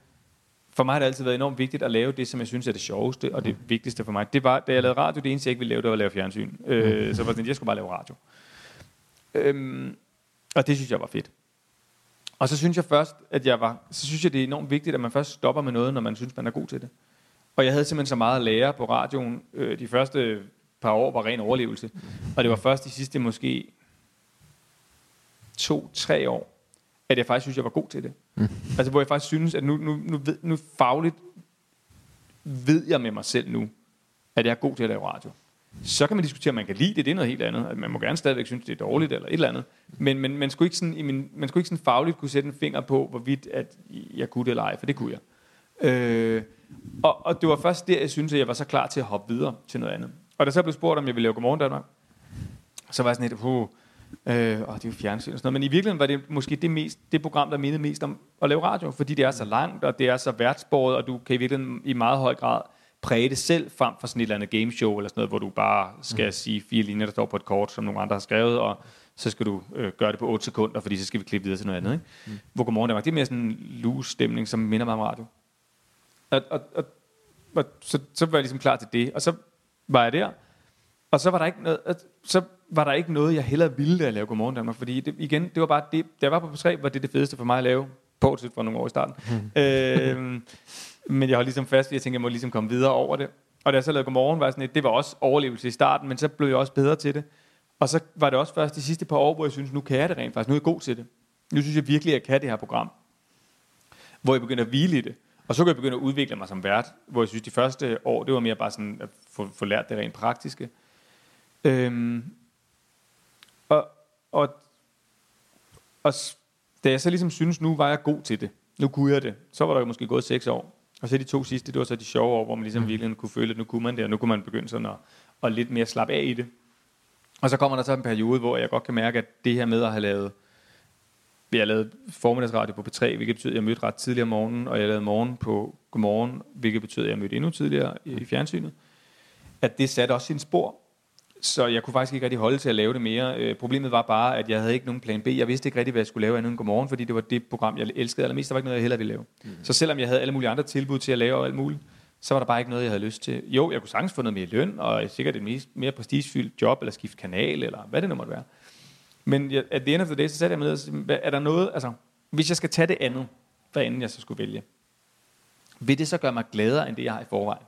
[0.69, 2.71] for mig har det altid været enormt vigtigt at lave det, som jeg synes er
[2.71, 4.33] det sjoveste og det vigtigste for mig.
[4.33, 5.97] Det var, da jeg lavede radio, det eneste jeg ikke ville lave, det var at
[5.97, 6.51] lave fjernsyn.
[6.65, 8.15] Øh, så var det sådan, jeg skulle bare lave radio.
[9.33, 9.97] Øhm,
[10.55, 11.31] og det synes jeg var fedt.
[12.39, 14.93] Og så synes jeg først, at jeg var, så synes jeg, det er enormt vigtigt,
[14.93, 16.89] at man først stopper med noget, når man synes, man er god til det.
[17.55, 19.43] Og jeg havde simpelthen så meget at lære på radioen.
[19.53, 20.43] Øh, de første
[20.81, 21.89] par år var ren overlevelse.
[22.37, 23.71] Og det var først de sidste måske
[25.57, 26.51] to-tre år,
[27.09, 28.13] at jeg faktisk synes, jeg var god til det.
[28.35, 28.47] Mm.
[28.77, 31.15] Altså hvor jeg faktisk synes, at nu, nu, nu, ved, nu fagligt
[32.43, 33.69] ved jeg med mig selv nu,
[34.35, 35.31] at jeg er god til at lave radio.
[35.83, 37.65] Så kan man diskutere, om man kan lide det, det er noget helt andet.
[37.65, 39.63] At Man må gerne stadigvæk synes, det er dårligt eller et eller andet.
[39.97, 42.47] Men, men man, skulle ikke sådan, i min, man skulle ikke sådan fagligt kunne sætte
[42.47, 43.77] en finger på, hvorvidt at
[44.13, 45.19] jeg kunne det eller ej, for det kunne jeg.
[45.81, 46.43] Øh,
[47.03, 49.05] og, og det var først der, jeg synes, at jeg var så klar til at
[49.05, 50.09] hoppe videre til noget andet.
[50.37, 51.83] Og da så blev spurgt, om jeg ville lave Godmorgen Danmark,
[52.91, 53.61] så var jeg sådan lidt, uh,
[54.25, 55.53] øh, og det er jo fjernsyn og sådan noget.
[55.53, 58.49] Men i virkeligheden var det måske det, mest, det program, der mindede mest om at
[58.49, 61.35] lave radio, fordi det er så langt, og det er så værtsbordet, og du kan
[61.35, 62.61] i virkeligheden i meget høj grad
[63.05, 65.49] præge det selv frem for sådan et eller andet gameshow, eller sådan noget, hvor du
[65.49, 66.31] bare skal mm.
[66.31, 68.77] sige fire linjer, der står på et kort, som nogle andre har skrevet, og
[69.15, 71.57] så skal du øh, gøre det på 8 sekunder, fordi så skal vi klippe videre
[71.57, 71.93] til noget andet.
[71.93, 72.05] Ikke?
[72.27, 72.39] Mm.
[72.53, 75.25] Hvor Godmorgen Danmark, det er mere sådan en loose stemning, som minder mig om radio.
[76.29, 76.85] Og, og, og,
[77.55, 79.33] og så, så var jeg ligesom klar til det, og så
[79.87, 80.29] var jeg der,
[81.11, 82.41] og så var der ikke noget, at- så
[82.71, 85.43] var der ikke noget, jeg hellere ville, da jeg lavede Godmorgen Danmark, fordi det, igen,
[85.43, 87.57] det var bare det, da jeg var på P3, var det det fedeste for mig
[87.57, 87.87] at lave,
[88.19, 89.13] bortset fra nogle år i starten.
[89.55, 90.43] øhm,
[91.09, 93.29] men jeg har ligesom fast, jeg tænkte, jeg må ligesom komme videre over det.
[93.65, 96.07] Og da jeg så lavede Godmorgen, var sådan, et, det var også overlevelse i starten,
[96.07, 97.23] men så blev jeg også bedre til det.
[97.79, 99.97] Og så var det også først de sidste par år, hvor jeg synes, nu kan
[99.97, 101.05] jeg det rent faktisk, nu er jeg god til det.
[101.53, 102.91] Nu synes jeg virkelig, at jeg kan det her program.
[104.21, 105.15] Hvor jeg begynder at hvile i det.
[105.47, 108.07] Og så kan jeg begynde at udvikle mig som vært, hvor jeg synes, de første
[108.07, 110.69] år, det var mere bare sådan at få, få lært det rent praktiske.
[111.63, 112.23] Øhm,
[113.69, 113.87] og,
[114.31, 114.55] og,
[116.03, 116.13] og
[116.83, 118.49] da jeg så ligesom synes, nu var jeg god til det,
[118.79, 120.74] nu kunne jeg det, så var der jo måske gået seks år.
[121.01, 123.17] Og så de to sidste, det var så de sjove år, hvor man ligesom virkelig
[123.17, 124.95] kunne føle, at nu kunne man det, og nu kunne man begynde sådan at,
[125.43, 126.45] at lidt mere slappe af i det.
[127.41, 129.65] Og så kommer der så en periode, hvor jeg godt kan mærke, at det her
[129.65, 130.31] med at have lavet,
[131.51, 134.67] jeg har lavet formiddagsradio på P3, hvilket betyder, at jeg mødte ret tidligere om morgenen,
[134.67, 138.25] og jeg lavede morgen på Godmorgen, hvilket betyder, at jeg mødte endnu tidligere i, i
[138.25, 138.73] fjernsynet.
[139.61, 140.75] At det satte også sin spor.
[141.45, 143.37] Så jeg kunne faktisk ikke rigtig holde til at lave det mere.
[143.37, 145.27] Øh, problemet var bare, at jeg havde ikke nogen plan B.
[145.27, 147.43] Jeg vidste ikke rigtig, hvad jeg skulle lave andet end Godmorgen, fordi det var det
[147.43, 148.49] program, jeg elskede allermest.
[148.49, 149.25] Der var ikke noget, jeg hellere ville lave.
[149.43, 149.49] Mm.
[149.63, 151.81] Så selvom jeg havde alle mulige andre tilbud til at lave og alt muligt,
[152.21, 153.43] så var der bare ikke noget, jeg havde lyst til.
[153.47, 156.81] Jo, jeg kunne sagtens få noget mere løn, og sikkert et mere, mere prestigefyldt job,
[156.81, 158.43] eller skifte kanal, eller hvad det nu måtte være.
[159.25, 161.13] Men jeg, at the end of the day, så satte jeg mig ned og sagde,
[161.13, 161.91] er der noget, altså,
[162.29, 163.27] hvis jeg skal tage det andet,
[163.73, 164.63] hvad end jeg så skulle vælge,
[165.79, 167.63] vil det så gøre mig gladere, end det jeg har i forvejen?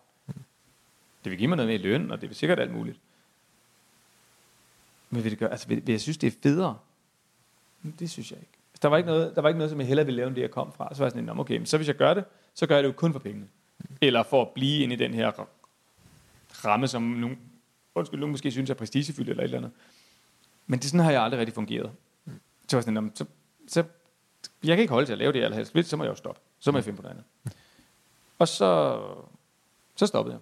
[1.24, 3.00] Det vil give mig noget mere i løn, og det vil sikkert alt muligt.
[5.10, 6.78] Men vil det gøre, altså vil, vil jeg synes, det er federe?
[8.00, 8.52] Det synes jeg ikke.
[8.82, 10.42] Der var ikke noget, der var ikke noget som jeg hellere ville lave, end det
[10.42, 10.90] jeg kom fra.
[10.94, 12.84] Så var jeg sådan, "Nå, okay, men så hvis jeg gør det, så gør jeg
[12.84, 13.48] det jo kun for pengene.
[14.02, 15.32] Eller for at blive inde i den her
[16.66, 17.40] ramme, som nogen,
[17.96, 19.72] undskyld, nogen måske synes er prestigefyldt eller et eller andet.
[20.68, 21.92] Men det sådan har jeg aldrig rigtig fungeret.
[22.68, 23.26] Så var jeg sådan, så,
[23.68, 23.84] så,
[24.64, 26.16] jeg kan ikke holde til at lave det, jeg helst vil, så må jeg jo
[26.16, 26.42] stoppe.
[26.60, 27.26] Så må jeg finde på noget andet.
[28.40, 29.02] Og så,
[29.96, 30.42] så stoppede jeg.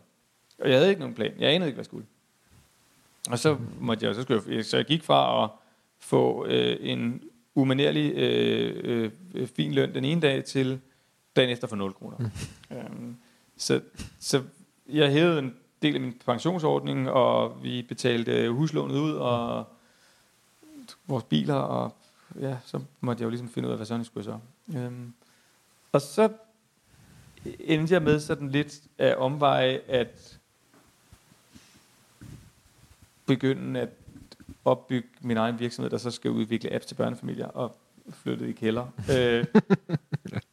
[0.66, 1.34] Og jeg havde ikke nogen plan.
[1.39, 2.05] Jeg anede ikke, hvad jeg skulle.
[3.32, 5.49] Og så måtte jeg, så, skulle jeg, så jeg gik fra at
[5.99, 7.23] få øh, en
[7.55, 10.80] umanerlig øh, øh, øh, fin løn den ene dag til
[11.36, 12.17] dagen efter for 0 kroner.
[12.71, 13.17] øhm,
[13.57, 13.82] så,
[14.19, 14.43] så
[14.89, 19.67] jeg hævede en del af min pensionsordning, og vi betalte huslånet ud, og
[21.07, 21.95] vores biler, og
[22.39, 24.38] ja, så måtte jeg jo ligesom finde ud af, hvad sådan jeg skulle så.
[24.78, 25.13] Øhm,
[25.91, 26.30] og så
[27.59, 30.39] endte jeg med sådan lidt af omveje at
[33.26, 33.89] begynde at
[34.65, 37.76] opbygge min egen virksomhed, der så skal udvikle apps til børnefamilier, og
[38.09, 38.88] flyttede i kælder.
[39.17, 39.45] øh,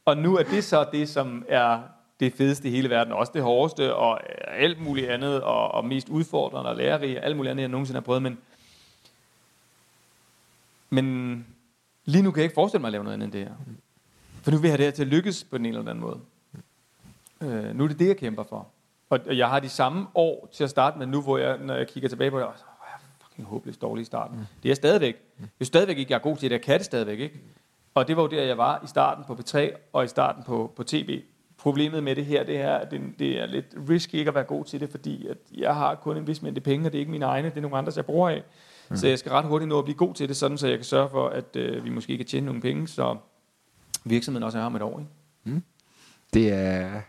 [0.05, 1.83] og nu er det så det, som er
[2.21, 4.21] det fedeste i hele verden, også det hårdeste, og
[4.61, 8.05] alt muligt andet, og, og mest udfordrende og lærerige, alt muligt andet, jeg nogensinde har
[8.05, 8.39] prøvet, men,
[10.91, 11.47] men
[12.05, 13.55] lige nu kan jeg ikke forestille mig at lave noget andet end det her.
[14.43, 16.05] For nu vil jeg have det her til at lykkes på den ene eller anden
[16.05, 16.21] måde.
[17.41, 18.69] Øh, nu er det det, jeg kæmper for.
[19.13, 21.75] Og, og jeg har de samme år til at starte med nu, hvor jeg, når
[21.75, 24.37] jeg kigger tilbage på det, så, "Åh, jeg er fucking håbløst dårlig i starten.
[24.37, 24.45] Mm.
[24.63, 25.17] Det er jeg stadigvæk.
[25.41, 27.41] Jeg er stadigvæk ikke, jeg er god til det, jeg kan det stadigvæk ikke.
[27.95, 29.59] Og det var jo der, jeg var i starten på P3
[29.93, 31.23] og i starten på, på tv.
[31.59, 34.45] Problemet med det her, det er, at det, det er lidt risky ikke at være
[34.45, 37.01] god til det, fordi at jeg har kun en vis mængde penge, og det er
[37.01, 38.43] ikke mine egne, det er nogle andres, jeg bruger af.
[38.91, 38.97] Mm.
[38.97, 40.85] Så jeg skal ret hurtigt nå at blive god til det, sådan så jeg kan
[40.85, 43.17] sørge for, at øh, vi måske kan tjene nogle penge, så
[44.05, 44.99] virksomheden også er her om et år.
[44.99, 45.61] Ikke?
[46.35, 47.01] Det er,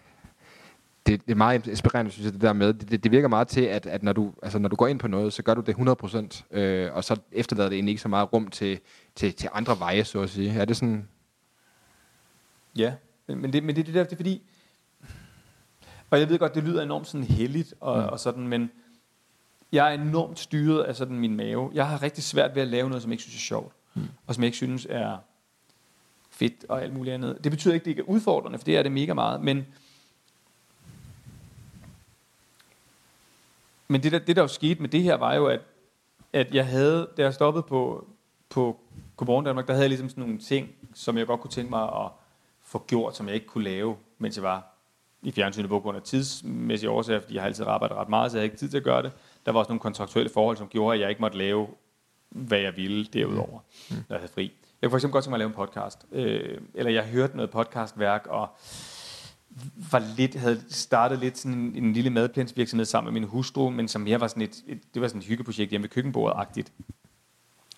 [1.05, 2.73] det, det er meget inspirerende, synes jeg, det der med.
[2.73, 4.99] Det, det, det virker meget til, at, at når, du, altså, når du går ind
[4.99, 5.75] på noget, så gør du det
[6.53, 8.79] 100%, øh, og så efterlader det egentlig ikke så meget rum til,
[9.15, 10.59] til, til andre veje, så at sige.
[10.61, 11.07] Er det sådan...
[12.75, 12.93] Ja,
[13.27, 14.41] men, det, men det, er det der, det er fordi,
[16.09, 18.07] og jeg ved godt, det lyder enormt sådan heldigt og, mm.
[18.07, 18.71] og sådan, men
[19.71, 21.71] jeg er enormt styret af sådan min mave.
[21.73, 24.01] Jeg har rigtig svært ved at lave noget, som jeg ikke synes er sjovt, mm.
[24.27, 25.17] og som jeg ikke synes er
[26.29, 27.43] fedt og alt muligt andet.
[27.43, 29.65] Det betyder ikke, at det ikke er udfordrende, for det er det mega meget, men
[33.93, 35.61] men det der, det der jo skete med det her, var jo, at,
[36.33, 38.07] at jeg havde, da jeg stoppede på,
[38.49, 38.79] på
[39.17, 41.83] Godmorgen Danmark, der havde jeg ligesom sådan nogle ting, som jeg godt kunne tænke mig
[41.83, 42.09] at
[42.61, 44.75] få gjort, som jeg ikke kunne lave, mens jeg var
[45.21, 48.37] i fjernsynet på grund af tidsmæssige årsager, fordi jeg har altid arbejdet ret meget, så
[48.37, 49.11] jeg havde ikke tid til at gøre det.
[49.45, 51.67] Der var også nogle kontraktuelle forhold, som gjorde, at jeg ikke måtte lave,
[52.29, 53.95] hvad jeg ville derudover, mm.
[53.95, 54.51] når jeg havde fri.
[54.81, 57.35] Jeg kunne for eksempel godt tænke mig at lave en podcast, øh, eller jeg hørte
[57.35, 58.47] noget podcastværk, og
[59.91, 63.87] var lidt, havde startet lidt sådan en, en lille madplansvirksomhed sammen med min hustru, men
[63.87, 66.71] som mere var sådan et, et det var sådan et hyggeprojekt hjemme ved køkkenbordet-agtigt.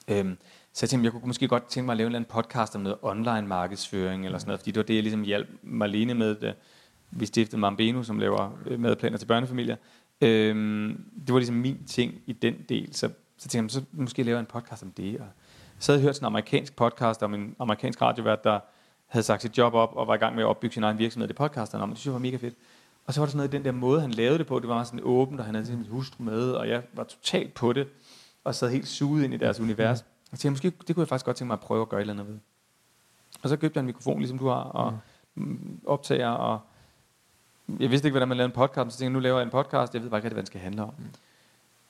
[0.07, 0.37] Øhm,
[0.73, 2.75] så jeg tænkte, jeg kunne måske godt tænke mig at lave en eller anden podcast
[2.75, 6.13] om noget online markedsføring eller sådan noget, fordi det var det, jeg ligesom hjalp Marlene
[6.13, 6.53] med, da
[7.11, 9.75] vi stiftede Mambeno, som laver øh, madplaner til børnefamilier.
[10.21, 14.23] Øhm, det var ligesom min ting i den del, så, så tænkte jeg, så måske
[14.23, 15.19] lave en podcast om det.
[15.19, 15.27] Og
[15.79, 18.59] så havde jeg hørt sådan en amerikansk podcast om en amerikansk radiovært, der
[19.15, 21.27] havde sagt sit job op og var i gang med at opbygge sin egen virksomhed.
[21.27, 22.55] Det podcastede han om, det synes jeg var mega fedt.
[23.05, 24.69] Og så var der sådan noget i den der måde, han lavede det på, det
[24.69, 27.87] var sådan åbent, og han havde sin hustru med, og jeg var totalt på det,
[28.43, 30.05] og sad helt suget ind i deres univers.
[30.31, 32.01] Og tænkte, måske det kunne jeg faktisk godt tænke mig at prøve at gøre et
[32.01, 32.39] eller andet ved.
[33.43, 34.99] Og så købte jeg en mikrofon, ligesom du har, og
[35.35, 35.79] mm.
[35.85, 36.59] optager, og
[37.79, 39.51] jeg vidste ikke, hvordan man lavede en podcast, så tænkte jeg, nu laver jeg en
[39.51, 40.93] podcast, jeg ved bare ikke hvad den skal handle om.
[40.97, 41.05] Mm.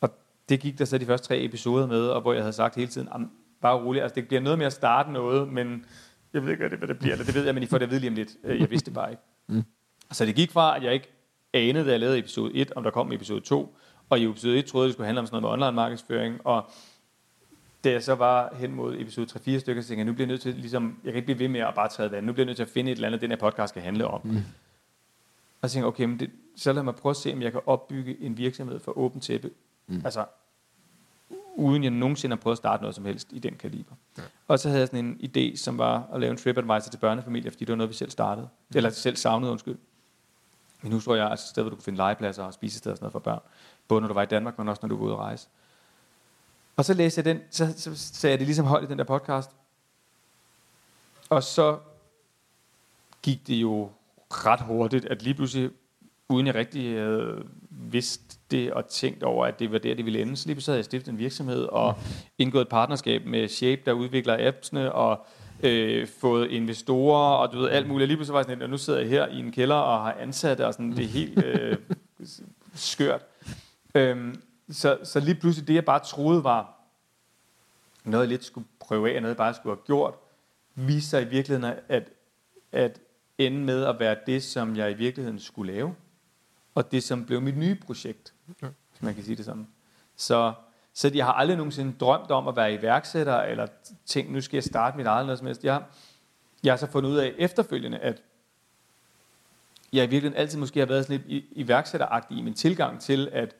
[0.01, 0.09] Og
[0.49, 2.87] det gik der så de første tre episoder med, og hvor jeg havde sagt hele
[2.87, 5.85] tiden, "Am, bare roligt, altså det bliver noget med at starte noget, men
[6.35, 7.89] jeg ved ikke, hvad det, bliver, eller det ved jeg, men I får det at
[7.91, 8.29] vide lige om lidt.
[8.43, 9.23] Øh, Jeg vidste det bare ikke.
[9.47, 9.63] Mm.
[10.11, 11.07] Så det gik fra, at jeg ikke
[11.53, 13.75] anede, da jeg lavede episode 1, om der kom episode 2,
[14.09, 16.47] og i episode 1 troede jeg, det skulle handle om sådan noget med online markedsføring,
[16.47, 16.69] og
[17.83, 20.31] da jeg så var hen mod episode 3-4 stykker, så tænkte jeg, nu bliver jeg
[20.33, 22.43] nødt til, ligesom, jeg kan ikke blive ved med at bare træde vand, nu bliver
[22.43, 24.21] jeg nødt til at finde et eller andet, den her podcast skal handle om.
[24.23, 24.37] Mm.
[25.61, 27.51] Og så tænkte jeg, okay, men det, så lad mig prøve at se, om jeg
[27.51, 29.49] kan opbygge en virksomhed for åbent tæppe.
[29.87, 30.01] Mm.
[30.05, 30.25] Altså,
[31.55, 33.95] uden jeg nogensinde har prøvet at starte noget som helst i den kaliber.
[34.17, 34.23] Ja.
[34.47, 37.51] Og så havde jeg sådan en idé, som var at lave en TripAdvisor til børnefamilier,
[37.51, 38.47] fordi det var noget, vi selv startede.
[38.69, 38.77] Mm.
[38.77, 39.77] Eller selv savnede, undskyld.
[40.81, 42.97] Min hustru og jeg altså et sted, hvor du kan finde legepladser og spisesteder og
[42.97, 43.39] sådan noget for børn.
[43.87, 45.47] Både når du var i Danmark, men også når du var ude at rejse.
[46.75, 49.03] Og så læste jeg den, så, så sagde jeg det ligesom højt i den der
[49.03, 49.51] podcast.
[51.29, 51.79] Og så
[53.21, 53.91] gik det jo
[54.29, 55.71] ret hurtigt, at lige pludselig
[56.29, 57.43] uden jeg rigtig havde
[57.77, 60.37] vidst det og tænkt over, at det var der, det ville ende.
[60.37, 61.99] Så lige pludselig havde jeg stiftet en virksomhed og
[62.37, 65.25] indgået et partnerskab med Shape, der udvikler appsene, og
[65.63, 68.07] øh, fået investorer, og du ved, alt muligt.
[68.07, 70.13] Lige pludselig var jeg sådan, at nu sidder jeg her i en kælder og har
[70.13, 71.77] ansatte, og sådan, det er helt øh,
[72.75, 73.21] skørt.
[73.95, 76.75] Øhm, så, så lige pludselig det, jeg bare troede var
[78.03, 80.13] noget, jeg lidt skulle prøve af, noget, jeg bare skulle have gjort,
[80.75, 82.09] viste sig i virkeligheden at,
[82.71, 82.99] at
[83.37, 85.95] ende med at være det, som jeg i virkeligheden skulle lave,
[86.75, 88.67] og det, som blev mit nye projekt, okay.
[88.91, 89.67] hvis man kan sige det sådan.
[90.15, 90.53] Så,
[90.93, 93.67] så jeg har aldrig nogensinde drømt om at være iværksætter, eller
[94.05, 95.63] tænkt, nu skal jeg starte mit eget noget som helst.
[95.63, 95.83] Jeg,
[96.63, 98.21] jeg har så fundet ud af efterfølgende, at
[99.93, 103.55] jeg i virkeligheden altid måske har været sådan lidt iværksætteragtig i min tilgang til at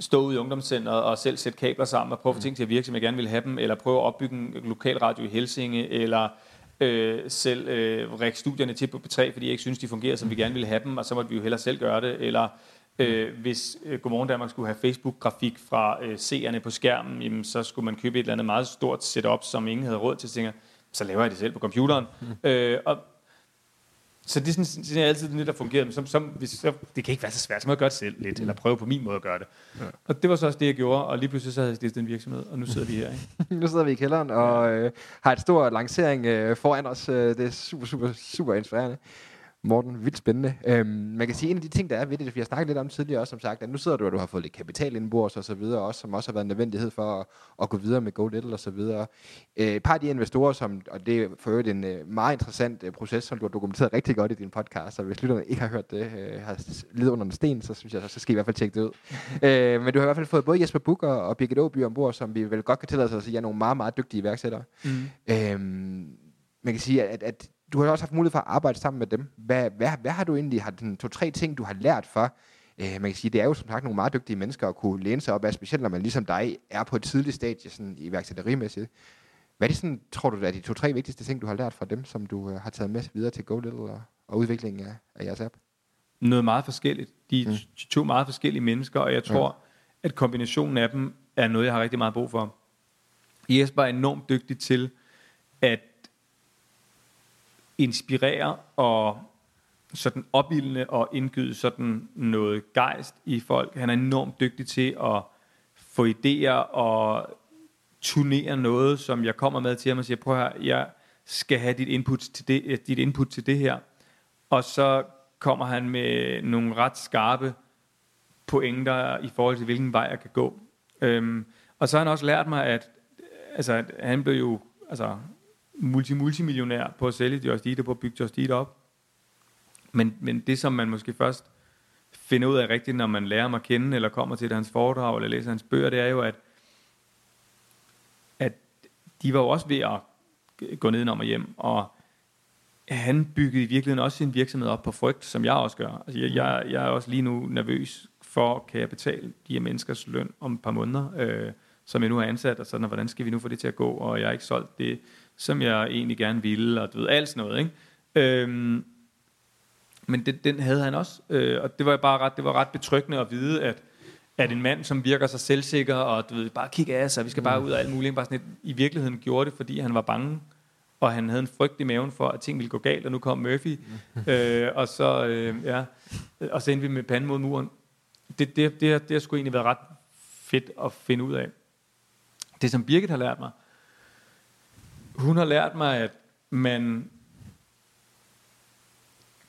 [0.00, 2.62] stå ude i ungdomscenteret og selv sætte kabler sammen og prøve at få ting til
[2.62, 5.24] at virke, som jeg gerne vil have dem, eller prøve at opbygge en lokal radio
[5.24, 6.28] i Helsinge, eller
[6.80, 10.30] øh, selv øh, række studierne til på P3, fordi jeg ikke synes, de fungerer, som
[10.30, 12.48] vi gerne ville have dem, og så måtte vi jo hellere selv gøre det, eller
[12.98, 17.62] øh, hvis øh, Godmorgen Danmark skulle have Facebook-grafik fra øh, seerne på skærmen, jamen, så
[17.62, 20.52] skulle man købe et eller andet meget stort setup, som ingen havde råd til, så
[20.92, 22.04] så laver jeg det selv på computeren.
[22.20, 22.48] Mm.
[22.50, 22.98] Øh, og
[24.26, 25.84] så det er sådan, sådan er altid det, der fungerer.
[25.84, 27.88] Men som, som, hvis, så, det kan ikke være så svært, så må jeg gøre
[27.88, 29.46] det selv lidt, eller prøve på min måde at gøre det.
[29.80, 29.84] Ja.
[30.04, 32.00] Og det var så også det, jeg gjorde, og lige pludselig så havde jeg stiftet
[32.00, 33.10] en virksomhed, og nu sidder vi her.
[33.10, 33.54] Ikke?
[33.60, 37.08] nu sidder vi i kælderen, og øh, har et stort lancering øh, foran os.
[37.08, 38.96] Øh, det er super, super, super inspirerende.
[39.66, 40.54] Morten, vildt spændende.
[40.66, 42.66] Øhm, man kan sige, en af de ting, der er ved det, vi har snakket
[42.66, 44.52] lidt om tidligere også, som sagt, at nu sidder du, og du har fået lidt
[44.52, 47.26] kapital indbords og så videre, også, som også har været en nødvendighed for at,
[47.62, 49.06] at gå videre med Go Little og så videre.
[49.56, 52.34] Øh, et par af de investorer, som, og det er for øvrigt en uh, meget
[52.34, 55.44] interessant uh, proces, som du har dokumenteret rigtig godt i din podcast, og hvis lytterne
[55.44, 58.32] ikke har hørt det, uh, har lidet under en sten, så synes jeg, så skal
[58.32, 59.78] I i hvert fald tjekke det ud.
[59.78, 61.84] uh, men du har i hvert fald fået både Jesper Buch og, og Birgit Åby
[61.84, 64.20] ombord, som vi vel godt kan tillade os at sige, er nogle meget, meget dygtige
[64.20, 64.62] iværksættere.
[64.84, 64.90] Mm.
[65.30, 65.60] Uh,
[66.62, 69.06] man kan sige, at, at du har også haft mulighed for at arbejde sammen med
[69.06, 69.32] dem.
[69.36, 72.36] Hvad, hvad, hvad har du egentlig, har den to-tre ting, du har lært for?
[72.78, 75.02] Øh, man kan sige, det er jo som sagt nogle meget dygtige mennesker at kunne
[75.02, 77.94] læne sig op af, specielt når man ligesom dig er på et tidligt stadie sådan
[77.98, 78.90] iværksætterimæssigt.
[79.58, 81.84] Hvad er det sådan, tror du, er de to-tre vigtigste ting, du har lært fra
[81.84, 84.94] dem, som du øh, har taget med videre til Go Little og, og udviklingen af,
[85.14, 85.54] af jeres app?
[86.20, 87.10] Noget meget forskelligt.
[87.30, 87.56] De er mm.
[87.90, 90.08] to meget forskellige mennesker, og jeg tror, ja.
[90.08, 92.54] at kombinationen af dem er noget, jeg har rigtig meget brug for.
[93.48, 94.90] Jesper er enormt dygtig til
[95.60, 95.80] at
[97.78, 99.18] inspirere og
[99.94, 103.74] sådan opildne og indgyde sådan noget gejst i folk.
[103.74, 105.22] Han er enormt dygtig til at
[105.74, 107.30] få idéer og
[108.00, 110.88] turnere noget, som jeg kommer med til ham og siger, prøv her, jeg
[111.24, 113.78] skal have dit input til det, øh, dit input til det her.
[114.50, 115.04] Og så
[115.38, 117.54] kommer han med nogle ret skarpe
[118.46, 120.60] pointer i forhold til, hvilken vej jeg kan gå.
[121.00, 121.46] Øhm,
[121.78, 122.90] og så har han også lært mig, at
[123.54, 125.18] altså, han blev jo altså,
[125.78, 128.76] multi-multimillionær på at sælge Just Eat og på at bygge Just Eat op.
[129.92, 131.50] Men, men det, som man måske først
[132.12, 135.16] finder ud af rigtigt, når man lærer ham at kende, eller kommer til hans foredrag,
[135.16, 136.34] eller læser hans bøger, det er jo, at,
[138.38, 138.52] at
[139.22, 140.00] de var jo også ved at
[140.80, 141.92] gå nedenom og hjem, og
[142.88, 146.02] han byggede i virkeligheden også sin virksomhed op på frygt, som jeg også gør.
[146.06, 149.60] Altså, jeg, jeg, jeg er også lige nu nervøs for, kan jeg betale de her
[149.60, 151.52] menneskers løn om et par måneder, øh,
[151.84, 153.68] som jeg nu har ansat, og sådan, og hvordan skal vi nu få det til
[153.68, 155.00] at gå, og jeg har ikke solgt det
[155.36, 157.70] som jeg egentlig gerne ville, og du ved, alt sådan noget, ikke?
[158.14, 158.84] Øhm,
[160.06, 162.68] men det, den havde han også, øh, og det var bare ret, det var ret
[162.68, 163.82] betryggende at vide, at,
[164.38, 167.30] at en mand, som virker så selvsikker, og du ved, bare kigge af sig, vi
[167.30, 169.94] skal bare ud af alt muligt, bare sådan et, i virkeligheden gjorde det, fordi han
[169.94, 170.40] var bange,
[171.00, 173.18] og han havde en frygt i maven for, at ting ville gå galt, og nu
[173.18, 173.78] kom Murphy,
[174.26, 175.84] øh, og så, øh, ja,
[176.50, 177.70] og så endte vi med panden mod muren.
[178.38, 179.78] Det, det, det, det har sgu egentlig været ret
[180.20, 181.48] fedt at finde ud af.
[182.62, 183.50] Det, som Birgit har lært mig,
[185.18, 186.12] hun har lært mig, at
[186.50, 187.10] man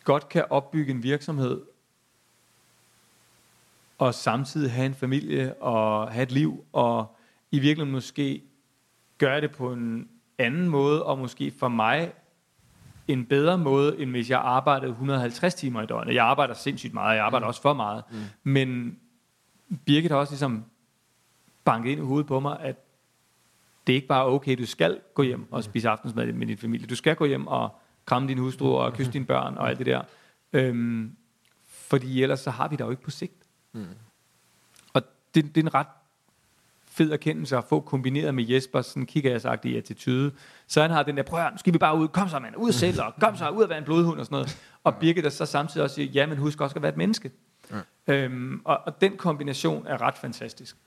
[0.03, 1.61] godt kan opbygge en virksomhed,
[3.97, 7.15] og samtidig have en familie, og have et liv, og
[7.51, 8.43] i virkeligheden måske
[9.18, 12.13] gøre det på en anden måde, og måske for mig
[13.07, 16.15] en bedre måde, end hvis jeg arbejdede 150 timer i døgnet.
[16.15, 17.47] Jeg arbejder sindssygt meget, jeg arbejder mm.
[17.47, 18.03] også for meget.
[18.11, 18.18] Mm.
[18.43, 18.99] Men
[19.86, 20.65] Birgit har også ligesom
[21.65, 22.76] banket ind i hovedet på mig, at
[23.88, 26.88] det er ikke bare okay, du skal gå hjem og spise aftensmad med din familie.
[26.88, 27.69] Du skal gå hjem og
[28.05, 30.01] kramme din hustru og kysse dine børn og alt det der.
[30.53, 31.15] Øhm,
[31.67, 33.43] fordi ellers så har vi det jo ikke på sigt.
[33.73, 33.85] Mm.
[34.93, 35.01] Og
[35.35, 35.88] det, det er en ret
[36.85, 40.31] fed erkendelse at få kombineret med Jespers sådan kigger jeg sagt i attitude.
[40.67, 42.71] Så han har den der, prøv nu skal vi bare ud, kom så mand, ud
[42.71, 44.57] selv, og kom så ud at være en blodhund og sådan noget.
[44.83, 47.31] Og Birgit der så samtidig også siger, ja, men husk også at være et menneske.
[47.71, 48.13] Ja.
[48.13, 50.77] Øhm, og, og den kombination er ret fantastisk.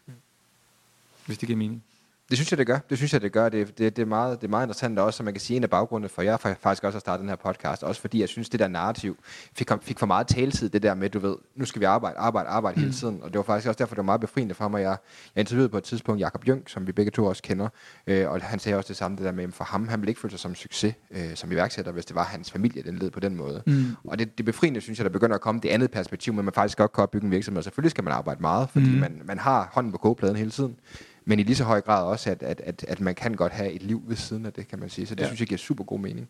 [1.26, 1.84] Hvis det giver mening.
[2.30, 2.78] Det synes jeg, det gør.
[2.90, 3.48] Det synes jeg, det gør.
[3.48, 5.62] Det, det, det, er, meget, det er meget interessant også, som man kan sige, en
[5.62, 8.48] af baggrundene for, jeg faktisk også har startet den her podcast, også fordi jeg synes,
[8.48, 9.16] det der narrativ
[9.54, 12.48] fik, fik for meget taletid, det der med, du ved, nu skal vi arbejde, arbejde,
[12.48, 12.82] arbejde mm.
[12.82, 14.82] hele tiden, og det var faktisk også derfor, det var meget befriende for mig.
[14.82, 14.96] Jeg,
[15.36, 17.68] jeg interviewede på et tidspunkt Jakob Jøng, som vi begge to også kender,
[18.06, 20.20] øh, og han sagde også det samme, det der med, for ham, han ville ikke
[20.20, 23.20] føle sig som succes øh, som iværksætter, hvis det var hans familie, den led på
[23.20, 23.62] den måde.
[23.66, 23.84] Mm.
[24.04, 26.54] Og det, det befriende, synes jeg, der begynder at komme det andet perspektiv, men man
[26.54, 27.62] faktisk godt kan opbygge en virksomhed.
[27.62, 29.00] Selvfølgelig skal man arbejde meget, fordi mm.
[29.00, 30.76] man, man har hånden på kogepladen hele tiden
[31.24, 33.72] men i lige så høj grad også, at, at, at, at man kan godt have
[33.72, 35.06] et liv ved siden af det, kan man sige.
[35.06, 35.26] Så det ja.
[35.26, 36.28] synes jeg giver super god mening.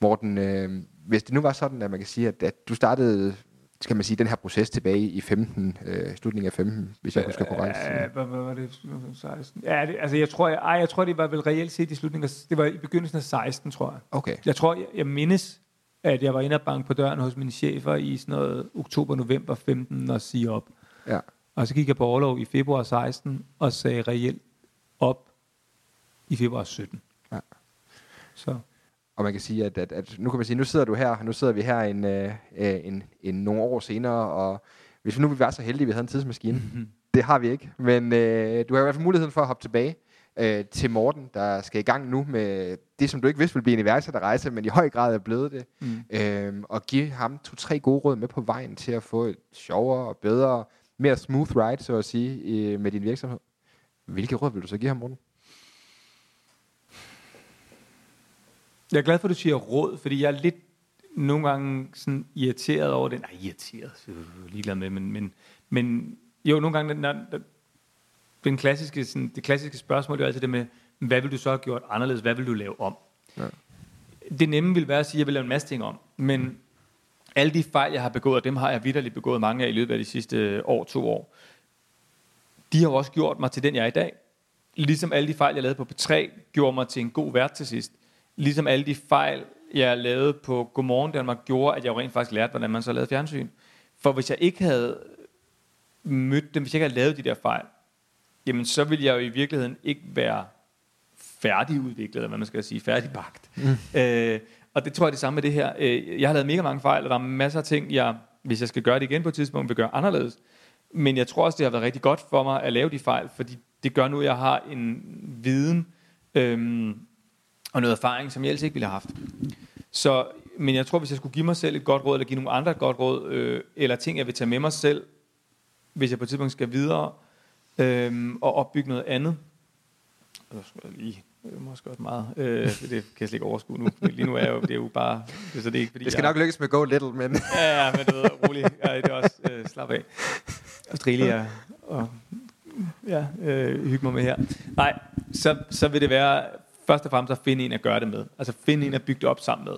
[0.00, 3.34] Morten, øh, hvis det nu var sådan, at man kan sige, at, at du startede
[3.80, 7.24] skal man sige, den her proces tilbage i 15, øh, slutningen af 15, hvis jeg
[7.24, 7.76] husker korrekt.
[7.76, 8.80] Ja, hvad, hvad var det?
[9.14, 9.62] 16?
[9.64, 11.94] Ja, det, altså jeg tror, jeg, ej, jeg tror, det var vel reelt set i
[11.94, 14.00] slutningen af, det var i begyndelsen af 16, tror jeg.
[14.10, 14.36] Okay.
[14.46, 15.60] Jeg tror, jeg, jeg mindes,
[16.04, 19.54] at jeg var inde og banke på døren hos mine chefer i sådan noget oktober-november
[19.54, 20.68] 15 og sige op.
[21.06, 21.20] Ja.
[21.54, 24.42] Og så gik jeg på overlov i februar 16 og sagde reelt
[25.00, 25.30] op
[26.28, 27.02] i februar 17.
[27.32, 27.40] Ja.
[28.34, 28.58] Så.
[29.16, 31.22] Og man kan sige, at, at, at nu kan man sige, nu sidder du her,
[31.22, 34.64] nu sidder vi her en, øh, en, en nogle år senere, og
[35.02, 36.88] hvis vi nu ville være så heldige, at vi havde en tidsmaskine, mm-hmm.
[37.14, 39.62] det har vi ikke, men øh, du har i hvert fald muligheden for at hoppe
[39.62, 39.96] tilbage
[40.38, 43.64] øh, til Morten, der skal i gang nu med det, som du ikke vidste ville
[43.64, 46.04] blive en iværksætterrejse, men i høj grad er blevet det, mm.
[46.10, 50.08] øh, og give ham to-tre gode råd med på vejen til at få et sjovere
[50.08, 50.64] og bedre
[51.00, 53.38] mere smooth ride, så at sige, i, med din virksomhed.
[54.04, 55.18] Hvilke råd vil du så give ham, Morten?
[58.92, 60.54] Jeg er glad for, at du siger råd, fordi jeg er lidt
[61.16, 63.20] nogle gange sådan irriteret over det.
[63.20, 65.32] Nej, irriteret, så er ligeglad med, men, men,
[65.70, 67.40] men jo, nogle gange, når, når,
[68.44, 70.66] den klassiske, sådan, det klassiske spørgsmål det er altid det med,
[70.98, 72.20] hvad vil du så have gjort anderledes?
[72.20, 72.96] Hvad vil du lave om?
[73.36, 73.46] Ja.
[74.38, 75.98] Det nemme vil være at sige, at jeg vil lave en masse ting om.
[76.16, 76.58] Men
[77.36, 79.72] alle de fejl, jeg har begået, og dem har jeg vidderligt begået mange af i
[79.72, 81.34] løbet af de sidste år, to år,
[82.72, 84.12] de har også gjort mig til den, jeg er i dag.
[84.74, 87.66] Ligesom alle de fejl, jeg lavede på P3, gjorde mig til en god vært til
[87.66, 87.92] sidst.
[88.36, 92.50] Ligesom alle de fejl, jeg lavede på Godmorgen Danmark, gjorde, at jeg rent faktisk lærte,
[92.50, 93.48] hvordan man så lavede fjernsyn.
[93.98, 94.98] For hvis jeg ikke havde
[96.02, 97.64] mødt dem, hvis jeg ikke havde lavet de der fejl,
[98.46, 100.44] jamen så ville jeg jo i virkeligheden ikke være
[101.16, 103.50] færdigudviklet, eller hvad man skal sige, færdigbagt.
[103.56, 104.00] Mm.
[104.00, 104.40] Øh,
[104.74, 105.72] og det tror jeg er det samme med det her.
[105.78, 108.60] Øh, jeg har lavet mega mange fejl, og der er masser af ting, jeg, hvis
[108.60, 110.38] jeg skal gøre det igen på et tidspunkt, vil gøre anderledes.
[110.94, 113.28] Men jeg tror også, det har været rigtig godt for mig at lave de fejl,
[113.36, 115.02] fordi det gør nu, at jeg har en
[115.42, 115.86] viden
[116.34, 116.98] øhm,
[117.72, 119.10] og noget erfaring, som jeg ellers ikke ville have haft.
[119.90, 120.26] Så,
[120.58, 122.50] men jeg tror, hvis jeg skulle give mig selv et godt råd, eller give nogle
[122.50, 125.06] andre et godt råd, øh, eller ting, jeg vil tage med mig selv,
[125.92, 127.12] hvis jeg på et tidspunkt skal videre
[127.78, 129.36] øh, og opbygge noget andet.
[130.52, 132.26] Så skal jeg lige måske også meget.
[132.36, 133.88] Øh, det kan jeg slet ikke overskue nu.
[134.02, 135.22] Lige nu er jeg jo, det er jo bare...
[135.54, 137.36] Det, så det, er ikke, fordi det skal jeg, nok lykkes med Go Little, men...
[137.56, 138.64] ja, ja, men du ved, rolig.
[138.84, 140.02] Ja, det er også øh, slap af.
[140.90, 141.46] Australia
[141.82, 142.08] og
[143.08, 144.36] ja, øh, hygge mig med her.
[144.76, 144.98] Nej,
[145.32, 146.44] så, så vil det være
[146.86, 148.24] først og fremmest at finde en at gøre det med.
[148.38, 149.74] Altså finde en at bygge det op sammen med.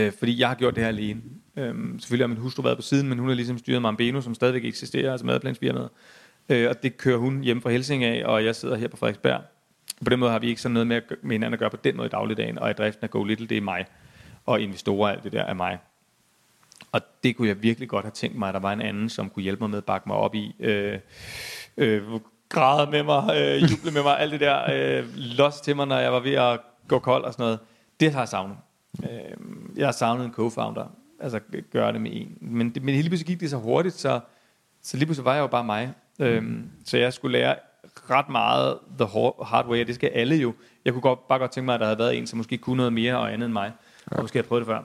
[0.00, 1.20] Øh, fordi jeg har gjort det her alene.
[1.56, 4.34] Øhm, selvfølgelig har min hustru været på siden, men hun har ligesom styret Mambeno, som
[4.34, 5.88] stadigvæk eksisterer, altså madplansfirmaet.
[6.48, 9.40] Øh, og det kører hun hjemme fra Helsing af, og jeg sidder her på Frederiksberg.
[10.04, 11.96] På den måde har vi ikke sådan noget med, med hinanden at gøre på den
[11.96, 13.86] måde i dagligdagen, og at driften af Go Little, det er mig,
[14.46, 15.78] og investorer alt det der er mig.
[16.92, 19.30] Og det kunne jeg virkelig godt have tænkt mig, at der var en anden, som
[19.30, 20.54] kunne hjælpe mig med at bakke mig op i.
[20.60, 20.98] Øh,
[21.76, 22.02] øh,
[22.48, 25.98] græde med mig, øh, juble med mig, alt det der, øh, los til mig, når
[25.98, 27.58] jeg var ved at gå kold og sådan noget.
[28.00, 28.56] Det har jeg savnet.
[29.02, 29.36] Øh,
[29.76, 30.86] jeg har savnet en co-founder,
[31.20, 31.40] altså
[31.72, 32.38] gøre det med en.
[32.40, 34.20] Men, det, men lige pludselig gik det så hurtigt, så,
[34.82, 35.92] så lige pludselig var jeg jo bare mig.
[36.18, 36.42] Øh,
[36.84, 37.56] så jeg skulle lære
[38.10, 39.06] ret meget the
[39.44, 40.54] hard way, og det skal alle jo.
[40.84, 42.76] Jeg kunne godt, bare godt tænke mig, at der havde været en, som måske kunne
[42.76, 43.72] noget mere og andet end mig,
[44.06, 44.82] og måske have prøvet det før.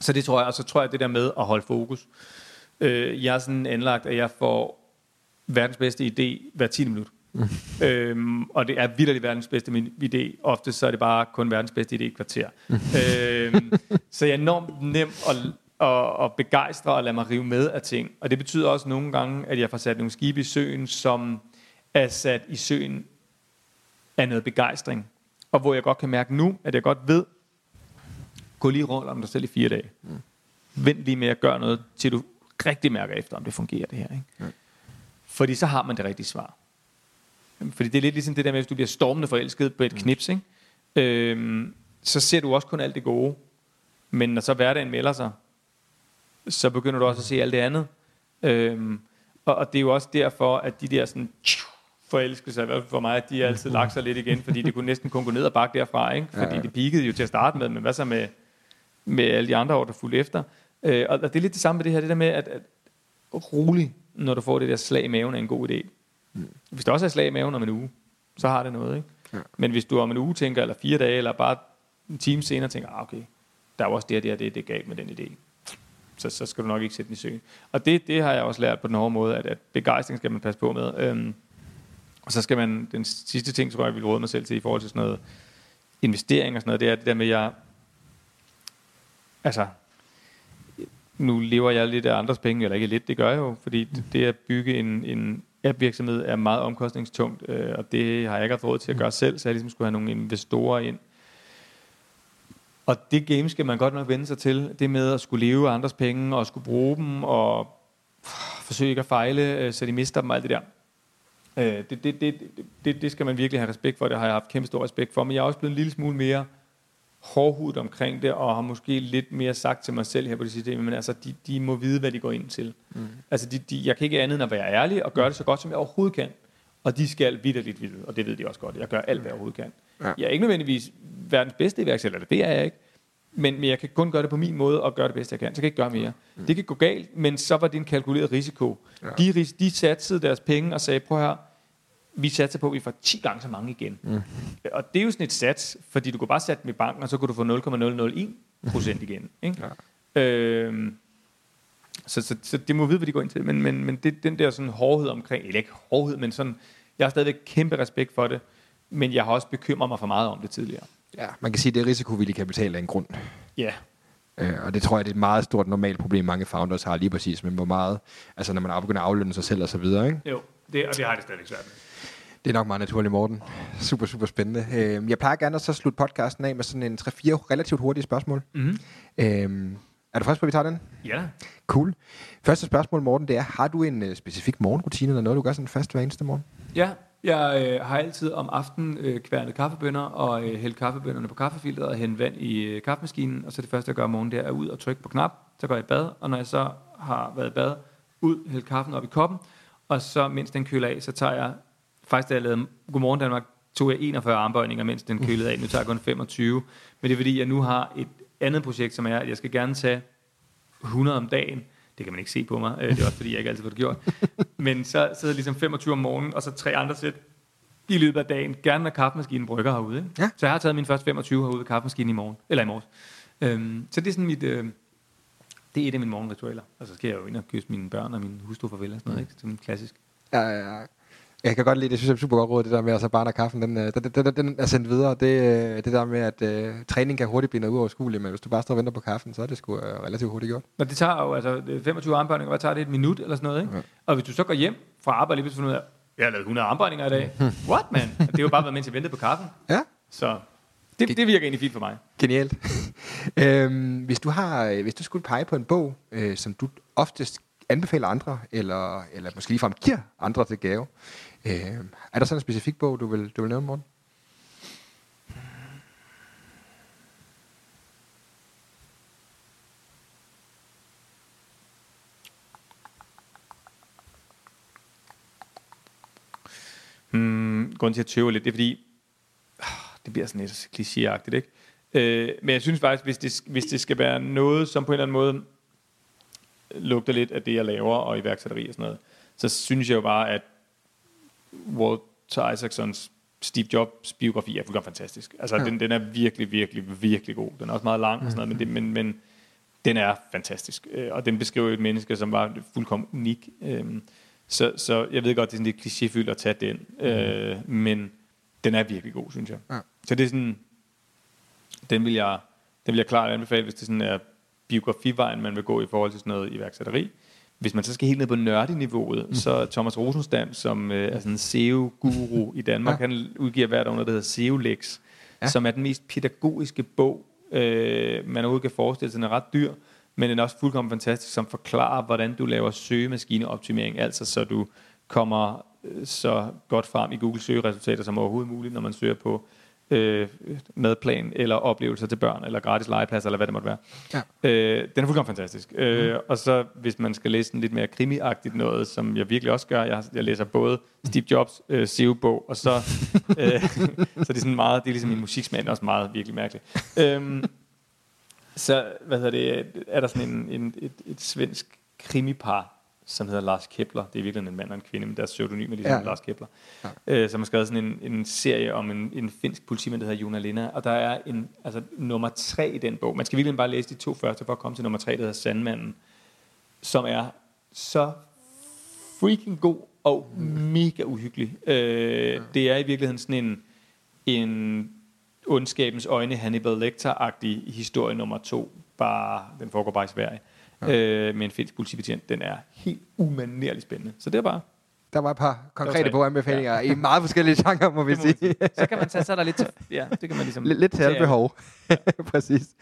[0.00, 2.06] Så det tror jeg, og så tror jeg, det der med at holde fokus.
[2.80, 4.80] Øh, jeg er sådan anlagt, at jeg får
[5.46, 7.06] verdens bedste idé hver 10 minut.
[7.82, 10.40] Øhm, og det er vildt verdens bedste idé.
[10.42, 12.48] Ofte så er det bare kun verdens bedste idé i et kvarter.
[12.98, 13.72] Øhm,
[14.10, 15.36] så jeg er enormt nem at,
[15.88, 18.10] at, at begejstre og lade mig rive med af ting.
[18.20, 21.40] Og det betyder også nogle gange, at jeg får sat nogle skibe i søen, som
[21.94, 23.06] er sat i søen
[24.16, 25.10] af noget begejstring.
[25.52, 27.24] Og hvor jeg godt kan mærke nu, at jeg godt ved,
[28.58, 29.90] gå lige rundt om dig selv i fire dage.
[30.02, 30.18] Mm.
[30.74, 32.22] Vent lige med at gøre noget, til du
[32.66, 34.08] rigtig mærker efter, om det fungerer det her.
[34.10, 34.24] Ikke?
[34.38, 34.52] Mm.
[35.26, 36.56] Fordi så har man det rigtige svar.
[37.72, 39.92] Fordi det er lidt ligesom det der med, hvis du bliver stormende forelsket på et
[39.92, 39.98] mm.
[39.98, 40.42] knips, ikke?
[40.96, 43.36] Øhm, så ser du også kun alt det gode.
[44.10, 45.30] Men når så hverdagen melder sig,
[46.48, 47.86] så begynder du også at se alt det andet.
[48.42, 49.00] Øhm,
[49.44, 51.32] og, og det er jo også derfor, at de der sådan,
[52.10, 54.74] forelskelser, i hvert fald for mig, at de altid lagt sig lidt igen, fordi det
[54.74, 56.26] kunne næsten kun gå ned og bakke derfra, ikke?
[56.30, 56.62] fordi ja, ja.
[56.62, 58.28] det peakede jo til at starte med, men hvad så med,
[59.04, 60.42] med alle de andre år, der fulgte efter.
[60.82, 62.62] Øh, og det er lidt det samme med det her, det der med, at, at
[63.52, 65.88] rolig, når du får det der slag i maven, er en god idé.
[66.32, 66.48] Mm.
[66.70, 67.90] Hvis der også er slag i maven om en uge,
[68.36, 68.96] så har det noget.
[68.96, 69.08] Ikke?
[69.32, 69.38] Ja.
[69.56, 71.56] Men hvis du om en uge tænker, eller fire dage, eller bare
[72.10, 73.22] en time senere tænker, ah, okay,
[73.78, 75.32] der er jo også det her, det her, det, det galt med den idé.
[76.16, 77.40] Så, så skal du nok ikke sætte den i søen.
[77.72, 80.30] Og det, det har jeg også lært på den hårde måde, at, at begejstring skal
[80.30, 80.92] man passe på med.
[80.96, 81.34] Øhm,
[82.22, 84.56] og så skal man, den sidste ting, tror jeg, jeg vil råde mig selv til
[84.56, 85.20] i forhold til sådan noget
[86.02, 87.52] investering og sådan noget, det er det der med, at jeg,
[89.44, 89.66] altså,
[91.18, 93.84] nu lever jeg lidt af andres penge, eller ikke lidt, det gør jeg jo, fordi
[93.84, 98.44] det, det at bygge en, en app-virksomhed er meget omkostningstungt, øh, og det har jeg
[98.44, 100.98] ikke haft råd til at gøre selv, så jeg ligesom skulle have nogle investorer ind.
[102.86, 105.68] Og det game skal man godt nok vende sig til, det med at skulle leve
[105.68, 107.66] af andres penge, og skulle bruge dem, og
[108.62, 110.60] forsøge ikke at fejle, øh, så de mister dem og alt det der.
[111.60, 112.34] Øh, det, det, det,
[112.84, 115.14] det, det skal man virkelig have respekt for, det har jeg haft kæmpe stor respekt
[115.14, 116.44] for, men jeg er også blevet en lille smule mere
[117.20, 120.52] hårdhudet omkring det, og har måske lidt mere sagt til mig selv her på det
[120.52, 122.74] sidste, men altså, de, de må vide, hvad de går ind til.
[122.94, 123.08] Mm.
[123.30, 125.44] Altså, de, de, jeg kan ikke andet end at være ærlig og gøre det så
[125.44, 126.28] godt, som jeg overhovedet kan.
[126.84, 128.76] Og de skal vidderligt vide, og det ved de også godt.
[128.76, 129.72] Jeg gør alt, hvad jeg overhovedet kan.
[130.00, 130.12] Ja.
[130.18, 130.90] Jeg er ikke nødvendigvis
[131.30, 132.76] verdens bedste iværksætter, det er jeg ikke.
[133.32, 135.40] Men, men jeg kan kun gøre det på min måde og gøre det bedste, jeg
[135.40, 135.54] kan.
[135.54, 136.12] Så kan jeg ikke gøre mere.
[136.36, 136.46] Mm.
[136.46, 138.78] Det kan gå galt, men så var det en kalkuleret risiko.
[139.02, 139.08] Ja.
[139.18, 141.36] De, de satsede deres penge og sagde, prøv her,
[142.22, 143.98] vi satser på, at vi får 10 gange så mange igen.
[144.02, 144.20] Mm.
[144.72, 147.02] Og det er jo sådan et sats, fordi du kunne bare sætte dem i banken,
[147.02, 148.34] og så kunne du få 0,001
[148.72, 149.30] procent igen.
[149.42, 149.62] Ikke?
[150.14, 150.20] Ja.
[150.22, 150.96] Øhm,
[152.06, 153.44] så, så, så det må vide, hvad de går ind til.
[153.44, 156.56] Men, men, men det, den der sådan hårdhed omkring, eller ikke hårdhed, men sådan,
[156.98, 158.40] jeg har stadigvæk kæmpe respekt for det,
[158.90, 160.84] men jeg har også bekymret mig for meget om det tidligere.
[161.18, 163.06] Ja, man kan sige, at det er risikovillig kapital af en grund.
[163.56, 163.72] Ja,
[164.40, 166.96] Øh, og det tror jeg, det er et meget stort normalt problem, mange founders har
[166.96, 167.98] lige præcis, men hvor meget,
[168.36, 170.20] altså når man er begynder at aflønne sig selv og så videre, ikke?
[170.26, 170.40] jo,
[170.72, 171.72] det, og det har det stadigvæk svært med.
[172.44, 173.42] Det er nok meget naturligt, Morten.
[173.80, 174.66] Super, super spændende.
[174.74, 177.10] Øh, jeg plejer gerne at så slutte podcasten af med sådan en 3-4
[177.50, 178.42] relativt hurtige spørgsmål.
[178.54, 178.78] Mm-hmm.
[179.18, 179.72] Øh,
[180.14, 180.80] er du frisk på, at vi tager den?
[181.04, 181.22] Ja,
[181.66, 181.94] Cool.
[182.42, 185.52] Første spørgsmål, Morten, det er, har du en øh, specifik morgenrutine, eller noget, du gør
[185.52, 186.44] sådan fast hver eneste morgen?
[186.74, 186.90] Ja,
[187.24, 191.88] jeg øh, har altid om aftenen øh, kværnet kaffebønner og øh, hældt kaffebønnerne på kaffefilteret
[191.88, 193.44] og hældt vand i øh, kaffemaskinen.
[193.44, 195.08] Og så det første, jeg gør om morgenen, det er at ud og trykke på
[195.08, 195.32] knap.
[195.60, 197.74] Så går jeg i bad, og når jeg så har været i bad,
[198.20, 199.38] ud, hældt kaffen op i koppen.
[199.88, 201.52] Og så, mens den køler af, så tager jeg,
[202.10, 203.42] faktisk da jeg lavede Godmorgen Danmark,
[203.74, 205.58] tog jeg 41 armbøjninger, mens den kølede af.
[205.58, 206.62] Nu tager jeg kun 25.
[207.00, 208.08] Men det er fordi, jeg nu har et
[208.40, 210.02] andet projekt, som er, at jeg skal gerne tage
[210.84, 211.64] 100 om dagen.
[211.98, 212.78] Det kan man ikke se på mig.
[212.80, 213.96] Øh, Det er også fordi, jeg ikke altid får det gjort.
[214.56, 217.14] Men så sidder jeg ligesom 25 om morgenen, og så tre andre sæt
[217.88, 218.56] i løbet af dagen.
[218.62, 219.96] Gerne når kaffemaskinen brygger herude.
[219.96, 220.10] Ikke?
[220.18, 220.30] Ja.
[220.36, 222.36] Så jeg har taget min første 25 herude ved kaffemaskinen i morgen.
[222.48, 222.84] Eller i morges.
[223.40, 224.42] Øhm, så det er sådan mit...
[224.42, 224.64] Øh,
[225.74, 226.62] det er et af mine morgenritualer.
[226.78, 229.00] Og så skal jeg jo ind og kysse mine børn og min hustru farvel og
[229.00, 229.20] sådan noget.
[229.20, 229.32] Ikke?
[229.40, 229.94] Som klassisk.
[230.32, 230.86] Ja, ja, ja.
[231.44, 232.92] Jeg kan godt lide det, jeg synes jeg er super godt råd, det der med,
[232.92, 235.14] at så bare kaffen, den, øh, den, den, den, den er sendt videre.
[235.20, 238.40] Det, øh, det der med, at uh, træning kan hurtigt blive noget uoverskueligt, men hvis
[238.40, 240.62] du bare står og venter på kaffen, så er det sgu uh, relativt hurtigt gjort.
[240.78, 242.80] Men det tager jo altså det er 25 armbøjninger, hvad tager det?
[242.80, 243.76] Et minut eller sådan noget, ikke?
[243.76, 243.82] Ja.
[244.06, 244.74] Og hvis du så går hjem
[245.04, 245.80] fra arbejde, lige finder ud af,
[246.18, 247.30] jeg har lavet 100 armbøjninger i dag.
[247.70, 248.10] What, man?
[248.18, 249.46] Det er jo bare været, mens jeg ventede på kaffen.
[249.70, 249.80] Ja,
[250.10, 250.38] Så
[250.98, 251.96] det, det virker egentlig fint for mig.
[252.18, 252.54] genialt.
[253.36, 256.68] øhm, hvis, du har, øh, hvis du skulle pege på en bog, øh, som du
[256.96, 257.38] oftest
[257.68, 260.86] anbefaler andre, eller, eller måske ligefrem giver andre til gave,
[261.44, 261.52] øh,
[262.12, 263.84] er der sådan en specifik bog, du vil, du vil nævne, Morten?
[277.10, 278.86] Hmm, grunden til at tøve lidt, det er fordi,
[279.58, 279.66] ah,
[280.04, 281.48] det bliver sådan lidt klichéagtigt, ikke?
[281.94, 285.00] Øh, men jeg synes faktisk, hvis det, hvis det skal være noget, som på en
[285.00, 285.44] eller anden måde
[286.70, 288.98] lugter lidt af det, jeg laver, og iværksætteri og sådan noget,
[289.36, 290.42] så synes jeg jo bare, at
[291.76, 293.10] Walter Isaacsons
[293.42, 295.34] Steve Jobs biografi er fuldkommen fantastisk.
[295.38, 295.64] Altså, Ja.
[295.64, 297.50] den, den er virkelig, virkelig, virkelig god.
[297.60, 299.20] Den er også meget lang og sådan noget, men, det, men, men
[299.84, 300.86] den er fantastisk.
[300.90, 303.48] Øh, Og den beskriver et menneske, som var fuldkommen unik.
[303.62, 304.02] Øhm,
[304.46, 308.12] Så, så jeg ved godt, det er sådan lidt klichéfyldt at tage den, øh, men
[308.64, 309.58] den er virkelig god, synes jeg.
[309.70, 309.78] Ja.
[310.08, 310.58] Så det er sådan,
[311.90, 312.38] den vil jeg,
[312.86, 314.18] den vil jeg klart anbefale, hvis det sådan er
[314.68, 317.10] biografivejen, man vil gå i forhold til sådan noget iværksætteri.
[317.60, 319.34] Hvis man så skal helt ned på nørdeniveauet, mm.
[319.34, 323.06] så Thomas Rosenstand, som øh, er sådan en SEO-guru i Danmark, Ja.
[323.06, 324.98] han udgiver hvert år noget, der hedder SEO-lex,
[325.40, 325.46] Ja.
[325.46, 325.50] ja.
[325.50, 329.18] som er den mest pædagogiske bog, øh, man overhovedet kan forestille sig.
[329.18, 329.72] Den er ret dyr,
[330.16, 334.66] men den er også fuldkommen fantastisk, som forklarer, hvordan du laver søgemaskineoptimering, altså så du
[335.08, 339.46] kommer øh, så godt frem i Google søgeresultater som overhovedet muligt, når man søger på
[339.90, 340.28] øh,
[340.74, 343.76] madplan, eller oplevelser til børn, eller gratis legeplads, eller hvad det måtte være.
[344.14, 344.48] Ja.
[344.48, 345.72] Øh, den er fuldkommen fantastisk.
[345.72, 345.78] Mm.
[345.78, 349.52] Øh, og så hvis man skal læse en lidt mere krimiagtigt noget, som jeg virkelig
[349.52, 352.70] også gør, jeg, jeg læser både Steve Jobs øh, SEO-bog, og så,
[353.38, 353.62] øh,
[354.24, 356.62] så det er sådan meget, det er ligesom min er også meget virkelig mærkelig.
[356.98, 357.44] Øhm,
[358.56, 361.66] så hvad hedder det, er der sådan en, en, et, et svensk
[361.98, 362.79] krimipar,
[363.10, 364.04] som hedder Lars Kepler.
[364.12, 365.98] Det er virkelig en mand og en kvinde, men deres pseudonym er ligesom Ja.
[365.98, 366.04] ja.
[366.04, 366.46] Lars Kepler.
[366.84, 366.88] Ja.
[367.06, 370.20] Øh, som har skrevet sådan en, en serie om en, en finsk politimand, der hedder
[370.20, 370.70] Jona Linna.
[370.74, 373.16] Og der er en, altså, nummer tre i den bog.
[373.16, 375.18] Man skal virkelig bare læse de to første for at komme til nummer tre, der
[375.18, 375.94] hedder Sandmanden.
[376.82, 377.26] Som er
[377.72, 378.12] så
[379.20, 381.56] freaking god og mega uhyggelig.
[381.66, 383.62] Øh, det er i virkeligheden sådan en,
[384.26, 384.90] en
[385.46, 388.72] ondskabens øjne Hannibal Lecter-agtig historie nummer to.
[388.96, 390.40] Bare, den foregår bare i Sverige.
[390.82, 391.28] Ja.
[391.28, 392.28] Øh, med en finsk politibetjent.
[392.28, 394.12] Den er helt umanerligt spændende.
[394.18, 394.60] Så det er bare...
[395.12, 396.80] Der var et par konkrete boganbefalinger ja.
[396.80, 398.54] i meget forskellige genrer, må vi sige.
[398.78, 399.66] Så kan man tage sig der lidt til...
[399.90, 400.64] Ja, det kan man ligesom...
[400.64, 401.56] Lidt, lidt til alle behov.
[402.32, 402.74] Præcis.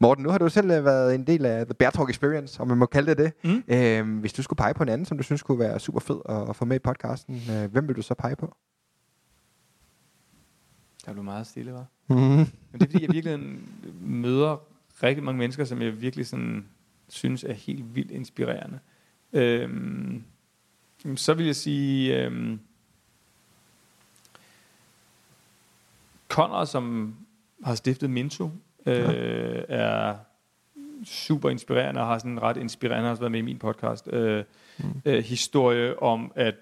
[0.00, 2.68] Morten, nu har du selv øh, været en del af The Bear Talk Experience, om
[2.68, 3.50] man må kalde det det.
[3.68, 3.74] Mm.
[3.74, 6.20] Øhm, hvis du skulle pege på en anden, som du synes kunne være super fed
[6.28, 8.54] at, at få med i podcasten, øh, hvem vil du så pege på?
[11.06, 11.86] Der blev meget stille, var.
[12.08, 12.26] Mm-hmm.
[12.26, 13.58] Men det er fordi, jeg virkelig
[14.00, 14.56] møder
[15.02, 16.66] rigtig mange mennesker, som jeg virkelig sådan,
[17.10, 18.78] synes er helt vildt inspirerende.
[19.32, 20.24] Øhm,
[21.16, 22.60] så vil jeg sige, øhm,
[26.28, 27.14] Conrad, som
[27.64, 28.50] har stiftet Minto,
[28.86, 30.16] øh, er
[31.04, 33.58] super inspirerende og har sådan en ret inspirerende, han har også været med i min
[33.58, 34.44] podcast, øh,
[34.78, 35.02] mm.
[35.04, 36.54] øh, historie om at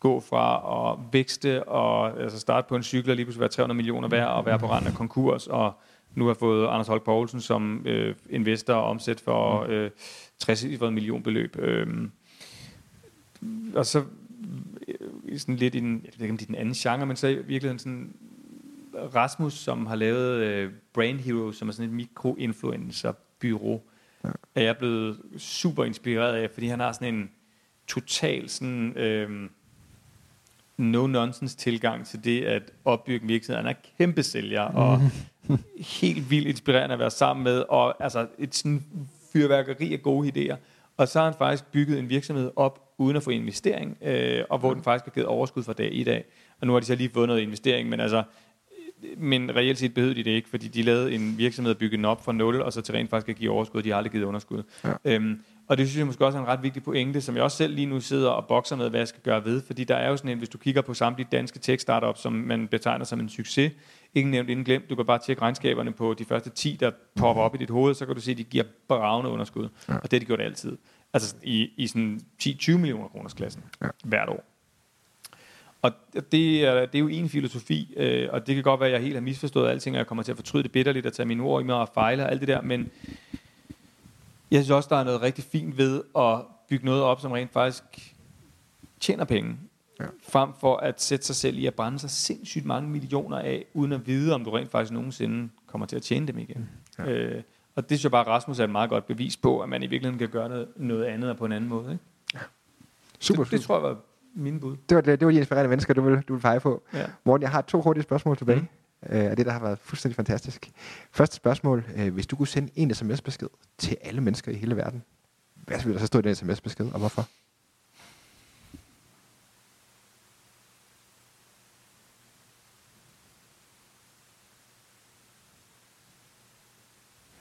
[0.00, 3.76] gå fra at vækste og altså starte på en cykel og lige pludselig være 300
[3.76, 5.72] millioner værd og være på randen af konkurs og
[6.14, 9.90] nu har fået Anders Holk Poulsen som øh, investor og omsæt for øh,
[10.38, 11.56] 60 millionbeløb.
[11.58, 11.86] Øh,
[13.74, 14.04] og så
[14.88, 17.16] øh, sådan lidt i den, jeg ved ikke om det er den anden genre, men
[17.16, 18.14] så i virkeligheden sådan
[19.14, 23.82] Rasmus, som har lavet øh, Brain Hero, som er sådan et mikroinfluencer-byrå,
[24.24, 24.30] ja.
[24.54, 27.30] er jeg blevet super inspireret af, fordi han har sådan en
[27.86, 29.48] total sådan, øh,
[30.78, 33.62] no-nonsense tilgang til det at opbygge en virksomhed.
[33.62, 35.00] Han er kæmpe sælger, og
[36.00, 38.84] helt vildt inspirerende at være sammen med, og altså et sådan
[39.32, 40.56] fyrværkeri af gode idéer.
[40.96, 44.58] Og så har han faktisk bygget en virksomhed op, uden at få investering, øh, og
[44.58, 46.24] hvor den faktisk har givet overskud fra dag i dag.
[46.60, 48.22] Og nu har de så lige fået noget investering, men altså,
[49.16, 52.04] men reelt set behøvede de det ikke, fordi de lavede en virksomhed og byggede den
[52.04, 54.24] op fra nul, og så til rent faktisk at give overskud, de har aldrig givet
[54.24, 54.62] underskud.
[54.84, 54.92] Ja.
[55.04, 57.56] Øhm, og det synes jeg måske også er en ret vigtig pointe, som jeg også
[57.56, 60.08] selv lige nu sidder og bokser med, hvad jeg skal gøre ved, fordi der er
[60.08, 63.28] jo sådan en, hvis du kigger på samtlige danske tech-startups, som man betegner som en
[63.28, 63.72] succes,
[64.14, 67.42] ingen nævnt, ingen glemt, du kan bare tjekke regnskaberne på de første 10, der popper
[67.42, 69.94] op i dit hoved, så kan du se, at de giver bravende underskud, ja.
[69.94, 70.76] og det har de gjort altid.
[71.12, 73.88] Altså i, i sådan 10-20 millioner kroners klassen ja.
[74.04, 74.44] hvert år.
[75.82, 75.92] Og
[76.32, 79.02] det er, det er jo en filosofi, øh, og det kan godt være, at jeg
[79.02, 81.42] helt har misforstået alting, og jeg kommer til at fortryde det bitterligt og tage mine
[81.42, 82.90] ord i mig og fejle og alt det der, men
[84.54, 87.52] jeg synes også, der er noget rigtig fint ved at bygge noget op, som rent
[87.52, 88.14] faktisk
[89.00, 89.56] tjener penge,
[90.00, 90.04] ja.
[90.28, 93.92] frem for at sætte sig selv i at brænde sig sindssygt mange millioner af, uden
[93.92, 96.68] at vide, om du rent faktisk nogensinde kommer til at tjene dem igen.
[96.98, 97.04] Ja.
[97.04, 97.42] Øh,
[97.74, 99.86] og det synes jeg bare, Rasmus er et meget godt bevis på, at man i
[99.86, 101.92] virkeligheden kan gøre noget, noget andet og på en anden måde.
[101.92, 102.04] Ikke?
[102.34, 102.38] Ja.
[103.20, 103.96] Super, det, det tror jeg var
[104.34, 104.76] mine bud.
[104.88, 106.82] Det var, det, det var de inspirerende mennesker, du vil, du vil pege på.
[106.92, 107.06] Ja.
[107.24, 108.60] Morten, jeg har to hurtige spørgsmål tilbage.
[108.60, 108.68] Mm.
[109.10, 110.70] Øh, det, der har været fuldstændig fantastisk.
[111.12, 111.84] Første spørgsmål.
[111.96, 113.48] Øh, hvis du kunne sende en sms-besked
[113.78, 115.02] til alle mennesker i hele verden,
[115.54, 117.28] hvad ville der så stå i den sms-besked, og hvorfor?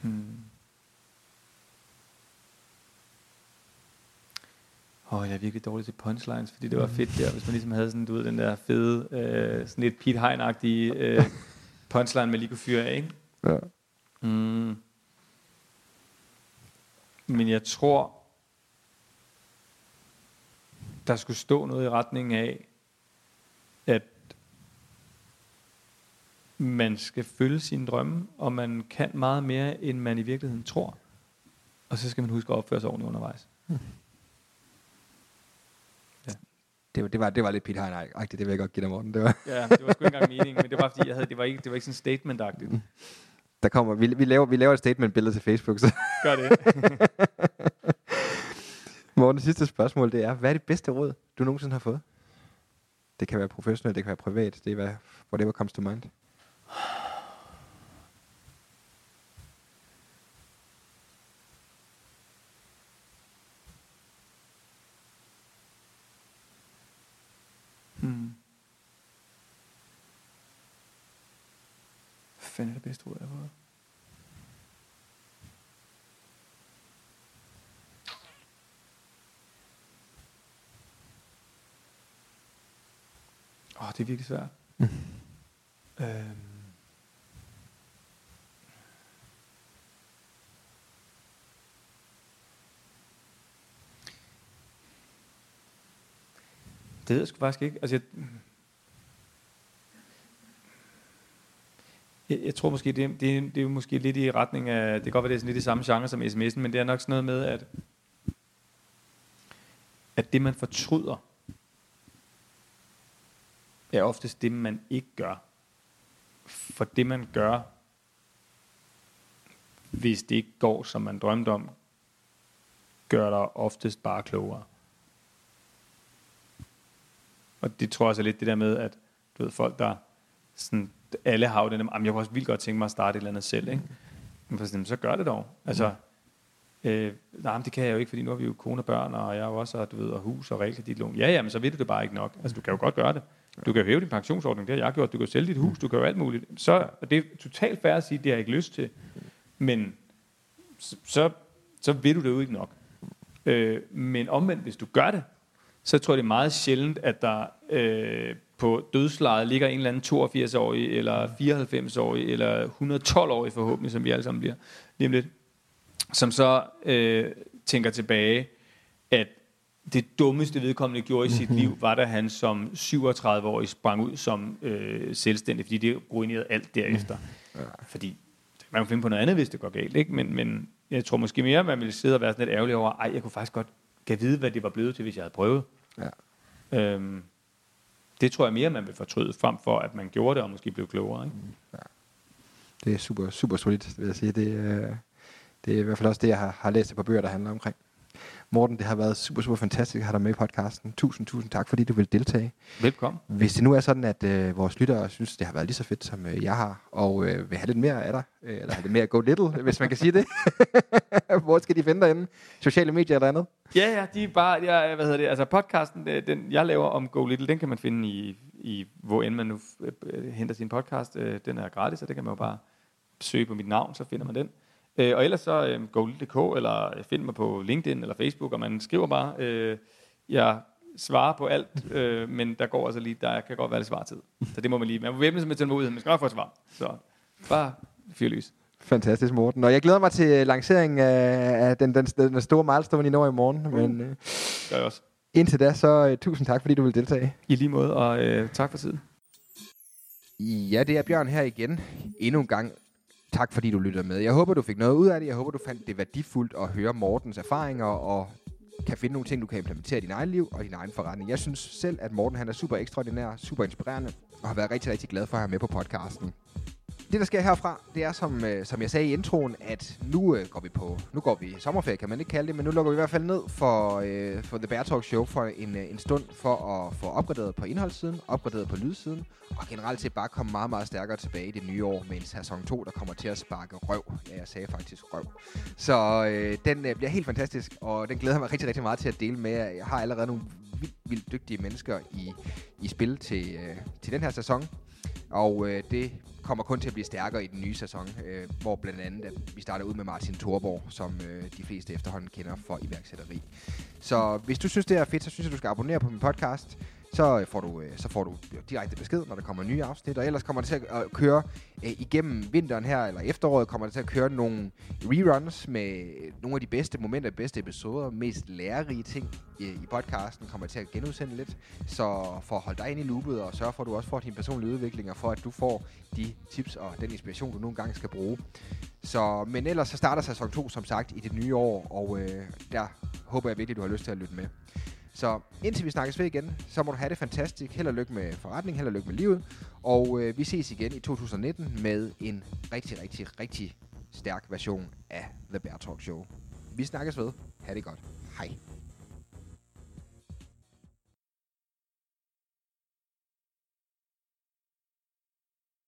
[0.02, 0.24] Hmm.
[5.12, 7.52] Åh, oh, jeg er virkelig dårlig til punchlines, fordi det var fedt der, hvis man
[7.52, 11.24] ligesom havde sådan, du ved, den der fede, øh, sådan lidt Pete Hein-agtige øh,
[11.94, 13.14] punchline, man lige kunne fyre af, ikke?
[13.44, 13.58] Ja.
[14.22, 14.78] Mm.
[17.28, 18.14] Men jeg tror,
[21.08, 22.68] der skulle stå noget i retning af,
[23.88, 24.04] at
[26.58, 30.98] man skal følge sine drømme, og man kan meget mere, end man i virkeligheden tror.
[31.90, 33.48] Og så skal man huske at opføre sig ordentligt undervejs.
[36.96, 38.90] Det, var- det, var, det var lidt Pete Hein-agtigt, det vil jeg godt give dig,
[38.90, 39.14] Morten.
[39.14, 41.28] Det var, Ja, det var sgu ikke engang meningen, men det var fordi, jeg havde,
[41.30, 42.80] det, var ikke, det var ikke sådan statement-agtigt.
[43.64, 45.80] der kommer, vi, vi, laver, vi laver et statement-billede til Facebook.
[45.80, 45.94] Så.
[46.24, 46.52] Gør det.
[49.16, 52.00] Morten, sidste spørgsmål, det er, hvad er det bedste råd, du nogensinde har fået?
[53.20, 54.90] Det kan være professionelt, det kan være privat, det er hvad,
[55.34, 56.02] whatever comes to mind.
[68.00, 68.36] Hmm.
[72.40, 73.50] Hvad fanden er det bedste ord, jeg har fået?
[83.78, 84.50] Åh, oh, det er virkelig svært.
[86.00, 86.54] øhm.
[97.08, 97.80] Det ved jeg sgu faktisk ikke.
[97.82, 98.26] Altså, jeg,
[102.34, 105.12] jeg, jeg tror måske, det, det, det er måske lidt i retning af, det kan
[105.12, 107.02] godt være, det er sådan lidt i samme genre som sms'en, men det er nok
[107.02, 107.66] sådan noget med, at,
[110.16, 111.24] at det, man fortryder,
[113.94, 115.36] er oftest det, man ikke gør.
[116.46, 117.62] For det, man gør,
[119.92, 121.70] hvis det ikke går, som man drømte om,
[123.10, 124.64] gør dig oftest bare klogere.
[127.62, 128.98] Og det tror jeg også er lidt det der med, at
[129.38, 129.96] du ved, folk, der
[130.56, 130.92] sådan,
[131.26, 133.20] alle har jo den, der, jeg kunne også vildt godt tænke mig at starte et
[133.20, 133.82] eller andet selv, ikke?
[134.50, 135.46] Men for sådan, så gør det dog.
[135.66, 135.92] Altså,
[136.84, 138.86] øh, nej, men det kan jeg jo ikke, fordi nu har vi jo kone og
[138.86, 141.16] børn, og jeg har jo også, og, du ved, og hus og realkreditlån.
[141.16, 142.34] Ja, ja, men så ved du det bare ikke nok.
[142.36, 143.22] Altså, du kan jo godt gøre det.
[143.66, 145.14] Du kan jo hæve din pensionsordning, det har jeg gjort.
[145.14, 146.46] Du kan jo sælge dit hus, du kan jo alt muligt.
[146.58, 148.90] Så og det er totalt fair at sige, det har jeg ikke lyst til.
[149.58, 149.94] Men
[150.80, 151.30] så, så,
[151.82, 152.70] så ved du det jo ikke nok.
[153.46, 155.24] Øh, men omvendt, hvis du gør det,
[155.84, 159.90] så tror jeg, det er meget sjældent, at der øh, på dødslejet ligger en eller
[159.90, 164.56] anden 82-årig, eller 94-årig, eller 112-årig forhåbentlig, som vi alle sammen bliver
[164.98, 165.26] lige om lidt,
[166.14, 167.32] som så øh,
[167.66, 168.50] tænker tilbage,
[169.12, 169.28] at
[169.94, 174.58] det dummeste vedkommende gjorde i sit liv, var da han som 37-årig sprang ud som
[174.62, 177.18] øh, selvstændig, fordi det ruinerede alt derefter.
[177.88, 178.18] Fordi
[178.72, 180.14] man kan finde på noget andet, hvis det går galt, ikke?
[180.14, 182.92] Men, men jeg tror måske mere, man ville sidde og være sådan lidt ærgerlig over,
[182.92, 183.68] ej, jeg kunne faktisk godt
[184.06, 185.64] kan vide, hvad det var blevet til, hvis jeg havde prøvet.
[185.98, 186.10] Ja.
[186.80, 187.24] Øhm,
[188.24, 190.72] det tror jeg mere, man vil fortryde, frem for at man gjorde det, og måske
[190.72, 191.26] blev klogere.
[191.26, 191.38] Ikke?
[191.38, 191.80] Mm,
[192.84, 194.32] det er super, super solidt, vil jeg sige.
[194.32, 194.96] Det, øh,
[195.66, 197.52] det er i hvert fald også det, jeg har, har læst på bøger, der handler
[197.52, 197.76] omkring.
[198.54, 200.94] Morten, det har været super, super fantastisk at have dig med i podcasten.
[200.98, 202.52] Tusind, tusind tak, fordi du vil deltage.
[202.82, 203.20] Velkommen.
[203.28, 205.84] Hvis det nu er sådan, at øh, vores lyttere synes, det har været lige så
[205.84, 208.74] fedt, som øh, jeg har, og øh, vil have lidt mere af dig, øh, eller
[208.74, 210.26] have lidt mere Go Little, hvis man kan sige det.
[211.44, 212.28] Hvor skal de finde dig inde?
[212.60, 213.46] Sociale medier eller andet?
[213.76, 216.86] Ja, ja, de er bare, ja, hvad hedder det, altså podcasten, øh, den jeg laver
[216.86, 220.34] om Go Little, den kan man finde i, i hvor end man nu øh, øh,
[220.34, 221.14] henter sin podcast.
[221.46, 222.58] Den er gratis, så det kan man jo bare
[223.22, 224.50] søge på mit navn, så finder man den.
[224.98, 228.60] Øh, og ellers så øh, golittle.dk, eller øh, find mig på LinkedIn eller Facebook, og
[228.60, 229.78] man skriver bare, øh,
[230.30, 230.60] jeg
[230.98, 234.18] svarer på alt, øh, men der går altså lige, der kan godt være lidt svartid.
[234.56, 236.26] Så det må man lige, man må væbne sig med tålmodighed, man skal nok få
[236.26, 236.54] et svar.
[236.72, 236.90] Så
[237.50, 237.74] bare
[238.14, 238.54] fyr lys.
[238.82, 239.64] Fantastisk, Morten.
[239.64, 243.28] Og jeg glæder mig til lanceringen af, af den, den, den store milestone i når
[243.28, 243.72] i morgen.
[243.72, 244.16] Men øh,
[244.70, 245.02] Gør jeg også.
[245.34, 247.36] indtil da, så øh, tusind tak, fordi du vil deltage.
[247.48, 249.02] I lige måde, og øh, tak for tiden.
[250.40, 251.80] Ja, det er Bjørn her igen.
[252.20, 252.72] Endnu en gang.
[253.34, 254.18] Tak fordi du lyttede med.
[254.18, 255.28] Jeg håber, du fik noget ud af det.
[255.28, 258.28] Jeg håber, du fandt det værdifuldt at høre Mortens erfaringer og
[258.88, 261.30] kan finde nogle ting, du kan implementere i din egen liv og din egen forretning.
[261.30, 264.12] Jeg synes selv, at Morten han er super ekstraordinær, super inspirerende
[264.42, 266.34] og har været rigtig, rigtig glad for at have med på podcasten.
[267.12, 270.36] Det, der sker herfra, det er, som, øh, som jeg sagde i introen, at nu
[270.36, 272.66] øh, går vi på, nu går vi i sommerferie, kan man ikke kalde det, men
[272.66, 275.46] nu lukker vi i hvert fald ned for, øh, for The Bear Talk Show for
[275.46, 280.02] en, øh, en stund for at få opgraderet på indholdssiden, opgraderet på lydsiden, og generelt
[280.02, 282.84] set bare komme meget, meget stærkere tilbage i det nye år med en sæson 2,
[282.84, 284.04] der kommer til at sparke røv.
[284.30, 285.26] Ja, jeg sagde faktisk røv.
[285.78, 289.00] Så øh, den øh, bliver helt fantastisk, og den glæder jeg mig rigtig, rigtig meget
[289.00, 289.66] til at dele med jer.
[289.66, 290.42] Jeg har allerede nogle
[290.80, 292.34] vildt, vildt dygtige mennesker i,
[292.82, 294.70] i spil til, øh, til den her sæson,
[295.30, 296.12] og øh, det
[296.44, 299.34] kommer kun til at blive stærkere i den nye sæson, øh, hvor blandt andet at
[299.56, 303.42] vi starter ud med Martin Thorborg, som øh, de fleste efterhånden kender for iværksætteri.
[304.00, 306.20] Så hvis du synes, det er fedt, så synes jeg, du skal abonnere på min
[306.20, 306.78] podcast.
[307.20, 308.38] Øh, øh, så får du, så får du
[308.70, 310.18] direkte besked, når der kommer nye afsnit.
[310.18, 311.44] Og ellers kommer det til at øh, køre
[311.82, 314.72] igennem vinteren her, eller efteråret, kommer det til at køre nogle
[315.06, 316.06] reruns med
[316.42, 320.92] nogle af de bedste momenter, bedste episoder, mest lærerige ting i, podcasten, kommer til at
[320.92, 321.58] genudsende lidt.
[321.88, 324.20] Så for at holde dig ind i loopet, og sørge for, at du også får
[324.20, 325.86] din personlige udvikling, og for at du får
[326.16, 328.38] de tips og den inspiration, du nogle gange skal bruge.
[329.04, 332.46] Så, men ellers så starter sæson 2, som sagt, i det nye år, og øh,
[332.72, 332.88] der
[333.26, 334.46] håber jeg virkelig, du har lyst til at lytte med.
[335.14, 337.72] Så indtil vi snakkes ved igen, så må du have det fantastisk.
[337.72, 339.44] Held og lykke med forretning, held og lykke med livet.
[339.84, 342.44] Og øh, vi ses igen i 2019 med en
[342.74, 343.76] rigtig, rigtig, rigtig
[344.12, 346.26] stærk version af The Bear Talk Show.
[346.76, 347.32] Vi snakkes ved.
[347.62, 348.00] Ha' det godt.
[348.38, 348.50] Hej.